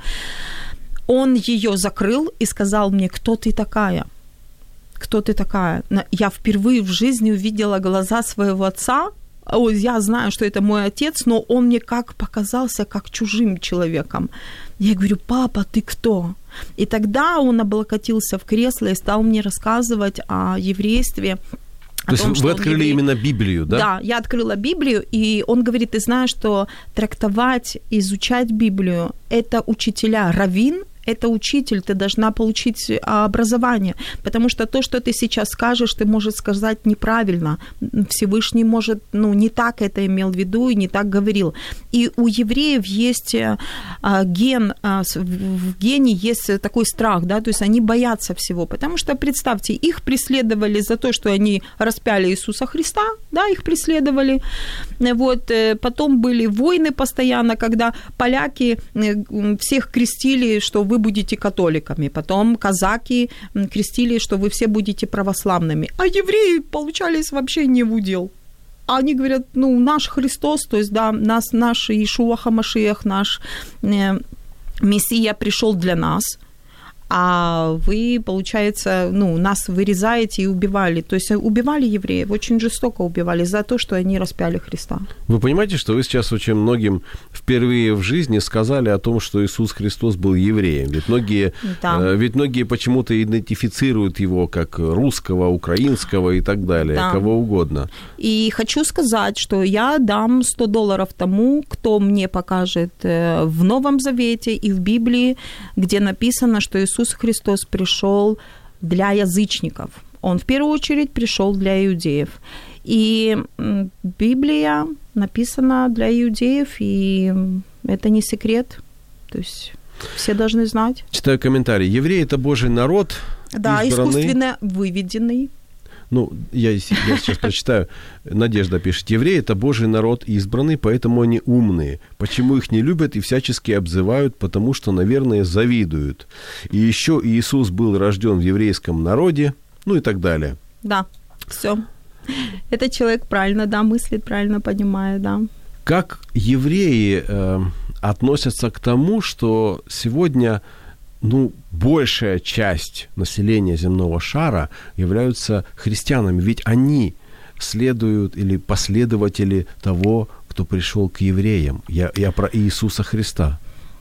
Он 1.06 1.34
ее 1.34 1.76
закрыл 1.76 2.30
и 2.40 2.46
сказал 2.46 2.90
мне, 2.90 3.08
кто 3.08 3.36
ты 3.36 3.52
такая? 3.52 4.04
Кто 5.02 5.20
ты 5.20 5.34
такая? 5.34 5.82
Я 6.12 6.30
впервые 6.30 6.80
в 6.80 6.86
жизни 6.86 7.32
увидела 7.32 7.80
глаза 7.80 8.22
своего 8.22 8.64
отца, 8.64 9.10
я 9.72 10.00
знаю, 10.00 10.30
что 10.30 10.44
это 10.44 10.60
мой 10.60 10.84
отец, 10.84 11.26
но 11.26 11.40
он 11.48 11.66
мне 11.66 11.80
как 11.80 12.14
показался, 12.14 12.84
как 12.84 13.10
чужим 13.10 13.58
человеком. 13.58 14.30
Я 14.78 14.94
говорю, 14.94 15.16
папа, 15.26 15.64
ты 15.64 15.82
кто? 15.82 16.34
И 16.76 16.86
тогда 16.86 17.40
он 17.40 17.60
облокотился 17.60 18.38
в 18.38 18.44
кресло 18.44 18.86
и 18.86 18.94
стал 18.94 19.22
мне 19.22 19.40
рассказывать 19.40 20.20
о 20.28 20.56
еврействе, 20.58 21.38
то 22.06 22.12
есть 22.12 22.24
том, 22.24 22.34
вы 22.34 22.50
открыли 22.50 22.74
еврей. 22.74 22.90
именно 22.90 23.14
Библию, 23.14 23.66
да? 23.66 23.78
Да, 23.78 24.00
я 24.02 24.18
открыла 24.18 24.56
Библию, 24.56 25.04
и 25.12 25.44
он 25.46 25.62
говорит, 25.62 25.92
ты 25.92 26.00
знаешь, 26.00 26.30
что 26.30 26.66
трактовать, 26.94 27.78
изучать 27.90 28.50
Библию– 28.50 29.10
это 29.30 29.62
учителя 29.66 30.32
равин, 30.32 30.82
это 31.06 31.28
учитель, 31.28 31.80
ты 31.80 31.94
должна 31.94 32.30
получить 32.30 32.90
а, 33.02 33.24
образование, 33.24 33.94
потому 34.22 34.48
что 34.48 34.66
то, 34.66 34.82
что 34.82 35.00
ты 35.00 35.12
сейчас 35.12 35.48
скажешь, 35.48 35.94
ты 35.94 36.04
можешь 36.04 36.34
сказать 36.34 36.86
неправильно. 36.86 37.58
Всевышний 38.08 38.64
может, 38.64 39.02
ну, 39.12 39.34
не 39.34 39.48
так 39.48 39.82
это 39.82 40.06
имел 40.06 40.30
в 40.30 40.36
виду 40.36 40.68
и 40.68 40.74
не 40.74 40.88
так 40.88 41.08
говорил. 41.08 41.54
И 41.92 42.10
у 42.16 42.26
евреев 42.26 42.86
есть 42.86 43.34
а, 44.02 44.24
ген, 44.24 44.74
а, 44.82 45.02
в 45.14 45.78
гене 45.78 46.12
есть 46.12 46.60
такой 46.60 46.84
страх, 46.84 47.24
да, 47.24 47.40
то 47.40 47.50
есть 47.50 47.62
они 47.62 47.80
боятся 47.80 48.34
всего, 48.34 48.66
потому 48.66 48.96
что, 48.96 49.14
представьте, 49.14 49.74
их 49.74 50.02
преследовали 50.02 50.80
за 50.80 50.96
то, 50.96 51.12
что 51.12 51.30
они 51.30 51.62
распяли 51.78 52.28
Иисуса 52.28 52.66
Христа, 52.66 53.02
да, 53.30 53.48
их 53.48 53.62
преследовали, 53.62 54.42
вот, 55.00 55.50
э, 55.50 55.74
потом 55.74 56.20
были 56.20 56.46
войны 56.46 56.90
постоянно, 56.90 57.56
когда 57.56 57.92
поляки 58.16 58.78
э, 58.94 59.56
всех 59.58 59.90
крестили, 59.90 60.60
что 60.60 60.84
вы 60.92 60.98
будете 60.98 61.36
католиками. 61.36 62.08
Потом 62.08 62.56
казаки 62.56 63.30
крестили, 63.72 64.18
что 64.18 64.36
вы 64.36 64.48
все 64.48 64.66
будете 64.66 65.06
православными. 65.06 65.88
А 65.96 66.06
евреи 66.06 66.60
получались 66.60 67.32
вообще 67.32 67.66
не 67.66 67.84
в 67.84 67.94
удел. 67.94 68.30
Они 68.86 69.14
говорят, 69.14 69.42
ну, 69.54 69.80
наш 69.80 70.08
Христос, 70.08 70.66
то 70.68 70.76
есть, 70.76 70.92
да, 70.92 71.12
нас, 71.12 71.52
наш 71.52 71.90
Ишуа 71.90 72.36
Хамашиях, 72.36 73.04
наш 73.04 73.40
э, 73.82 74.18
Мессия 74.80 75.34
пришел 75.34 75.74
для 75.74 75.96
нас– 75.96 76.22
а 77.14 77.78
вы, 77.86 78.22
получается, 78.24 79.10
ну, 79.12 79.36
нас 79.36 79.68
вырезаете 79.68 80.42
и 80.42 80.46
убивали. 80.46 81.02
То 81.02 81.16
есть 81.16 81.30
убивали 81.30 81.84
евреев, 81.84 82.30
очень 82.30 82.58
жестоко 82.58 83.02
убивали 83.02 83.44
за 83.44 83.62
то, 83.62 83.76
что 83.76 83.96
они 83.96 84.18
распяли 84.18 84.56
Христа. 84.56 84.98
Вы 85.28 85.38
понимаете, 85.38 85.76
что 85.76 85.92
вы 85.92 86.04
сейчас 86.04 86.32
очень 86.32 86.54
многим 86.54 87.02
впервые 87.30 87.92
в 87.92 88.02
жизни 88.02 88.38
сказали 88.38 88.88
о 88.88 88.98
том, 88.98 89.20
что 89.20 89.44
Иисус 89.44 89.72
Христос 89.72 90.16
был 90.16 90.34
евреем. 90.34 90.88
Ведь 90.88 91.08
многие, 91.08 91.52
да. 91.82 91.98
э, 92.00 92.16
ведь 92.16 92.34
многие 92.34 92.62
почему-то 92.62 93.22
идентифицируют 93.22 94.18
его 94.18 94.48
как 94.48 94.78
русского, 94.78 95.48
украинского 95.48 96.30
и 96.30 96.40
так 96.40 96.64
далее, 96.64 96.96
да. 96.96 97.10
кого 97.10 97.36
угодно. 97.36 97.90
И 98.16 98.50
хочу 98.54 98.84
сказать, 98.84 99.36
что 99.36 99.62
я 99.62 99.98
дам 99.98 100.42
100 100.42 100.66
долларов 100.66 101.08
тому, 101.14 101.62
кто 101.68 102.00
мне 102.00 102.26
покажет 102.26 102.92
э, 103.02 103.44
в 103.44 103.64
Новом 103.64 104.00
Завете 104.00 104.54
и 104.54 104.72
в 104.72 104.78
Библии, 104.78 105.36
где 105.76 106.00
написано, 106.00 106.60
что 106.62 106.78
Иисус 106.78 107.01
Иисус 107.02 107.14
Христос 107.14 107.64
пришел 107.64 108.38
для 108.80 109.10
язычников. 109.10 109.90
Он 110.20 110.38
в 110.38 110.44
первую 110.44 110.72
очередь 110.72 111.10
пришел 111.12 111.54
для 111.54 111.84
иудеев. 111.84 112.28
И 112.84 113.36
Библия 114.02 114.86
написана 115.14 115.88
для 115.88 116.08
иудеев, 116.10 116.68
и 116.78 117.32
это 117.86 118.08
не 118.08 118.22
секрет. 118.22 118.78
То 119.30 119.38
есть 119.38 119.72
все 120.16 120.34
должны 120.34 120.66
знать. 120.66 121.04
Читаю 121.10 121.38
комментарий. 121.38 121.88
Евреи– 121.88 122.22
это 122.24 122.38
Божий 122.38 122.70
народ, 122.70 123.14
Да, 123.52 123.82
избранный. 123.82 124.10
искусственно 124.10 124.58
выведенный. 124.60 125.50
Ну, 126.12 126.30
я, 126.52 126.72
я 126.72 126.78
сейчас 126.78 127.38
прочитаю. 127.38 127.88
Надежда 128.24 128.78
пишет. 128.78 129.08
Евреи– 129.08 129.38
это 129.38 129.54
Божий 129.54 129.88
народ 129.88 130.24
избранный, 130.26 130.76
поэтому 130.76 131.22
они 131.22 131.40
умные. 131.46 132.00
Почему 132.18 132.58
их 132.58 132.70
не 132.70 132.82
любят 132.82 133.16
и 133.16 133.20
всячески 133.20 133.72
обзывают? 133.72 134.36
Потому 134.36 134.74
что, 134.74 134.92
наверное, 134.92 135.42
завидуют. 135.42 136.26
И 136.70 136.76
еще 136.76 137.18
Иисус 137.24 137.70
был 137.70 137.96
рожден 137.96 138.36
в 138.36 138.42
еврейском 138.42 139.02
народе, 139.02 139.54
ну 139.86 139.94
и 139.96 140.00
так 140.00 140.20
далее. 140.20 140.56
Да, 140.82 141.06
все. 141.48 141.78
Этот 142.68 142.92
человек 142.92 143.26
правильно, 143.26 143.64
да, 143.64 143.82
мыслит, 143.82 144.22
правильно 144.22 144.60
понимает, 144.60 145.22
да. 145.22 145.40
Как 145.82 146.20
евреи 146.34 147.24
э, 147.26 147.60
относятся 148.02 148.70
к 148.70 148.80
тому, 148.80 149.22
что 149.22 149.82
сегодня 149.88 150.60
ну, 151.22 151.52
большая 151.70 152.38
часть 152.40 153.08
населения 153.16 153.76
земного 153.76 154.20
шара 154.20 154.68
являются 154.96 155.64
христианами, 155.76 156.40
ведь 156.42 156.60
они 156.64 157.14
следуют 157.58 158.36
или 158.36 158.56
последователи 158.56 159.66
того, 159.80 160.28
кто 160.48 160.64
пришел 160.64 161.08
к 161.08 161.20
евреям. 161.20 161.82
Я, 161.88 162.10
я 162.16 162.32
про 162.32 162.48
Иисуса 162.52 163.02
Христа. 163.02 163.58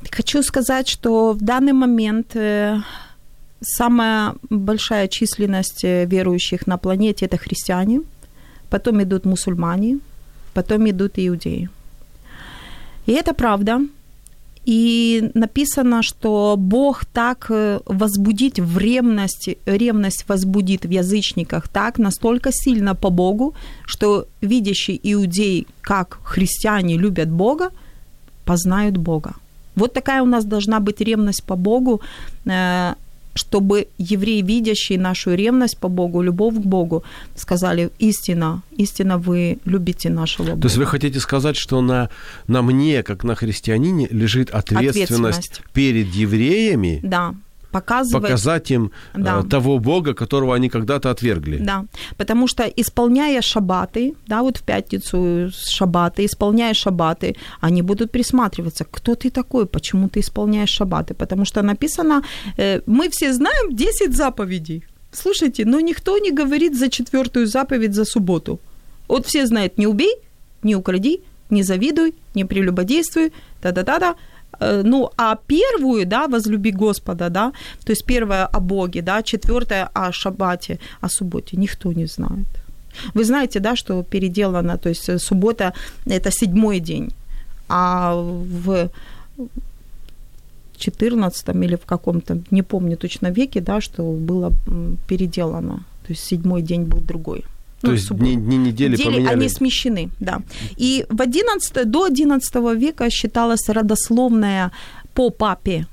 Хочу 0.09 0.41
сказать, 0.43 0.89
что 0.89 1.33
в 1.33 1.37
данный 1.37 1.73
момент 1.73 2.35
э, 2.35 2.81
самая 3.61 4.33
большая 4.49 5.07
численность 5.07 5.83
э, 5.83 6.05
верующих 6.05 6.65
на 6.65 6.77
планете 6.77 7.25
это 7.25 7.37
христиане, 7.37 8.01
потом 8.69 9.01
идут 9.03 9.25
мусульмане, 9.25 9.99
потом 10.53 10.89
идут 10.89 11.13
иудеи. 11.17 11.69
И 13.05 13.11
это 13.11 13.33
правда. 13.33 13.79
И 14.65 15.31
написано, 15.33 16.03
что 16.03 16.55
Бог 16.57 17.05
так 17.05 17.47
э, 17.49 17.79
возбудит 17.85 18.59
в 18.59 18.77
ревности, 18.77 19.57
ревность 19.65 20.25
возбудит 20.27 20.85
в 20.85 20.89
язычниках 20.89 21.67
так 21.67 21.97
настолько 21.99 22.51
сильно 22.51 22.93
по 22.95 23.09
Богу, 23.09 23.53
что 23.85 24.27
видящие 24.41 24.99
иудеи, 25.13 25.65
как 25.81 26.19
христиане 26.23 26.97
любят 26.97 27.29
Бога, 27.29 27.69
познают 28.45 28.97
Бога. 28.97 29.33
Вот 29.75 29.93
такая 29.93 30.21
у 30.21 30.25
нас 30.25 30.45
должна 30.45 30.79
быть 30.79 31.01
ревность 31.01 31.43
по 31.43 31.55
Богу, 31.55 32.01
э, 32.45 32.93
чтобы 33.33 33.87
евреи, 33.97 34.41
видящие 34.41 34.99
нашу 34.99 35.33
ревность 35.33 35.77
по 35.77 35.87
Богу, 35.87 36.21
любовь 36.21 36.55
к 36.55 36.65
Богу, 36.65 37.03
сказали, 37.35 37.91
истина, 37.99 38.61
истина 38.77 39.17
вы 39.17 39.57
любите 39.65 40.09
нашего 40.09 40.49
Бога. 40.49 40.61
То 40.61 40.67
есть 40.67 40.77
вы 40.77 40.85
хотите 40.85 41.19
сказать, 41.19 41.55
что 41.55 41.81
на, 41.81 42.09
на 42.47 42.61
мне, 42.61 43.03
как 43.03 43.23
на 43.23 43.35
христианине, 43.35 44.07
лежит 44.11 44.49
ответственность, 44.49 44.95
ответственность. 44.99 45.61
перед 45.73 46.07
евреями? 46.13 46.99
Да 47.03 47.35
показывать... 47.71 48.23
Показать 48.23 48.71
им 48.71 48.91
э, 49.13 49.19
да. 49.21 49.43
того 49.43 49.79
Бога, 49.79 50.13
которого 50.13 50.55
они 50.55 50.69
когда-то 50.69 51.09
отвергли. 51.09 51.57
Да, 51.57 51.85
потому 52.17 52.47
что 52.47 52.63
исполняя 52.63 53.41
шабаты, 53.41 54.13
да, 54.27 54.41
вот 54.41 54.57
в 54.57 54.61
пятницу 54.61 55.49
шабаты, 55.51 56.25
исполняя 56.25 56.73
шабаты, 56.73 57.35
они 57.61 57.81
будут 57.81 58.11
присматриваться, 58.11 58.85
кто 58.91 59.15
ты 59.15 59.29
такой, 59.29 59.65
почему 59.65 60.09
ты 60.09 60.19
исполняешь 60.19 60.69
шабаты, 60.69 61.13
потому 61.13 61.45
что 61.45 61.61
написано, 61.61 62.23
э, 62.57 62.81
мы 62.85 63.09
все 63.09 63.33
знаем 63.33 63.75
10 63.75 64.15
заповедей. 64.15 64.83
Слушайте, 65.11 65.65
но 65.65 65.81
никто 65.81 66.17
не 66.17 66.31
говорит 66.31 66.77
за 66.77 66.89
четвертую 66.89 67.45
заповедь 67.47 67.93
за 67.93 68.05
субботу. 68.05 68.59
Вот 69.07 69.25
все 69.25 69.45
знают, 69.45 69.77
не 69.77 69.87
убей, 69.87 70.15
не 70.63 70.75
укради, 70.75 71.21
не 71.49 71.63
завидуй, 71.63 72.13
не 72.35 72.45
прелюбодействуй, 72.45 73.33
да-да-да-да, 73.61 74.15
ну, 74.61 75.09
а 75.17 75.35
первую, 75.47 76.05
да, 76.05 76.27
возлюби 76.27 76.71
Господа, 76.71 77.29
да, 77.29 77.51
то 77.83 77.91
есть 77.91 78.05
первая 78.05 78.45
о 78.45 78.59
Боге, 78.59 79.01
да, 79.01 79.23
четвертая 79.23 79.89
о 79.93 80.11
шаббате, 80.11 80.79
о 81.01 81.09
субботе, 81.09 81.57
никто 81.57 81.93
не 81.93 82.05
знает. 82.05 82.47
Вы 83.13 83.23
знаете, 83.23 83.59
да, 83.59 83.75
что 83.75 84.03
переделано, 84.03 84.77
то 84.77 84.89
есть 84.89 85.19
суббота– 85.19 85.73
это 86.05 86.29
седьмой 86.31 86.79
день, 86.79 87.09
а 87.69 88.13
в 88.15 88.89
14 90.77 91.55
или 91.55 91.75
в 91.75 91.85
каком-то, 91.85 92.37
не 92.51 92.63
помню 92.63 92.97
точно 92.97 93.31
веке, 93.31 93.61
да, 93.61 93.81
что 93.81 94.03
было 94.03 94.51
переделано, 95.07 95.83
то 96.03 96.13
есть 96.13 96.23
седьмой 96.23 96.61
день 96.61 96.83
был 96.83 96.99
другой. 96.99 97.43
То 97.81 97.87
ну, 97.87 97.93
есть 97.93 98.13
дни, 98.15 98.35
дни 98.35 98.57
недели, 98.57 98.93
недели 98.93 99.07
поменяли? 99.07 99.33
они 99.33 99.49
смещены, 99.49 100.09
да. 100.19 100.41
И 100.77 101.05
в 101.09 101.21
11, 101.21 101.89
до 101.89 102.05
11 102.05 102.55
века 102.75 103.09
считалась 103.09 103.69
родословная 103.69 104.71
по 105.13 105.29
папе 105.29 105.87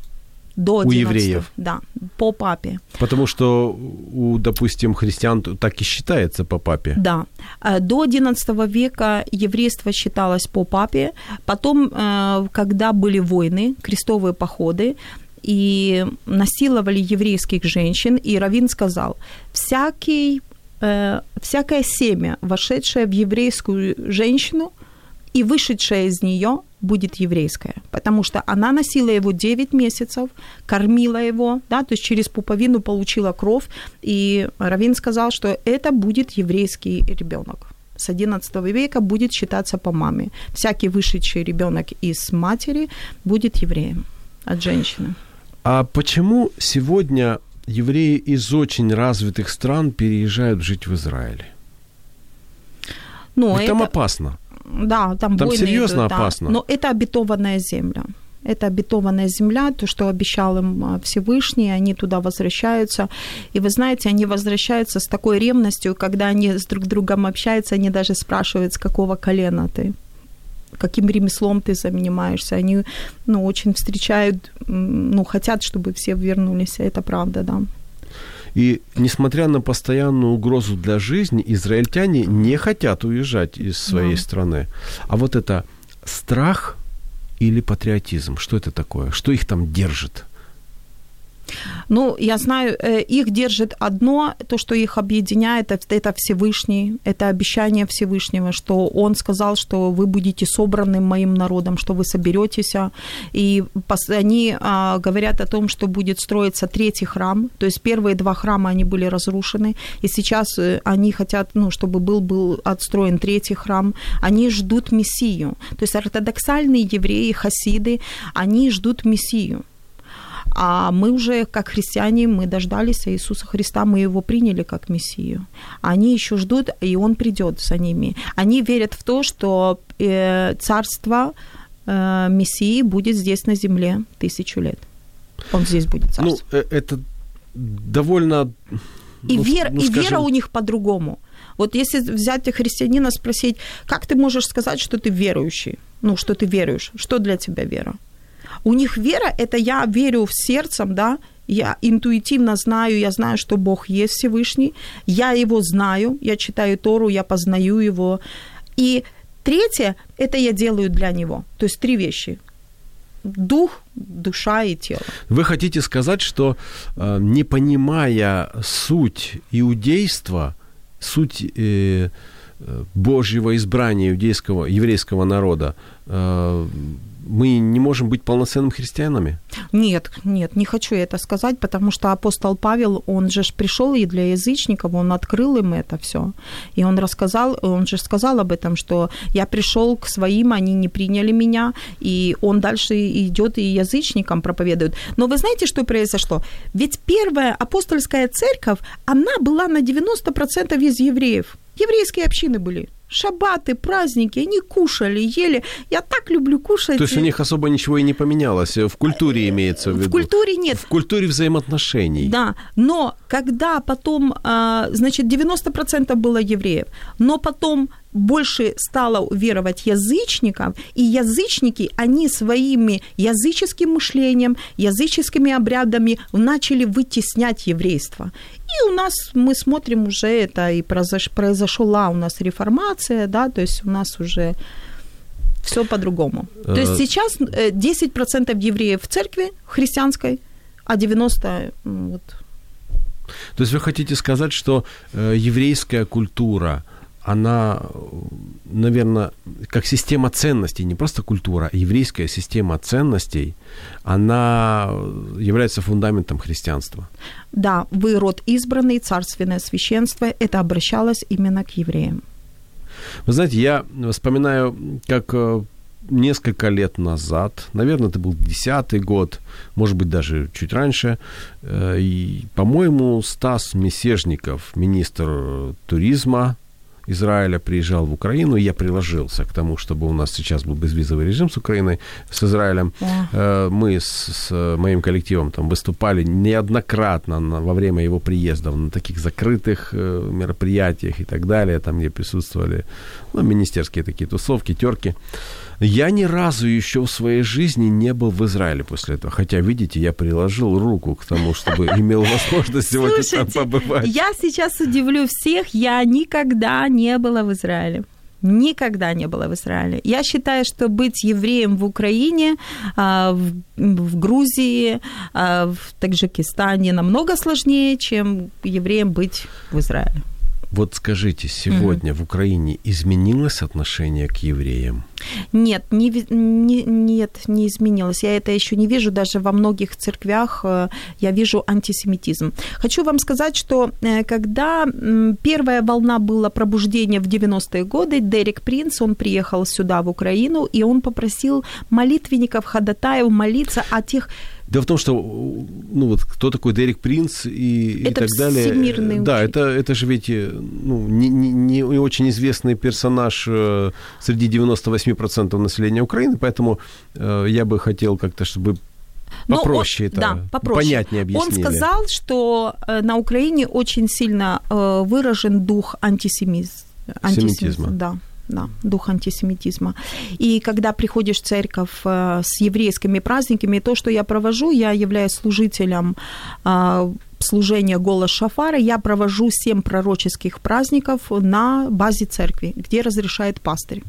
до 0.59 0.81
11, 0.81 0.89
у 0.89 1.01
евреев. 1.01 1.53
Да, 1.57 1.81
по 2.17 2.33
папе. 2.33 2.81
Потому 2.99 3.27
что 3.27 3.79
у, 4.13 4.39
допустим, 4.39 4.95
христиан 4.95 5.43
так 5.43 5.81
и 5.81 5.85
считается 5.85 6.45
по 6.45 6.59
папе. 6.59 6.95
Да. 6.97 7.27
Э, 7.63 7.81
до 7.81 8.03
11 8.03 8.49
века 8.67 9.25
еврейство 9.31 9.93
считалось 9.93 10.47
по 10.47 10.65
папе. 10.65 11.13
Потом, 11.47 11.91
э, 11.93 12.49
когда 12.53 12.93
были 12.93 13.21
войны, 13.21 13.75
крестовые 13.83 14.33
походы, 14.33 14.97
и 15.43 16.05
насиловали 16.27 16.99
еврейских 16.99 17.65
женщин, 17.65 18.17
и 18.17 18.39
Равин 18.39 18.69
сказал, 18.69 19.17
всякий 19.53 20.43
всякое 20.81 21.83
семя, 21.83 22.39
вошедшее 22.41 23.07
в 23.07 23.11
еврейскую 23.11 23.95
женщину, 24.13 24.73
и 25.35 25.43
вышедшая 25.43 26.07
из 26.07 26.23
нее 26.23 26.61
будет 26.81 27.17
еврейская, 27.17 27.75
потому 27.91 28.23
что 28.23 28.43
она 28.47 28.73
носила 28.73 29.11
его 29.11 29.33
9 29.33 29.73
месяцев, 29.73 30.31
кормила 30.67 31.23
его, 31.23 31.61
да, 31.69 31.83
то 31.83 31.93
есть 31.93 32.03
через 32.03 32.29
пуповину 32.29 32.81
получила 32.81 33.33
кровь, 33.33 33.65
и 34.03 34.49
Равин 34.59 34.95
сказал, 34.95 35.31
что 35.31 35.59
это 35.65 35.93
будет 35.93 36.31
еврейский 36.33 37.05
ребенок. 37.07 37.69
С 37.97 38.09
XI 38.09 38.73
века 38.73 39.01
будет 39.01 39.33
считаться 39.33 39.77
по 39.77 39.93
маме. 39.93 40.29
Всякий 40.55 40.89
вышедший 40.89 41.43
ребенок 41.43 41.89
из 42.01 42.33
матери 42.33 42.89
будет 43.25 43.57
евреем 43.57 44.05
от 44.45 44.63
женщины. 44.63 45.15
А 45.65 45.85
почему 45.85 46.51
сегодня 46.59 47.39
евреи 47.69 48.17
из 48.17 48.53
очень 48.53 48.93
развитых 48.93 49.49
стран 49.49 49.91
переезжают 49.93 50.63
жить 50.63 50.87
в 50.87 50.95
Израиль? 50.95 51.45
Ну, 53.37 53.53
Ведь 53.53 53.65
это... 53.65 53.73
там 53.73 53.83
опасно. 53.83 54.39
Да, 54.65 55.17
там, 55.17 55.39
Там 55.39 55.51
серьезно 55.53 56.01
идут, 56.01 56.09
да. 56.09 56.17
опасно? 56.17 56.51
Но 56.51 56.65
это 56.69 56.91
обетованная 56.91 57.59
земля. 57.59 58.03
Это 58.45 58.67
обетованная 58.67 59.29
земля, 59.29 59.71
то, 59.71 59.87
что 59.87 60.09
обещал 60.09 60.59
им 60.59 60.85
а, 60.85 60.99
Всевышний, 61.01 61.71
они 61.71 61.95
туда 61.95 62.21
возвращаются. 62.21 63.09
И 63.55 63.61
вы 63.61 63.71
знаете, 63.71 64.09
они 64.09 64.27
возвращаются 64.27 65.01
с 65.01 65.07
такой 65.07 65.39
ревностью, 65.39 65.95
когда 65.95 66.27
они 66.29 66.53
с 66.53 66.67
друг 66.67 66.87
другом 66.87 67.27
общаются, 67.27 67.75
они 67.75 67.91
даже 67.91 68.15
спрашивают, 68.15 68.73
с 68.73 68.79
какого 68.79 69.17
колена 69.17 69.69
ты 69.69 69.93
каким 70.79 71.09
ремеслом 71.09 71.61
ты 71.61 71.75
занимаешься. 71.75 72.57
Они 72.57 72.85
ну, 73.27 73.45
очень 73.45 73.73
встречают, 73.75 74.53
ну, 74.67 75.25
хотят, 75.25 75.63
чтобы 75.63 75.93
все 75.93 76.15
вернулись. 76.15 76.81
Это 76.81 77.03
правда, 77.03 77.43
да. 77.43 77.63
И 78.55 78.81
несмотря 78.97 79.49
на 79.49 79.61
постоянную 79.61 80.33
угрозу 80.33 80.77
для 80.77 80.99
жизни, 80.99 81.45
израильтяне 81.47 82.25
не 82.27 82.57
хотят 82.57 83.05
уезжать 83.05 83.59
из 83.59 83.79
своей 83.79 84.15
Да. 84.15 84.21
страны. 84.21 84.67
А 85.09 85.17
вот 85.17 85.37
это 85.37 85.65
страх 86.05 86.77
или 87.41 87.61
патриотизм, 87.61 88.37
что 88.37 88.57
это 88.57 88.71
такое? 88.71 89.11
Что 89.11 89.33
их 89.33 89.45
там 89.45 89.73
держит? 89.73 90.25
Ну, 91.89 92.17
я 92.19 92.39
знаю, 92.39 92.77
э, 92.79 93.01
их 93.01 93.31
держит 93.31 93.75
одно, 93.79 94.35
то, 94.47 94.59
что 94.59 94.75
их 94.75 94.99
объединяет, 94.99 95.73
это, 95.73 96.13
Всевышний, 96.17 96.99
это 97.05 97.29
обещание 97.29 97.87
Всевышнего, 97.87 98.53
что 98.53 98.89
Он 98.89 99.15
сказал, 99.15 99.57
что 99.57 99.91
вы 99.91 100.07
будете 100.07 100.47
собранным 100.47 101.05
моим 101.05 101.35
народом, 101.35 101.79
что 101.79 101.95
вы 101.95 102.05
соберетесь, 102.05 102.75
и 103.33 103.65
они 104.09 104.57
а, 104.61 104.99
говорят 104.99 105.41
о 105.41 105.47
том, 105.47 105.69
что 105.69 105.87
будет 105.87 106.21
строиться 106.21 106.67
третий 106.67 107.07
храм, 107.07 107.51
то 107.59 107.67
есть 107.67 107.81
первые 107.81 108.15
два 108.15 108.35
храма, 108.35 108.71
они 108.71 108.85
были 108.85 109.07
разрушены, 109.07 109.77
и 110.03 110.09
сейчас 110.09 110.59
э, 110.59 110.81
они 110.85 111.13
хотят, 111.13 111.51
ну, 111.55 111.71
чтобы 111.71 112.01
был, 112.01 112.21
был 112.21 112.61
отстроен 112.65 113.19
третий 113.19 113.55
храм, 113.55 113.95
они 114.23 114.51
ждут 114.51 114.93
Мессию, 114.93 115.57
то 115.71 115.83
есть 115.83 115.97
ортодоксальные 115.97 116.83
евреи, 116.83 117.33
хасиды, 117.33 118.01
они 118.35 118.71
ждут 118.71 119.05
Мессию, 119.05 119.65
а 120.61 120.91
мы 120.91 121.13
уже, 121.13 121.45
как 121.45 121.69
христиане, 121.69 122.27
мы 122.27 122.47
дождались 122.47 123.07
Иисуса 123.07 123.47
Христа, 123.47 123.85
мы 123.85 124.01
его 124.01 124.21
приняли 124.23 124.65
как 124.65 124.89
Мессию. 124.89 125.47
Они 125.83 126.13
еще 126.13 126.37
ждут, 126.37 126.71
и 126.81 126.97
Он 126.97 127.15
придет 127.15 127.61
за 127.61 127.79
ними. 127.79 128.17
Они 128.35 128.61
верят 128.63 128.95
в 128.95 129.05
то, 129.05 129.23
что 129.23 129.79
э, 130.01 130.55
царство 130.59 131.33
э, 131.87 132.27
Мессии 132.31 132.83
будет 132.83 133.17
здесь 133.17 133.47
на 133.47 133.55
земле 133.55 134.03
тысячу 134.19 134.61
лет. 134.61 134.79
Он 135.53 135.65
здесь 135.65 135.87
будет 135.87 136.19
Ну, 136.19 136.31
царствовать. 136.31 136.67
э, 136.73 136.77
это 136.77 136.99
довольно... 137.55 138.51
И, 139.29 139.37
ну, 139.37 139.43
вер, 139.45 139.71
ну, 139.71 139.81
и 139.81 139.87
скажем, 139.87 140.03
вера 140.03 140.19
у 140.19 140.29
них 140.29 140.49
по-другому. 140.51 141.19
Вот 141.57 141.77
если 141.77 142.01
взять 142.01 142.53
христианина, 142.53 143.11
спросить, 143.11 143.57
как 143.87 144.07
ты 144.07 144.17
можешь 144.17 144.47
сказать, 144.47 144.81
что 144.81 144.99
ты 144.99 145.11
верующий? 145.11 145.79
Ну, 146.03 146.17
что 146.17 146.35
ты 146.35 146.47
веруешь? 146.47 146.91
Что 146.97 147.19
для 147.19 147.37
тебя 147.37 147.65
вера? 147.65 147.95
У 148.65 148.73
них 148.73 148.97
вера– 148.97 149.35
это 149.39 149.57
я 149.57 149.85
верю 149.87 150.25
в 150.25 150.31
сердцем, 150.33 150.95
да, 150.95 151.19
я 151.49 151.77
интуитивно 151.83 152.57
знаю, 152.57 152.99
я 152.99 153.11
знаю, 153.11 153.39
что 153.39 153.57
Бог 153.57 153.89
есть 153.89 154.15
Всевышний, 154.15 154.75
я 155.07 155.33
Его 155.33 155.63
знаю, 155.63 156.19
я 156.21 156.37
читаю 156.37 156.77
Тору, 156.77 157.09
я 157.09 157.23
познаю 157.23 157.79
Его. 157.79 158.21
И 158.77 159.05
третье– 159.43 159.97
это 160.19 160.37
я 160.37 160.53
делаю 160.53 160.91
для 160.91 161.11
Него. 161.11 161.45
То 161.57 161.65
есть 161.65 161.81
три 161.81 161.97
вещи. 161.97 162.39
Дух, 163.25 163.83
душа 163.95 164.63
и 164.63 164.77
тело. 164.77 165.01
Вы 165.29 165.45
хотите 165.45 165.81
сказать, 165.81 166.21
что 166.21 166.57
э, 166.97 167.19
не 167.21 167.45
понимая 167.45 168.51
суть 168.63 169.39
иудейства, 169.51 170.55
суть 171.01 171.43
э, 171.43 172.11
э, 172.61 172.85
Божьего 172.95 173.57
избрания 173.57 174.11
иудейского, 174.11 174.67
еврейского 174.67 175.25
народа, 175.25 175.75
мы 177.29 177.59
не 177.59 177.79
можем 177.79 178.09
быть 178.09 178.23
полноценными 178.23 178.71
христианами? 178.71 179.39
Нет, 179.73 180.11
нет, 180.25 180.57
не 180.57 180.65
хочу 180.65 180.95
я 180.95 181.03
это 181.03 181.19
сказать, 181.19 181.59
потому 181.61 181.91
что 181.91 182.11
апостол 182.11 182.57
Павел, 182.57 183.05
он 183.07 183.31
же 183.31 183.43
пришел 183.57 183.95
и 183.95 184.07
для 184.07 184.31
язычников, 184.33 184.95
он 184.95 185.13
открыл 185.13 185.57
им 185.59 185.75
это 185.75 185.99
все. 185.99 186.33
И 186.75 186.85
он 186.85 186.99
рассказал, 186.99 187.59
он 187.63 187.87
же 187.87 187.99
сказал 187.99 188.41
об 188.41 188.53
этом, 188.53 188.77
что 188.77 189.11
я 189.35 189.47
пришел 189.47 189.97
к 189.97 190.09
своим, 190.09 190.53
они 190.53 190.75
не 190.75 190.89
приняли 190.89 191.33
меня, 191.33 191.75
и 192.01 192.37
он 192.41 192.61
дальше 192.61 192.95
идет 192.95 193.59
и 193.59 193.63
язычникам 193.63 194.43
проповедует. 194.43 194.95
Но 195.17 195.27
вы 195.27 195.37
знаете, 195.37 195.67
что 195.67 195.85
произошло? 195.85 196.43
Ведь 196.75 196.99
первая 196.99 197.55
апостольская 197.55 198.29
церковь, 198.29 198.79
она 199.05 199.33
была 199.41 199.69
на 199.69 199.79
90% 199.83 200.81
из 200.81 201.01
евреев. 201.01 201.57
Еврейские 201.77 202.25
общины 202.25 202.59
были. 202.59 202.89
Шабаты, 203.09 203.75
праздники, 203.75 204.39
они 204.39 204.61
кушали, 204.61 205.21
ели. 205.21 205.63
Я 205.91 206.01
так 206.01 206.31
люблю 206.31 206.59
кушать. 206.59 206.99
То 206.99 207.05
есть 207.05 207.17
у 207.17 207.21
них 207.21 207.41
особо 207.41 207.69
ничего 207.69 207.99
и 207.99 208.03
не 208.03 208.15
поменялось. 208.15 208.77
В 208.77 208.97
культуре 208.97 209.49
имеется 209.49 209.93
в 209.93 209.97
виду. 209.97 210.09
В 210.09 210.13
культуре 210.13 210.57
нет. 210.57 210.79
В 210.79 210.87
культуре 210.87 211.27
взаимоотношений. 211.27 212.29
Да, 212.29 212.55
но 212.77 213.15
когда 213.29 213.81
потом, 213.81 214.35
а, 214.45 214.89
значит, 214.93 215.27
90% 215.27 216.15
было 216.17 216.39
евреев, 216.39 216.87
но 217.19 217.39
потом 217.39 217.89
больше 218.13 218.75
стало 218.77 219.29
веровать 219.31 219.87
язычникам, 219.87 220.75
и 220.95 221.03
язычники, 221.03 221.91
они 221.97 222.29
своими 222.29 223.03
языческим 223.17 223.91
мышлением, 223.91 224.57
языческими 224.77 225.53
обрядами 225.53 226.19
начали 226.33 226.85
вытеснять 226.85 227.67
еврейство. 227.67 228.33
И 228.57 228.91
у 228.91 228.93
нас, 228.95 229.13
мы 229.35 229.55
смотрим 229.55 230.07
уже 230.07 230.27
это, 230.29 230.71
и 230.71 230.83
произош, 230.83 231.31
произошла 231.31 232.09
у 232.09 232.15
нас 232.15 232.41
реформация, 232.41 233.27
да, 233.27 233.49
то 233.49 233.61
есть 233.61 233.85
у 233.85 233.91
нас 233.91 234.21
уже 234.21 234.55
все 235.63 235.85
по-другому. 235.85 236.47
То 236.65 236.81
есть 236.81 236.93
Э. 236.93 236.97
сейчас 236.97 237.37
э, 237.41 237.71
10% 237.71 238.57
евреев 238.59 239.03
в 239.03 239.07
церкви 239.07 239.53
христианской, 239.67 240.41
а 240.85 240.97
90% 240.97 241.73
м, 241.85 242.11
вот, 242.11 242.23
То 243.57 243.63
есть 243.63 243.73
вы 243.73 243.81
хотите 243.81 244.15
сказать, 244.17 244.53
что 244.53 244.85
э, 245.13 245.35
еврейская 245.37 246.05
культура, 246.07 246.83
она, 247.29 247.83
наверное, 248.65 249.31
как 249.67 249.87
система 249.87 250.31
ценностей, 250.31 250.87
не 250.87 250.95
просто 250.95 251.23
культура, 251.23 251.69
а 251.73 251.77
еврейская 251.77 252.29
система 252.29 252.79
ценностей, 252.79 253.55
она 254.03 254.91
является 255.39 255.83
фундаментом 255.83 256.39
христианства. 256.39 257.09
Да, 257.53 257.87
вы 257.91 258.19
род 258.19 258.43
избранный, 258.49 258.99
царственное 258.99 259.59
священство, 259.59 260.27
это 260.41 260.61
обращалось 260.61 261.25
именно 261.31 261.65
к 261.65 261.77
евреям. 261.77 262.23
Вы 263.27 263.33
знаете, 263.33 263.61
я 263.61 263.85
вспоминаю, 264.11 264.75
как 265.07 265.35
э, 265.35 265.61
несколько 266.11 266.71
лет 266.71 266.99
назад, 266.99 267.69
наверное, 267.75 268.09
это 268.09 268.19
был 268.19 268.35
десятый 268.35 269.01
год, 269.01 269.41
может 269.77 269.97
быть, 269.97 270.09
даже 270.09 270.49
чуть 270.55 270.73
раньше, 270.73 271.19
э, 271.63 271.99
и, 272.01 272.47
по-моему, 272.55 273.21
Стас 273.23 273.75
Месежников, 273.75 274.73
министр 274.77 275.75
туризма 275.87 276.57
Израиля, 277.11 277.59
приезжал 277.59 278.07
в 278.07 278.13
Украину, 278.13 278.57
я 278.57 278.73
приложился 278.73 279.45
к 279.45 279.53
тому, 279.53 279.77
чтобы 279.77 280.07
у 280.07 280.13
нас 280.13 280.31
сейчас 280.33 280.65
был 280.65 280.75
безвизовый 280.75 281.27
режим 281.27 281.49
с 281.51 281.57
Украиной, 281.57 281.99
с 282.31 282.43
Израилем. 282.45 282.93
О. 283.01 283.07
Э, 283.33 283.69
Мы 283.71 283.97
с, 284.01 284.07
с 284.33 284.77
моим 284.77 285.01
коллективом 285.03 285.51
там 285.51 285.69
выступали 285.69 286.25
неоднократно 286.25 287.41
на- 287.41 287.61
во 287.61 287.75
время 287.75 288.03
его 288.05 288.19
приездов 288.21 288.77
на 288.77 288.91
таких 288.91 289.19
закрытых 289.19 289.91
э, 289.93 290.31
мероприятиях 290.33 291.21
и 291.21 291.25
так 291.25 291.47
далее, 291.47 291.79
там, 291.79 291.99
где 291.99 292.11
присутствовали 292.11 292.85
ну, 293.35 293.43
министерские 293.43 294.05
такие 294.05 294.27
тусовки, 294.27 294.75
терки. 294.75 295.15
Я 295.81 296.11
ни 296.11 296.25
разу 296.25 296.67
еще 296.67 297.01
в 297.01 297.11
своей 297.11 297.43
жизни 297.43 297.87
не 297.87 298.13
был 298.13 298.31
в 298.31 298.45
Израиле 298.45 298.83
после 298.83 299.15
этого. 299.15 299.31
Хотя, 299.31 299.61
видите, 299.61 300.01
я 300.01 300.13
приложил 300.13 300.79
руку 300.79 301.15
к 301.15 301.25
тому, 301.25 301.55
чтобы 301.55 301.87
имел 301.97 302.25
возможность 302.25 302.91
сегодня 302.91 303.23
там 303.23 303.47
побывать. 303.47 304.07
я 304.07 304.33
сейчас 304.41 304.81
удивлю 304.81 305.27
всех, 305.29 305.69
я 305.75 306.05
никогда 306.05 306.89
не 306.89 307.19
была 307.19 307.43
в 307.45 307.53
Израиле. 307.53 308.05
Никогда 308.41 309.15
не 309.15 309.27
была 309.27 309.49
в 309.49 309.55
Израиле. 309.55 310.01
Я 310.05 310.23
считаю, 310.23 310.65
что 310.65 310.89
быть 310.89 311.25
евреем 311.25 311.77
в 311.77 311.85
Украине, 311.85 312.55
а, 312.97 313.33
в, 313.33 313.53
в 313.77 314.19
Грузии, 314.19 315.01
а, 315.33 315.67
в 315.67 315.93
Таджикистане 315.99 316.93
намного 316.93 317.37
сложнее, 317.37 317.97
чем 317.97 318.51
евреем 318.63 319.11
быть 319.11 319.47
в 319.73 319.79
Израиле. 319.81 320.23
Вот 320.71 320.95
скажите, 320.95 321.49
сегодня 321.49 322.13
в 322.13 322.23
Украине 322.23 322.79
изменилось 322.85 323.63
отношение 323.63 324.29
к 324.29 324.37
евреям? 324.37 325.05
Нет, 325.53 325.85
не, 325.91 326.11
не, 326.31 326.83
нет, 326.83 327.39
не 327.47 327.67
изменилось. 327.67 328.23
Я 328.23 328.37
это 328.37 328.53
еще 328.53 328.77
не 328.77 328.87
вижу. 328.87 329.11
Даже 329.11 329.41
во 329.41 329.53
многих 329.53 329.97
церквях 329.97 330.61
э, 330.65 330.89
я 331.21 331.31
вижу 331.31 331.65
антисемитизм. 331.67 332.53
Хочу 332.75 333.03
вам 333.03 333.19
сказать, 333.19 333.57
что 333.57 333.91
э, 334.03 334.25
когда 334.25 334.87
первая 335.43 335.83
волна 335.83 336.19
была 336.19 336.51
пробуждения 336.51 337.21
в 337.21 337.27
90-е 337.27 337.85
годы, 337.85 338.21
Дерек 338.21 338.61
Принц, 338.61 339.01
он 339.01 339.15
приехал 339.15 339.65
сюда, 339.67 340.03
в 340.03 340.09
Украину, 340.09 340.67
и 340.67 340.83
он 340.83 341.01
попросил 341.01 341.65
молитвенников, 341.91 342.65
ходатаев 342.67 343.31
молиться 343.31 343.85
о 343.91 344.03
тех 344.03 344.29
Дело 344.69 344.83
в 344.83 344.87
том, 344.87 344.99
что 344.99 345.15
ну 345.15 346.09
вот 346.09 346.25
кто 346.25 346.51
такой 346.51 346.75
Дерек 346.75 346.99
Принц 346.99 347.47
и, 347.47 348.03
это 348.03 348.11
и 348.11 348.15
так 348.15 348.29
далее. 348.39 348.65
Всемирный 348.65 349.21
да, 349.21 349.43
это, 349.43 349.61
это 349.61 349.95
же 349.95 350.07
ведь 350.07 350.29
ну, 350.29 351.09
не, 351.09 351.29
не, 351.29 351.53
не 351.53 351.83
очень 351.83 352.29
известный 352.29 352.75
персонаж 352.75 353.47
э, 353.49 353.91
среди 354.21 354.49
98% 354.49 355.57
населения 355.57 356.03
Украины, 356.03 356.37
поэтому 356.37 356.79
э, 357.15 357.47
я 357.49 357.65
бы 357.65 357.79
хотел 357.79 358.19
как-то, 358.19 358.45
чтобы 358.45 358.77
попроще 359.47 360.09
он, 360.09 360.13
это, 360.13 360.21
да, 360.21 360.49
попроще. 360.51 360.85
понятнее 360.85 361.23
объяснили. 361.23 361.65
Он 361.65 361.65
сказал, 361.65 362.07
что 362.09 362.75
э, 362.87 363.01
на 363.01 363.17
Украине 363.17 363.67
очень 363.67 364.07
сильно 364.09 364.61
выражен 364.69 365.65
дух 365.65 365.97
антисемизма. 366.03 366.85
антисемизма. 367.23 367.91
Да 367.91 368.19
да, 368.49 368.69
дух 368.83 369.09
антисемитизма. 369.09 369.95
И 370.39 370.61
когда 370.61 370.93
приходишь 370.93 371.41
в 371.41 371.43
церковь 371.43 372.01
э, 372.05 372.43
с 372.45 372.61
еврейскими 372.61 373.19
праздниками, 373.19 373.79
то, 373.79 373.95
что 373.95 374.11
я 374.11 374.25
провожу, 374.25 374.71
я 374.71 374.93
являюсь 374.93 375.33
служителем 375.33 376.17
э, 376.65 377.13
служения 377.39 377.99
«Голос 377.99 378.31
Шафара», 378.31 378.79
я 378.79 378.99
провожу 378.99 379.51
семь 379.51 379.83
пророческих 379.83 380.61
праздников 380.61 381.31
на 381.31 381.89
базе 381.91 382.25
церкви, 382.25 382.73
где 382.75 383.03
разрешает 383.03 383.61
пастырь. 383.61 384.03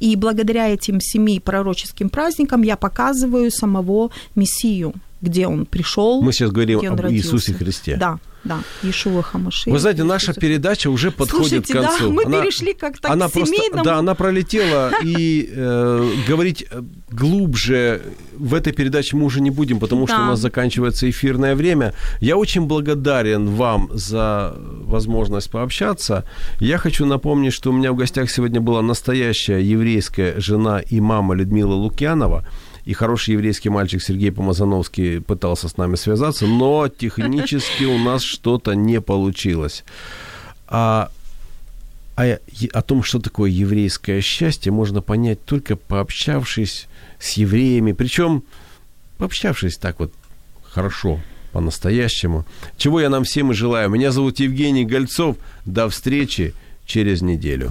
И 0.00 0.16
благодаря 0.16 0.68
этим 0.68 1.00
семи 1.00 1.40
пророческим 1.40 2.08
праздникам 2.08 2.62
я 2.62 2.76
показываю 2.76 3.50
самого 3.50 4.10
Мессию, 4.34 4.94
где 5.20 5.46
он 5.46 5.66
пришел. 5.66 6.22
Мы 6.22 6.32
сейчас 6.32 6.50
говорим 6.50 6.78
об 6.78 7.00
родился. 7.00 7.26
Иисусе 7.26 7.54
Христе. 7.54 7.96
Да, 7.96 8.18
да, 8.44 8.60
Ишуа 8.82 9.22
Хамаши. 9.22 9.70
Вы 9.70 9.78
знаете, 9.78 10.02
наша 10.02 10.32
передача 10.32 10.88
уже 10.88 11.10
подходит 11.10 11.66
Слушайте, 11.66 11.72
к 11.74 11.76
концу. 11.76 12.08
Да, 12.08 12.14
мы 12.14 12.24
она, 12.24 12.40
перешли 12.40 12.72
как-то 12.72 13.10
она 13.10 13.28
к 13.28 13.32
просто, 13.32 13.54
семейному. 13.54 13.84
Да, 13.84 13.98
она 13.98 14.14
пролетела, 14.14 14.92
и 15.02 15.50
э, 15.52 16.10
говорить 16.26 16.66
глубже 17.10 18.02
в 18.32 18.54
этой 18.54 18.72
передаче 18.72 19.16
мы 19.16 19.24
уже 19.24 19.42
не 19.42 19.50
будем, 19.50 19.78
потому 19.78 20.06
да. 20.06 20.14
что 20.14 20.22
у 20.22 20.26
нас 20.26 20.40
заканчивается 20.40 21.08
эфирное 21.10 21.54
время. 21.54 21.92
Я 22.20 22.38
очень 22.38 22.62
благодарен 22.62 23.46
вам 23.46 23.90
за 23.92 24.54
возможность 24.56 25.50
пообщаться. 25.50 26.24
Я 26.60 26.78
хочу 26.78 27.04
напомнить, 27.04 27.52
что 27.52 27.70
у 27.70 27.72
меня 27.72 27.92
в 27.92 27.96
гостях 27.96 28.30
сегодня 28.30 28.60
была 28.60 28.80
настоящая 28.80 29.60
еврейская 29.60 30.40
жена 30.40 30.80
и 30.80 31.00
мама 31.00 31.34
Людмила 31.34 31.74
Лукьянова 31.74 32.46
и 32.84 32.92
хороший 32.92 33.32
еврейский 33.32 33.68
мальчик 33.68 34.02
Сергей 34.02 34.32
Помазановский 34.32 35.20
пытался 35.20 35.68
с 35.68 35.76
нами 35.76 35.96
связаться, 35.96 36.46
но 36.46 36.88
технически 36.88 37.84
у 37.84 37.98
нас 37.98 38.22
что-то 38.22 38.74
не 38.74 39.00
получилось. 39.00 39.84
А, 40.66 41.10
а 42.16 42.38
о 42.72 42.82
том, 42.82 43.02
что 43.02 43.18
такое 43.18 43.50
еврейское 43.50 44.20
счастье, 44.20 44.72
можно 44.72 45.02
понять 45.02 45.44
только 45.44 45.76
пообщавшись 45.76 46.88
с 47.18 47.32
евреями, 47.32 47.92
причем 47.92 48.42
пообщавшись 49.18 49.76
так 49.76 50.00
вот 50.00 50.12
хорошо, 50.62 51.20
по-настоящему. 51.52 52.44
Чего 52.76 53.00
я 53.00 53.10
нам 53.10 53.24
всем 53.24 53.50
и 53.50 53.54
желаю. 53.54 53.90
Меня 53.90 54.12
зовут 54.12 54.38
Евгений 54.38 54.84
Гольцов. 54.84 55.36
До 55.64 55.88
встречи 55.88 56.54
через 56.86 57.22
неделю. 57.22 57.70